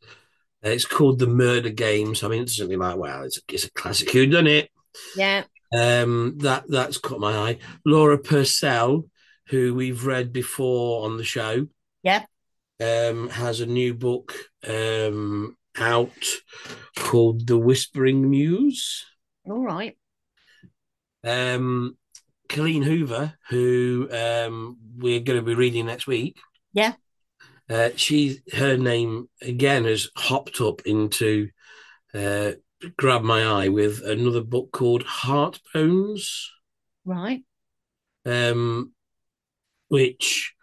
Uh, 0.64 0.68
It's 0.70 0.84
called 0.84 1.18
The 1.18 1.26
Murder 1.26 1.70
Games. 1.70 2.22
I 2.22 2.28
mean, 2.28 2.42
it's 2.42 2.56
something 2.56 2.78
like, 2.78 2.96
wow, 2.96 3.22
it's, 3.22 3.40
it's 3.48 3.64
a 3.64 3.70
classic 3.72 4.10
Who 4.10 4.26
Done 4.26 4.46
It. 4.46 4.70
yeah. 5.16 5.44
Um, 5.72 6.38
that 6.38 6.64
that's 6.68 6.98
caught 6.98 7.20
my 7.20 7.36
eye. 7.36 7.58
Laura 7.86 8.18
Purcell, 8.18 9.04
who 9.48 9.74
we've 9.74 10.04
read 10.04 10.32
before 10.32 11.04
on 11.04 11.16
the 11.16 11.24
show, 11.24 11.68
Yeah. 12.02 12.24
Um, 12.80 13.28
has 13.28 13.60
a 13.60 13.66
new 13.66 13.94
book 13.94 14.34
um, 14.66 15.56
out 15.78 16.24
called 16.96 17.46
The 17.46 17.58
Whispering 17.58 18.28
Muse. 18.28 19.04
All 19.48 19.62
right. 19.62 19.96
Um, 21.24 21.96
Colleen 22.48 22.82
Hoover, 22.82 23.34
who 23.48 24.08
um, 24.10 24.78
we're 24.96 25.20
going 25.20 25.38
to 25.38 25.44
be 25.44 25.54
reading 25.54 25.86
next 25.86 26.06
week. 26.06 26.38
Yeah. 26.72 26.94
Uh, 27.68 27.90
she 27.96 28.40
her 28.52 28.76
name 28.76 29.28
again 29.40 29.84
has 29.84 30.08
hopped 30.16 30.60
up 30.60 30.82
into 30.86 31.50
uh, 32.12 32.52
grab 32.96 33.22
my 33.22 33.44
eye 33.44 33.68
with 33.68 34.02
another 34.04 34.42
book 34.42 34.72
called 34.72 35.04
Heart 35.04 35.60
Bones. 35.72 36.50
Right. 37.04 37.42
um, 38.26 38.92
which 39.88 40.54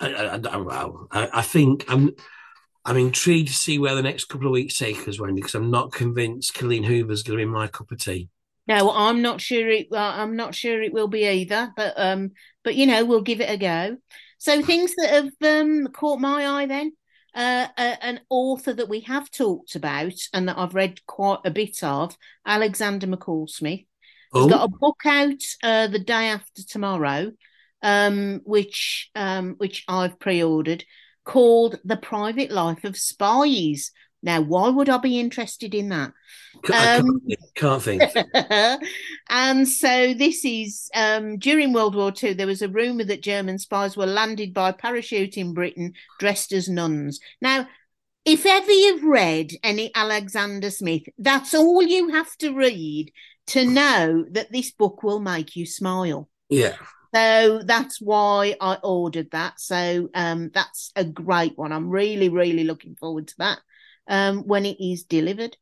I, 0.00 0.12
I, 0.12 0.36
I, 0.36 0.56
well, 0.56 1.08
I, 1.10 1.28
I 1.34 1.42
think 1.42 1.84
I'm 1.88 2.10
I'm 2.84 2.96
intrigued 2.96 3.48
to 3.48 3.54
see 3.54 3.78
where 3.78 3.94
the 3.94 4.02
next 4.02 4.24
couple 4.24 4.46
of 4.46 4.52
weeks 4.52 4.78
take 4.78 5.06
us, 5.06 5.20
Wendy, 5.20 5.40
because 5.40 5.54
I'm 5.54 5.70
not 5.70 5.92
convinced 5.92 6.54
Colleen 6.54 6.84
Hoover's 6.84 7.22
going 7.22 7.38
to 7.38 7.44
be 7.44 7.50
my 7.50 7.66
cup 7.68 7.92
of 7.92 7.98
tea. 7.98 8.28
No, 8.66 8.90
I'm 8.92 9.20
not 9.22 9.40
sure 9.40 9.68
it. 9.68 9.88
I'm 9.92 10.36
not 10.36 10.54
sure 10.54 10.80
it 10.82 10.92
will 10.92 11.08
be 11.08 11.26
either. 11.26 11.72
But 11.76 11.94
um, 11.96 12.32
but 12.62 12.74
you 12.76 12.86
know, 12.86 13.04
we'll 13.04 13.22
give 13.22 13.40
it 13.40 13.50
a 13.50 13.56
go. 13.56 13.96
So 14.38 14.62
things 14.62 14.94
that 14.96 15.10
have 15.10 15.62
um 15.62 15.88
caught 15.88 16.20
my 16.20 16.46
eye 16.46 16.66
then. 16.66 16.92
Uh, 17.32 17.68
uh, 17.78 17.94
an 18.02 18.20
author 18.28 18.72
that 18.72 18.88
we 18.88 19.00
have 19.02 19.30
talked 19.30 19.76
about 19.76 20.14
and 20.34 20.48
that 20.48 20.58
I've 20.58 20.74
read 20.74 21.06
quite 21.06 21.38
a 21.44 21.50
bit 21.52 21.80
of, 21.84 22.16
Alexander 22.44 23.06
McCall 23.06 23.48
Smith. 23.48 23.82
He's 24.34 24.46
Oh, 24.46 24.48
got 24.48 24.64
a 24.64 24.68
book 24.68 25.00
out 25.06 25.40
uh, 25.62 25.86
the 25.86 26.00
day 26.00 26.26
after 26.26 26.64
tomorrow, 26.64 27.30
um, 27.82 28.40
which 28.44 29.10
um, 29.14 29.54
which 29.58 29.84
I've 29.88 30.18
pre-ordered, 30.18 30.84
called 31.24 31.78
"The 31.84 31.96
Private 31.96 32.50
Life 32.50 32.84
of 32.84 32.96
Spies." 32.96 33.92
Now, 34.22 34.42
why 34.42 34.68
would 34.68 34.90
I 34.90 34.98
be 34.98 35.18
interested 35.18 35.74
in 35.74 35.88
that? 35.88 36.12
I 36.64 36.66
can't, 36.66 37.04
um, 37.04 37.20
think, 37.26 37.40
can't 37.54 37.82
think. 37.82 38.02
and 39.30 39.66
so 39.68 40.12
this 40.12 40.44
is 40.44 40.90
um, 40.94 41.38
during 41.38 41.72
World 41.72 41.94
War 41.94 42.12
II. 42.22 42.34
There 42.34 42.46
was 42.46 42.60
a 42.60 42.68
rumor 42.68 43.04
that 43.04 43.22
German 43.22 43.58
spies 43.58 43.96
were 43.96 44.06
landed 44.06 44.52
by 44.52 44.72
parachute 44.72 45.38
in 45.38 45.54
Britain, 45.54 45.94
dressed 46.18 46.52
as 46.52 46.68
nuns. 46.68 47.18
Now, 47.40 47.66
if 48.26 48.44
ever 48.44 48.70
you've 48.70 49.04
read 49.04 49.52
any 49.62 49.90
Alexander 49.94 50.70
Smith, 50.70 51.04
that's 51.16 51.54
all 51.54 51.82
you 51.82 52.10
have 52.10 52.36
to 52.38 52.54
read 52.54 53.12
to 53.48 53.64
know 53.64 54.26
that 54.30 54.52
this 54.52 54.70
book 54.70 55.02
will 55.02 55.20
make 55.20 55.56
you 55.56 55.64
smile. 55.64 56.28
Yeah, 56.50 56.76
So 57.14 57.62
that's 57.64 58.00
why 58.00 58.54
I 58.60 58.78
ordered 58.82 59.30
that. 59.32 59.60
So 59.60 60.08
um, 60.14 60.50
that's 60.54 60.92
a 60.94 61.04
great 61.04 61.58
one. 61.58 61.72
I'm 61.72 61.88
really, 61.88 62.28
really 62.28 62.64
looking 62.64 62.94
forward 62.94 63.28
to 63.28 63.34
that 63.38 63.58
um, 64.08 64.46
when 64.46 64.64
it 64.64 64.76
is 64.80 65.04
delivered. 65.04 65.56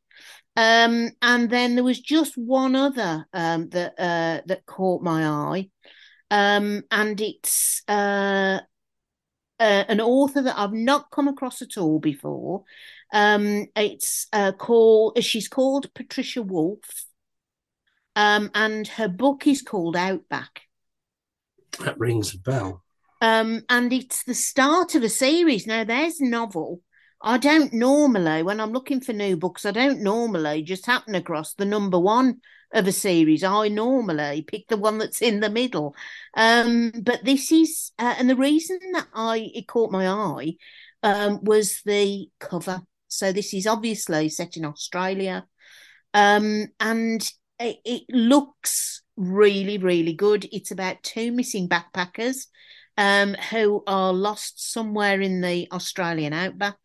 Um, 0.56 1.10
and 1.22 1.48
then 1.48 1.74
there 1.76 1.84
was 1.84 2.00
just 2.00 2.36
one 2.36 2.74
other 2.74 3.24
um, 3.32 3.68
that 3.68 3.94
uh, 3.96 4.42
that 4.46 4.66
caught 4.66 5.02
my 5.02 5.24
eye, 5.24 5.70
um, 6.32 6.82
and 6.90 7.20
it's 7.20 7.82
uh, 7.86 8.58
uh, 9.60 9.84
an 9.88 10.00
author 10.00 10.42
that 10.42 10.58
I've 10.58 10.72
not 10.72 11.12
come 11.12 11.28
across 11.28 11.62
at 11.62 11.78
all 11.78 12.00
before. 12.00 12.64
Um, 13.12 13.66
it's 13.76 14.26
uh, 14.32 14.50
called 14.50 15.22
she's 15.22 15.46
called 15.46 15.94
Patricia 15.94 16.42
Wolf, 16.42 17.04
and 18.16 18.88
her 18.88 19.08
book 19.08 19.46
is 19.46 19.62
called 19.62 19.94
Outback. 19.94 20.62
That 21.80 21.98
rings 21.98 22.34
a 22.34 22.38
bell. 22.38 22.82
Um, 23.20 23.62
and 23.68 23.92
it's 23.92 24.24
the 24.24 24.34
start 24.34 24.94
of 24.94 25.02
a 25.02 25.08
series. 25.08 25.66
Now, 25.66 25.84
there's 25.84 26.20
novel. 26.20 26.80
I 27.20 27.38
don't 27.38 27.72
normally, 27.72 28.42
when 28.42 28.60
I'm 28.60 28.72
looking 28.72 29.00
for 29.00 29.12
new 29.12 29.36
books, 29.36 29.66
I 29.66 29.72
don't 29.72 30.02
normally 30.02 30.62
just 30.62 30.86
happen 30.86 31.14
across 31.14 31.54
the 31.54 31.64
number 31.64 31.98
one 31.98 32.40
of 32.72 32.86
a 32.86 32.92
series. 32.92 33.42
I 33.42 33.68
normally 33.68 34.42
pick 34.42 34.68
the 34.68 34.76
one 34.76 34.98
that's 34.98 35.20
in 35.20 35.40
the 35.40 35.50
middle. 35.50 35.96
Um, 36.34 36.92
but 37.02 37.24
this 37.24 37.50
is, 37.50 37.90
uh, 37.98 38.14
and 38.18 38.30
the 38.30 38.36
reason 38.36 38.78
that 38.92 39.08
I 39.14 39.50
it 39.54 39.66
caught 39.66 39.90
my 39.90 40.06
eye 40.06 40.54
um, 41.02 41.40
was 41.42 41.82
the 41.84 42.28
cover. 42.38 42.82
So 43.08 43.32
this 43.32 43.54
is 43.54 43.66
obviously 43.66 44.28
set 44.28 44.56
in 44.56 44.64
Australia, 44.64 45.46
um, 46.12 46.66
and 46.78 47.22
it, 47.58 47.78
it 47.84 48.02
looks 48.10 49.02
really, 49.18 49.76
really 49.76 50.14
good. 50.14 50.48
It's 50.52 50.70
about 50.70 51.02
two 51.02 51.32
missing 51.32 51.68
backpackers 51.68 52.46
um, 52.96 53.34
who 53.50 53.82
are 53.86 54.12
lost 54.12 54.72
somewhere 54.72 55.20
in 55.20 55.40
the 55.40 55.68
Australian 55.72 56.32
outback, 56.32 56.78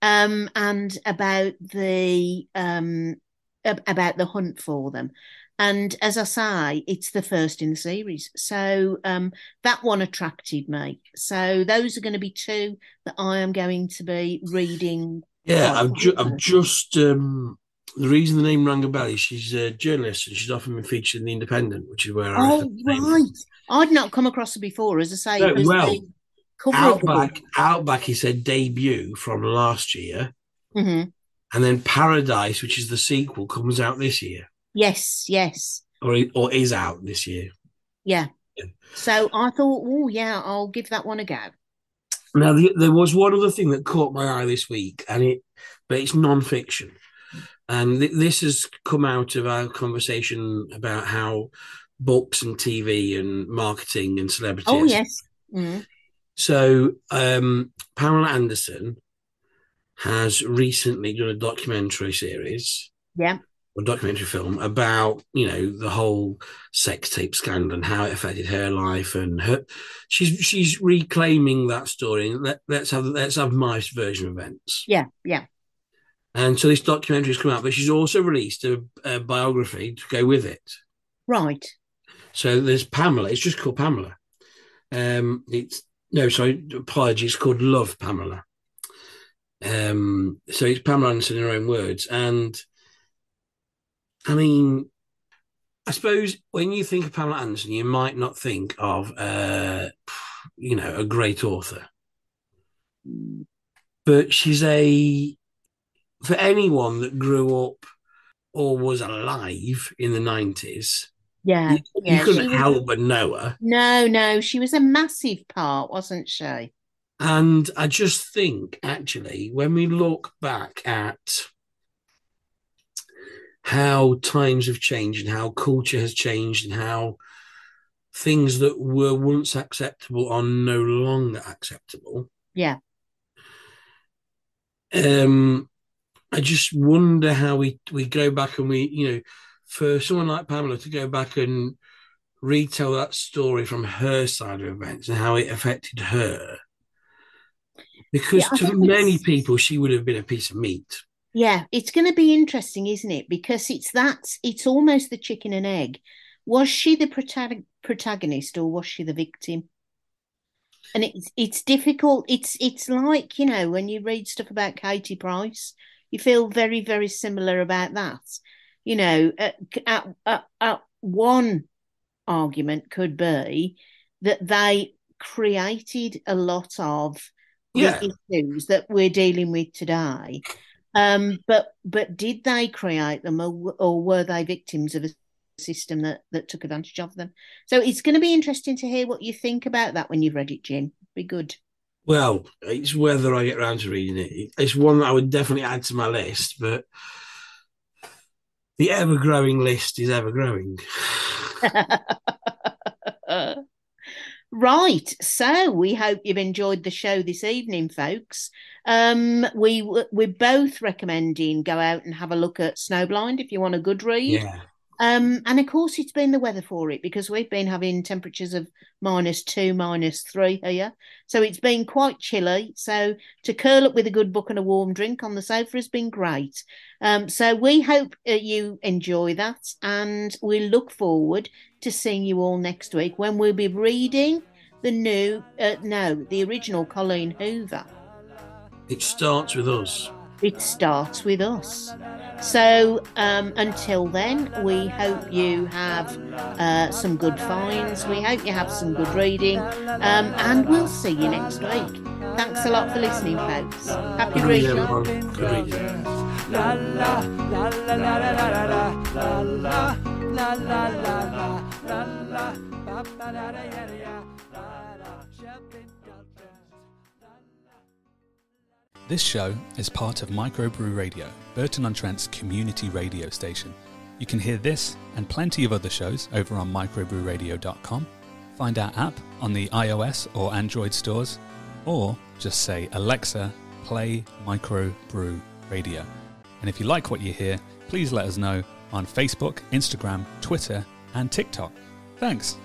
um, 0.00 0.48
and 0.54 0.96
about 1.04 1.54
the 1.60 2.46
um, 2.54 3.16
about 3.64 4.16
the 4.16 4.26
hunt 4.26 4.60
for 4.60 4.90
them. 4.90 5.10
And 5.58 5.96
as 6.02 6.18
I 6.18 6.24
say, 6.24 6.84
it's 6.86 7.10
the 7.10 7.22
first 7.22 7.62
in 7.62 7.70
the 7.70 7.76
series, 7.76 8.30
so 8.36 8.98
um, 9.04 9.32
that 9.62 9.82
one 9.82 10.02
attracted 10.02 10.68
me. 10.68 11.00
So 11.16 11.64
those 11.64 11.96
are 11.96 12.02
going 12.02 12.12
to 12.12 12.18
be 12.18 12.30
two 12.30 12.76
that 13.06 13.14
I 13.18 13.38
am 13.38 13.52
going 13.52 13.88
to 13.96 14.04
be 14.04 14.40
reading. 14.44 15.22
Yeah, 15.44 15.72
I'm, 15.72 15.94
ju- 15.94 16.14
I've 16.18 16.36
just 16.36 16.96
um, 16.96 17.58
the 17.96 18.08
reason 18.08 18.36
the 18.36 18.42
name 18.42 18.66
rang 18.66 18.84
a 18.84 18.88
bell 18.88 19.06
is 19.06 19.20
she's 19.20 19.54
a 19.54 19.70
journalist 19.70 20.28
and 20.28 20.36
she's 20.36 20.50
often 20.50 20.74
been 20.74 20.84
featured 20.84 21.20
in 21.20 21.26
the 21.26 21.32
Independent, 21.32 21.88
which 21.88 22.06
is 22.06 22.12
where 22.12 22.36
I. 22.36 22.36
Oh 22.38 22.70
right, 22.86 23.38
I'd 23.70 23.90
not 23.90 24.12
come 24.12 24.26
across 24.26 24.54
her 24.54 24.60
before. 24.60 24.98
As 24.98 25.12
I 25.12 25.38
say, 25.38 25.40
no, 25.40 25.54
well, 25.64 25.96
Outback, 26.72 27.42
Outback 27.56 28.02
he 28.02 28.14
said 28.14 28.44
debut 28.44 29.14
from 29.16 29.42
last 29.42 29.94
year, 29.94 30.34
mm-hmm. 30.76 31.08
and 31.54 31.64
then 31.64 31.80
Paradise, 31.80 32.62
which 32.62 32.78
is 32.78 32.90
the 32.90 32.98
sequel, 32.98 33.46
comes 33.46 33.80
out 33.80 33.98
this 33.98 34.20
year. 34.20 34.50
Yes, 34.74 35.24
yes, 35.28 35.82
or 36.02 36.16
or 36.34 36.52
is 36.52 36.72
out 36.72 37.04
this 37.04 37.26
year. 37.26 37.50
Yeah. 38.04 38.26
yeah. 38.56 38.66
So 38.94 39.30
I 39.32 39.50
thought, 39.50 39.84
oh 39.86 40.08
yeah, 40.08 40.42
I'll 40.44 40.68
give 40.68 40.90
that 40.90 41.06
one 41.06 41.20
a 41.20 41.24
go. 41.24 41.38
Now 42.34 42.52
the, 42.52 42.74
there 42.76 42.92
was 42.92 43.14
one 43.14 43.32
other 43.32 43.50
thing 43.50 43.70
that 43.70 43.86
caught 43.86 44.12
my 44.12 44.28
eye 44.28 44.44
this 44.44 44.68
week, 44.68 45.02
and 45.08 45.22
it, 45.22 45.42
but 45.88 45.98
it's 45.98 46.14
non-fiction. 46.14 46.92
And 47.68 48.00
th- 48.00 48.12
this 48.12 48.40
has 48.40 48.66
come 48.84 49.04
out 49.04 49.36
of 49.36 49.46
our 49.46 49.68
conversation 49.68 50.68
about 50.72 51.06
how 51.06 51.50
books 51.98 52.42
and 52.42 52.56
TV 52.56 53.18
and 53.18 53.48
marketing 53.48 54.18
and 54.18 54.30
celebrities. 54.30 54.72
Oh 54.72 54.84
yes. 54.84 55.22
Mm. 55.54 55.86
So 56.36 56.92
um, 57.10 57.72
Pamela 57.96 58.28
Anderson 58.28 58.96
has 59.98 60.42
recently 60.42 61.14
done 61.14 61.28
a 61.28 61.34
documentary 61.34 62.12
series. 62.12 62.90
Yeah. 63.16 63.38
A 63.78 63.82
documentary 63.82 64.24
film 64.24 64.58
about 64.58 65.22
you 65.34 65.46
know 65.46 65.78
the 65.78 65.90
whole 65.90 66.40
sex 66.72 67.10
tape 67.10 67.34
scandal 67.34 67.74
and 67.74 67.84
how 67.84 68.04
it 68.04 68.12
affected 68.12 68.46
her 68.46 68.70
life 68.70 69.14
and 69.14 69.40
her. 69.42 69.66
She's 70.08 70.38
she's 70.38 70.80
reclaiming 70.80 71.66
that 71.66 71.88
story. 71.88 72.34
Let, 72.34 72.60
let's 72.68 72.90
have 72.92 73.04
let's 73.04 73.36
have 73.36 73.52
my 73.52 73.82
version 73.94 74.28
of 74.28 74.38
events. 74.38 74.84
Yeah, 74.88 75.06
yeah. 75.26 75.44
And 76.36 76.60
so 76.60 76.68
this 76.68 76.82
documentary 76.82 77.32
has 77.32 77.42
come 77.42 77.50
out, 77.50 77.62
but 77.62 77.72
she's 77.72 77.88
also 77.88 78.20
released 78.20 78.62
a, 78.64 78.84
a 79.02 79.20
biography 79.20 79.94
to 79.94 80.02
go 80.10 80.26
with 80.26 80.44
it. 80.44 80.70
Right. 81.26 81.64
So 82.34 82.60
there's 82.60 82.84
Pamela. 82.84 83.30
It's 83.30 83.40
just 83.40 83.58
called 83.58 83.78
Pamela. 83.78 84.18
Um, 84.92 85.44
it's 85.48 85.82
no, 86.12 86.28
sorry, 86.28 86.62
apologies. 86.76 87.32
It's 87.32 87.42
called 87.42 87.62
Love 87.62 87.98
Pamela. 87.98 88.44
Um, 89.64 90.42
so 90.50 90.66
it's 90.66 90.80
Pamela 90.80 91.12
Anderson 91.12 91.38
in 91.38 91.42
her 91.42 91.50
own 91.50 91.66
words, 91.66 92.06
and 92.06 92.54
I 94.26 94.34
mean, 94.34 94.90
I 95.86 95.92
suppose 95.92 96.36
when 96.50 96.70
you 96.70 96.84
think 96.84 97.06
of 97.06 97.14
Pamela 97.14 97.40
Anderson, 97.40 97.72
you 97.72 97.84
might 97.84 98.16
not 98.18 98.36
think 98.36 98.74
of, 98.78 99.10
uh, 99.16 99.88
you 100.58 100.76
know, 100.76 100.96
a 100.96 101.04
great 101.04 101.42
author, 101.42 101.86
but 104.04 104.34
she's 104.34 104.62
a 104.62 105.34
for 106.26 106.34
anyone 106.34 107.00
that 107.00 107.18
grew 107.18 107.66
up 107.66 107.86
or 108.52 108.78
was 108.78 109.00
alive 109.00 109.92
in 109.98 110.12
the 110.12 110.18
90s. 110.18 111.06
Yeah, 111.44 111.72
you, 111.72 111.78
yeah, 112.02 112.18
you 112.18 112.24
couldn't 112.24 112.52
help 112.52 112.86
but 112.86 112.98
know 112.98 113.34
her. 113.34 113.56
No, 113.60 114.06
no, 114.06 114.40
she 114.40 114.58
was 114.58 114.72
a 114.72 114.80
massive 114.80 115.46
part, 115.48 115.90
wasn't 115.90 116.28
she? 116.28 116.72
And 117.20 117.70
I 117.76 117.86
just 117.86 118.32
think, 118.34 118.78
actually, 118.82 119.50
when 119.52 119.72
we 119.72 119.86
look 119.86 120.32
back 120.40 120.82
at 120.84 121.46
how 123.62 124.14
times 124.22 124.66
have 124.66 124.80
changed 124.80 125.26
and 125.26 125.36
how 125.36 125.50
culture 125.50 125.98
has 125.98 126.14
changed 126.14 126.64
and 126.64 126.74
how 126.74 127.16
things 128.14 128.60
that 128.60 128.78
were 128.78 129.14
once 129.14 129.56
acceptable 129.56 130.28
are 130.28 130.42
no 130.42 130.80
longer 130.80 131.42
acceptable. 131.46 132.30
Yeah. 132.54 132.76
Um, 134.92 135.68
I 136.32 136.40
just 136.40 136.72
wonder 136.74 137.32
how 137.32 137.56
we 137.56 137.78
we 137.92 138.06
go 138.06 138.30
back 138.30 138.58
and 138.58 138.68
we 138.68 138.88
you 138.88 139.08
know 139.08 139.20
for 139.66 140.00
someone 140.00 140.28
like 140.28 140.48
Pamela 140.48 140.78
to 140.78 140.88
go 140.88 141.08
back 141.08 141.36
and 141.36 141.76
retell 142.40 142.92
that 142.92 143.14
story 143.14 143.64
from 143.64 143.84
her 143.84 144.26
side 144.26 144.60
of 144.60 144.68
events 144.68 145.08
and 145.08 145.18
how 145.18 145.36
it 145.36 145.50
affected 145.50 145.98
her. 145.98 146.58
Because 148.12 148.46
yeah, 148.52 148.68
to 148.68 148.74
many 148.74 149.18
people 149.18 149.56
she 149.56 149.78
would 149.78 149.90
have 149.90 150.04
been 150.04 150.16
a 150.16 150.22
piece 150.22 150.50
of 150.50 150.56
meat. 150.56 151.02
Yeah 151.32 151.64
it's 151.72 151.90
going 151.90 152.06
to 152.06 152.14
be 152.14 152.34
interesting 152.34 152.86
isn't 152.86 153.10
it? 153.10 153.28
Because 153.28 153.68
it's 153.70 153.92
that 153.92 154.38
it's 154.42 154.66
almost 154.66 155.10
the 155.10 155.18
chicken 155.18 155.52
and 155.52 155.66
egg. 155.66 155.98
Was 156.44 156.68
she 156.68 156.94
the 156.94 157.08
protagonist 157.82 158.56
or 158.56 158.70
was 158.70 158.86
she 158.86 159.02
the 159.02 159.12
victim? 159.12 159.68
And 160.94 161.02
it's 161.02 161.30
it's 161.36 161.62
difficult 161.62 162.26
it's 162.28 162.56
it's 162.60 162.88
like 162.88 163.38
you 163.38 163.46
know 163.46 163.70
when 163.70 163.88
you 163.88 164.00
read 164.02 164.28
stuff 164.28 164.50
about 164.50 164.76
katie 164.76 165.16
price 165.16 165.74
you 166.10 166.18
feel 166.18 166.48
very, 166.48 166.80
very 166.80 167.08
similar 167.08 167.60
about 167.60 167.94
that. 167.94 168.20
You 168.84 168.96
know, 168.96 169.32
at, 169.38 169.56
at, 169.86 170.46
at 170.60 170.80
one 171.00 171.64
argument 172.26 172.90
could 172.90 173.16
be 173.16 173.76
that 174.22 174.46
they 174.46 174.94
created 175.18 176.20
a 176.26 176.34
lot 176.34 176.74
of 176.78 177.18
yeah. 177.74 178.00
issues 178.30 178.66
that 178.66 178.86
we're 178.88 179.10
dealing 179.10 179.50
with 179.50 179.72
today. 179.72 180.42
Um, 180.94 181.38
but 181.46 181.68
but 181.84 182.16
did 182.16 182.42
they 182.44 182.68
create 182.68 183.22
them, 183.22 183.40
or, 183.40 183.74
or 183.78 184.02
were 184.02 184.24
they 184.24 184.44
victims 184.44 184.94
of 184.94 185.04
a 185.04 185.10
system 185.58 186.02
that 186.02 186.22
that 186.32 186.48
took 186.48 186.64
advantage 186.64 186.98
of 187.00 187.14
them? 187.14 187.32
So 187.66 187.80
it's 187.80 188.00
going 188.00 188.14
to 188.14 188.20
be 188.20 188.32
interesting 188.32 188.76
to 188.78 188.88
hear 188.88 189.06
what 189.06 189.22
you 189.22 189.32
think 189.32 189.66
about 189.66 189.94
that 189.94 190.08
when 190.08 190.22
you've 190.22 190.34
read 190.34 190.50
it, 190.50 190.62
Jim. 190.62 190.92
Be 191.14 191.24
good. 191.24 191.56
Well, 192.06 192.46
it's 192.62 192.94
whether 192.94 193.34
I 193.34 193.44
get 193.44 193.58
around 193.58 193.80
to 193.80 193.90
reading 193.90 194.16
it. 194.16 194.52
It's 194.58 194.76
one 194.76 195.00
that 195.00 195.06
I 195.06 195.12
would 195.12 195.28
definitely 195.28 195.64
add 195.64 195.82
to 195.84 195.94
my 195.94 196.06
list, 196.06 196.60
but 196.60 196.84
the 198.78 198.92
ever 198.92 199.16
growing 199.16 199.58
list 199.58 199.98
is 199.98 200.08
ever 200.08 200.30
growing. 200.30 200.78
right. 204.52 205.14
So 205.20 205.70
we 205.72 205.94
hope 205.94 206.20
you've 206.24 206.36
enjoyed 206.38 206.84
the 206.84 206.90
show 206.90 207.22
this 207.22 207.42
evening, 207.42 207.88
folks. 207.88 208.50
Um, 208.86 209.44
we 209.56 209.82
we're 210.12 210.28
both 210.28 210.80
recommending 210.80 211.64
go 211.64 211.76
out 211.76 212.04
and 212.04 212.14
have 212.14 212.30
a 212.30 212.36
look 212.36 212.60
at 212.60 212.76
Snowblind 212.76 213.40
if 213.40 213.50
you 213.50 213.60
want 213.60 213.74
a 213.74 213.80
good 213.80 214.04
read. 214.04 214.42
Yeah. 214.42 214.60
Um, 214.98 215.42
and 215.46 215.60
of 215.60 215.66
course, 215.66 215.98
it's 215.98 216.12
been 216.12 216.32
the 216.32 216.38
weather 216.38 216.62
for 216.62 216.90
it 216.90 217.02
because 217.02 217.28
we've 217.28 217.50
been 217.50 217.66
having 217.66 218.02
temperatures 218.02 218.54
of 218.54 218.68
minus 219.00 219.42
two, 219.42 219.74
minus 219.74 220.22
three 220.22 220.60
here. 220.62 220.92
So 221.26 221.42
it's 221.42 221.60
been 221.60 221.84
quite 221.84 222.18
chilly. 222.18 222.72
So 222.76 223.14
to 223.44 223.54
curl 223.54 223.84
up 223.84 223.94
with 223.94 224.06
a 224.06 224.10
good 224.10 224.32
book 224.32 224.50
and 224.50 224.58
a 224.58 224.62
warm 224.62 224.94
drink 224.94 225.22
on 225.22 225.34
the 225.34 225.42
sofa 225.42 225.76
has 225.76 225.88
been 225.88 226.10
great. 226.10 226.64
Um, 227.00 227.28
so 227.28 227.54
we 227.54 227.82
hope 227.82 228.16
uh, 228.28 228.32
you 228.32 228.78
enjoy 228.82 229.34
that. 229.34 229.60
And 229.82 230.34
we 230.42 230.68
look 230.68 230.90
forward 230.90 231.50
to 231.82 231.92
seeing 231.92 232.24
you 232.24 232.40
all 232.40 232.58
next 232.58 232.94
week 232.94 233.18
when 233.18 233.38
we'll 233.38 233.52
be 233.52 233.68
reading 233.68 234.42
the 234.82 234.90
new, 234.90 235.44
uh, 235.58 235.76
no, 235.82 236.14
the 236.30 236.44
original 236.44 236.86
Colleen 236.86 237.32
Hoover. 237.32 237.84
It 238.88 239.02
starts 239.02 239.54
with 239.54 239.68
us. 239.68 240.10
It 240.42 240.60
starts 240.60 241.24
with 241.24 241.40
us. 241.40 241.92
So 242.40 243.02
um, 243.16 243.52
until 243.56 244.06
then, 244.06 244.52
we 244.62 244.88
hope 244.88 245.32
you 245.32 245.66
have 245.66 246.16
uh, 246.58 246.90
some 246.90 247.16
good 247.16 247.38
finds. 247.40 248.06
We 248.06 248.20
hope 248.22 248.44
you 248.44 248.52
have 248.52 248.70
some 248.70 248.94
good 248.94 249.08
reading. 249.14 249.58
Um, 249.58 250.34
and 250.36 250.68
we'll 250.68 250.88
see 250.88 251.10
you 251.10 251.28
next 251.28 251.60
week. 251.60 252.02
Thanks 252.36 252.66
a 252.66 252.70
lot 252.70 252.92
for 252.92 252.98
listening, 253.00 253.36
folks. 253.36 253.88
Happy 253.88 254.40
Good 254.40 254.48
reading, 254.48 254.76
reading. 254.76 254.82
everyone. 254.82 255.32
Good 255.32 255.50
reading. 255.72 256.04
La 256.52 256.72
la 256.74 257.20
la 257.20 257.68
la 257.68 257.94
la 257.94 258.16
la 258.16 258.30
la 258.30 258.62
la 258.64 258.86
la 259.16 259.42
la 259.72 259.96
la 260.34 260.52
la 260.52 260.84
la 260.84 260.88
la 260.88 261.32
la 261.32 261.66
This 269.08 269.22
show 269.22 269.54
is 269.78 269.88
part 269.88 270.22
of 270.22 270.30
Microbrew 270.30 270.96
Radio, 270.96 271.28
Burton 271.54 271.86
on 271.86 271.94
Trent's 271.94 272.26
community 272.26 272.88
radio 272.88 273.28
station. 273.30 273.72
You 274.18 274.26
can 274.26 274.40
hear 274.40 274.56
this 274.56 274.96
and 275.14 275.28
plenty 275.28 275.64
of 275.64 275.72
other 275.72 275.88
shows 275.88 276.28
over 276.32 276.56
on 276.56 276.72
microbrewradio.com. 276.72 278.04
Find 278.56 278.78
our 278.80 278.90
app 278.96 279.14
on 279.40 279.52
the 279.52 279.68
iOS 279.68 280.26
or 280.34 280.52
Android 280.52 280.92
stores, 280.92 281.38
or 281.84 282.18
just 282.40 282.62
say, 282.62 282.88
Alexa, 282.94 283.52
play 283.84 284.24
Microbrew 284.44 285.40
Radio. 285.70 286.04
And 286.60 286.68
if 286.68 286.80
you 286.80 286.86
like 286.86 287.08
what 287.08 287.20
you 287.20 287.32
hear, 287.32 287.60
please 287.86 288.12
let 288.12 288.26
us 288.26 288.38
know 288.38 288.60
on 288.92 289.06
Facebook, 289.06 289.58
Instagram, 289.70 290.24
Twitter, 290.40 290.84
and 291.14 291.30
TikTok. 291.30 291.70
Thanks. 292.16 292.56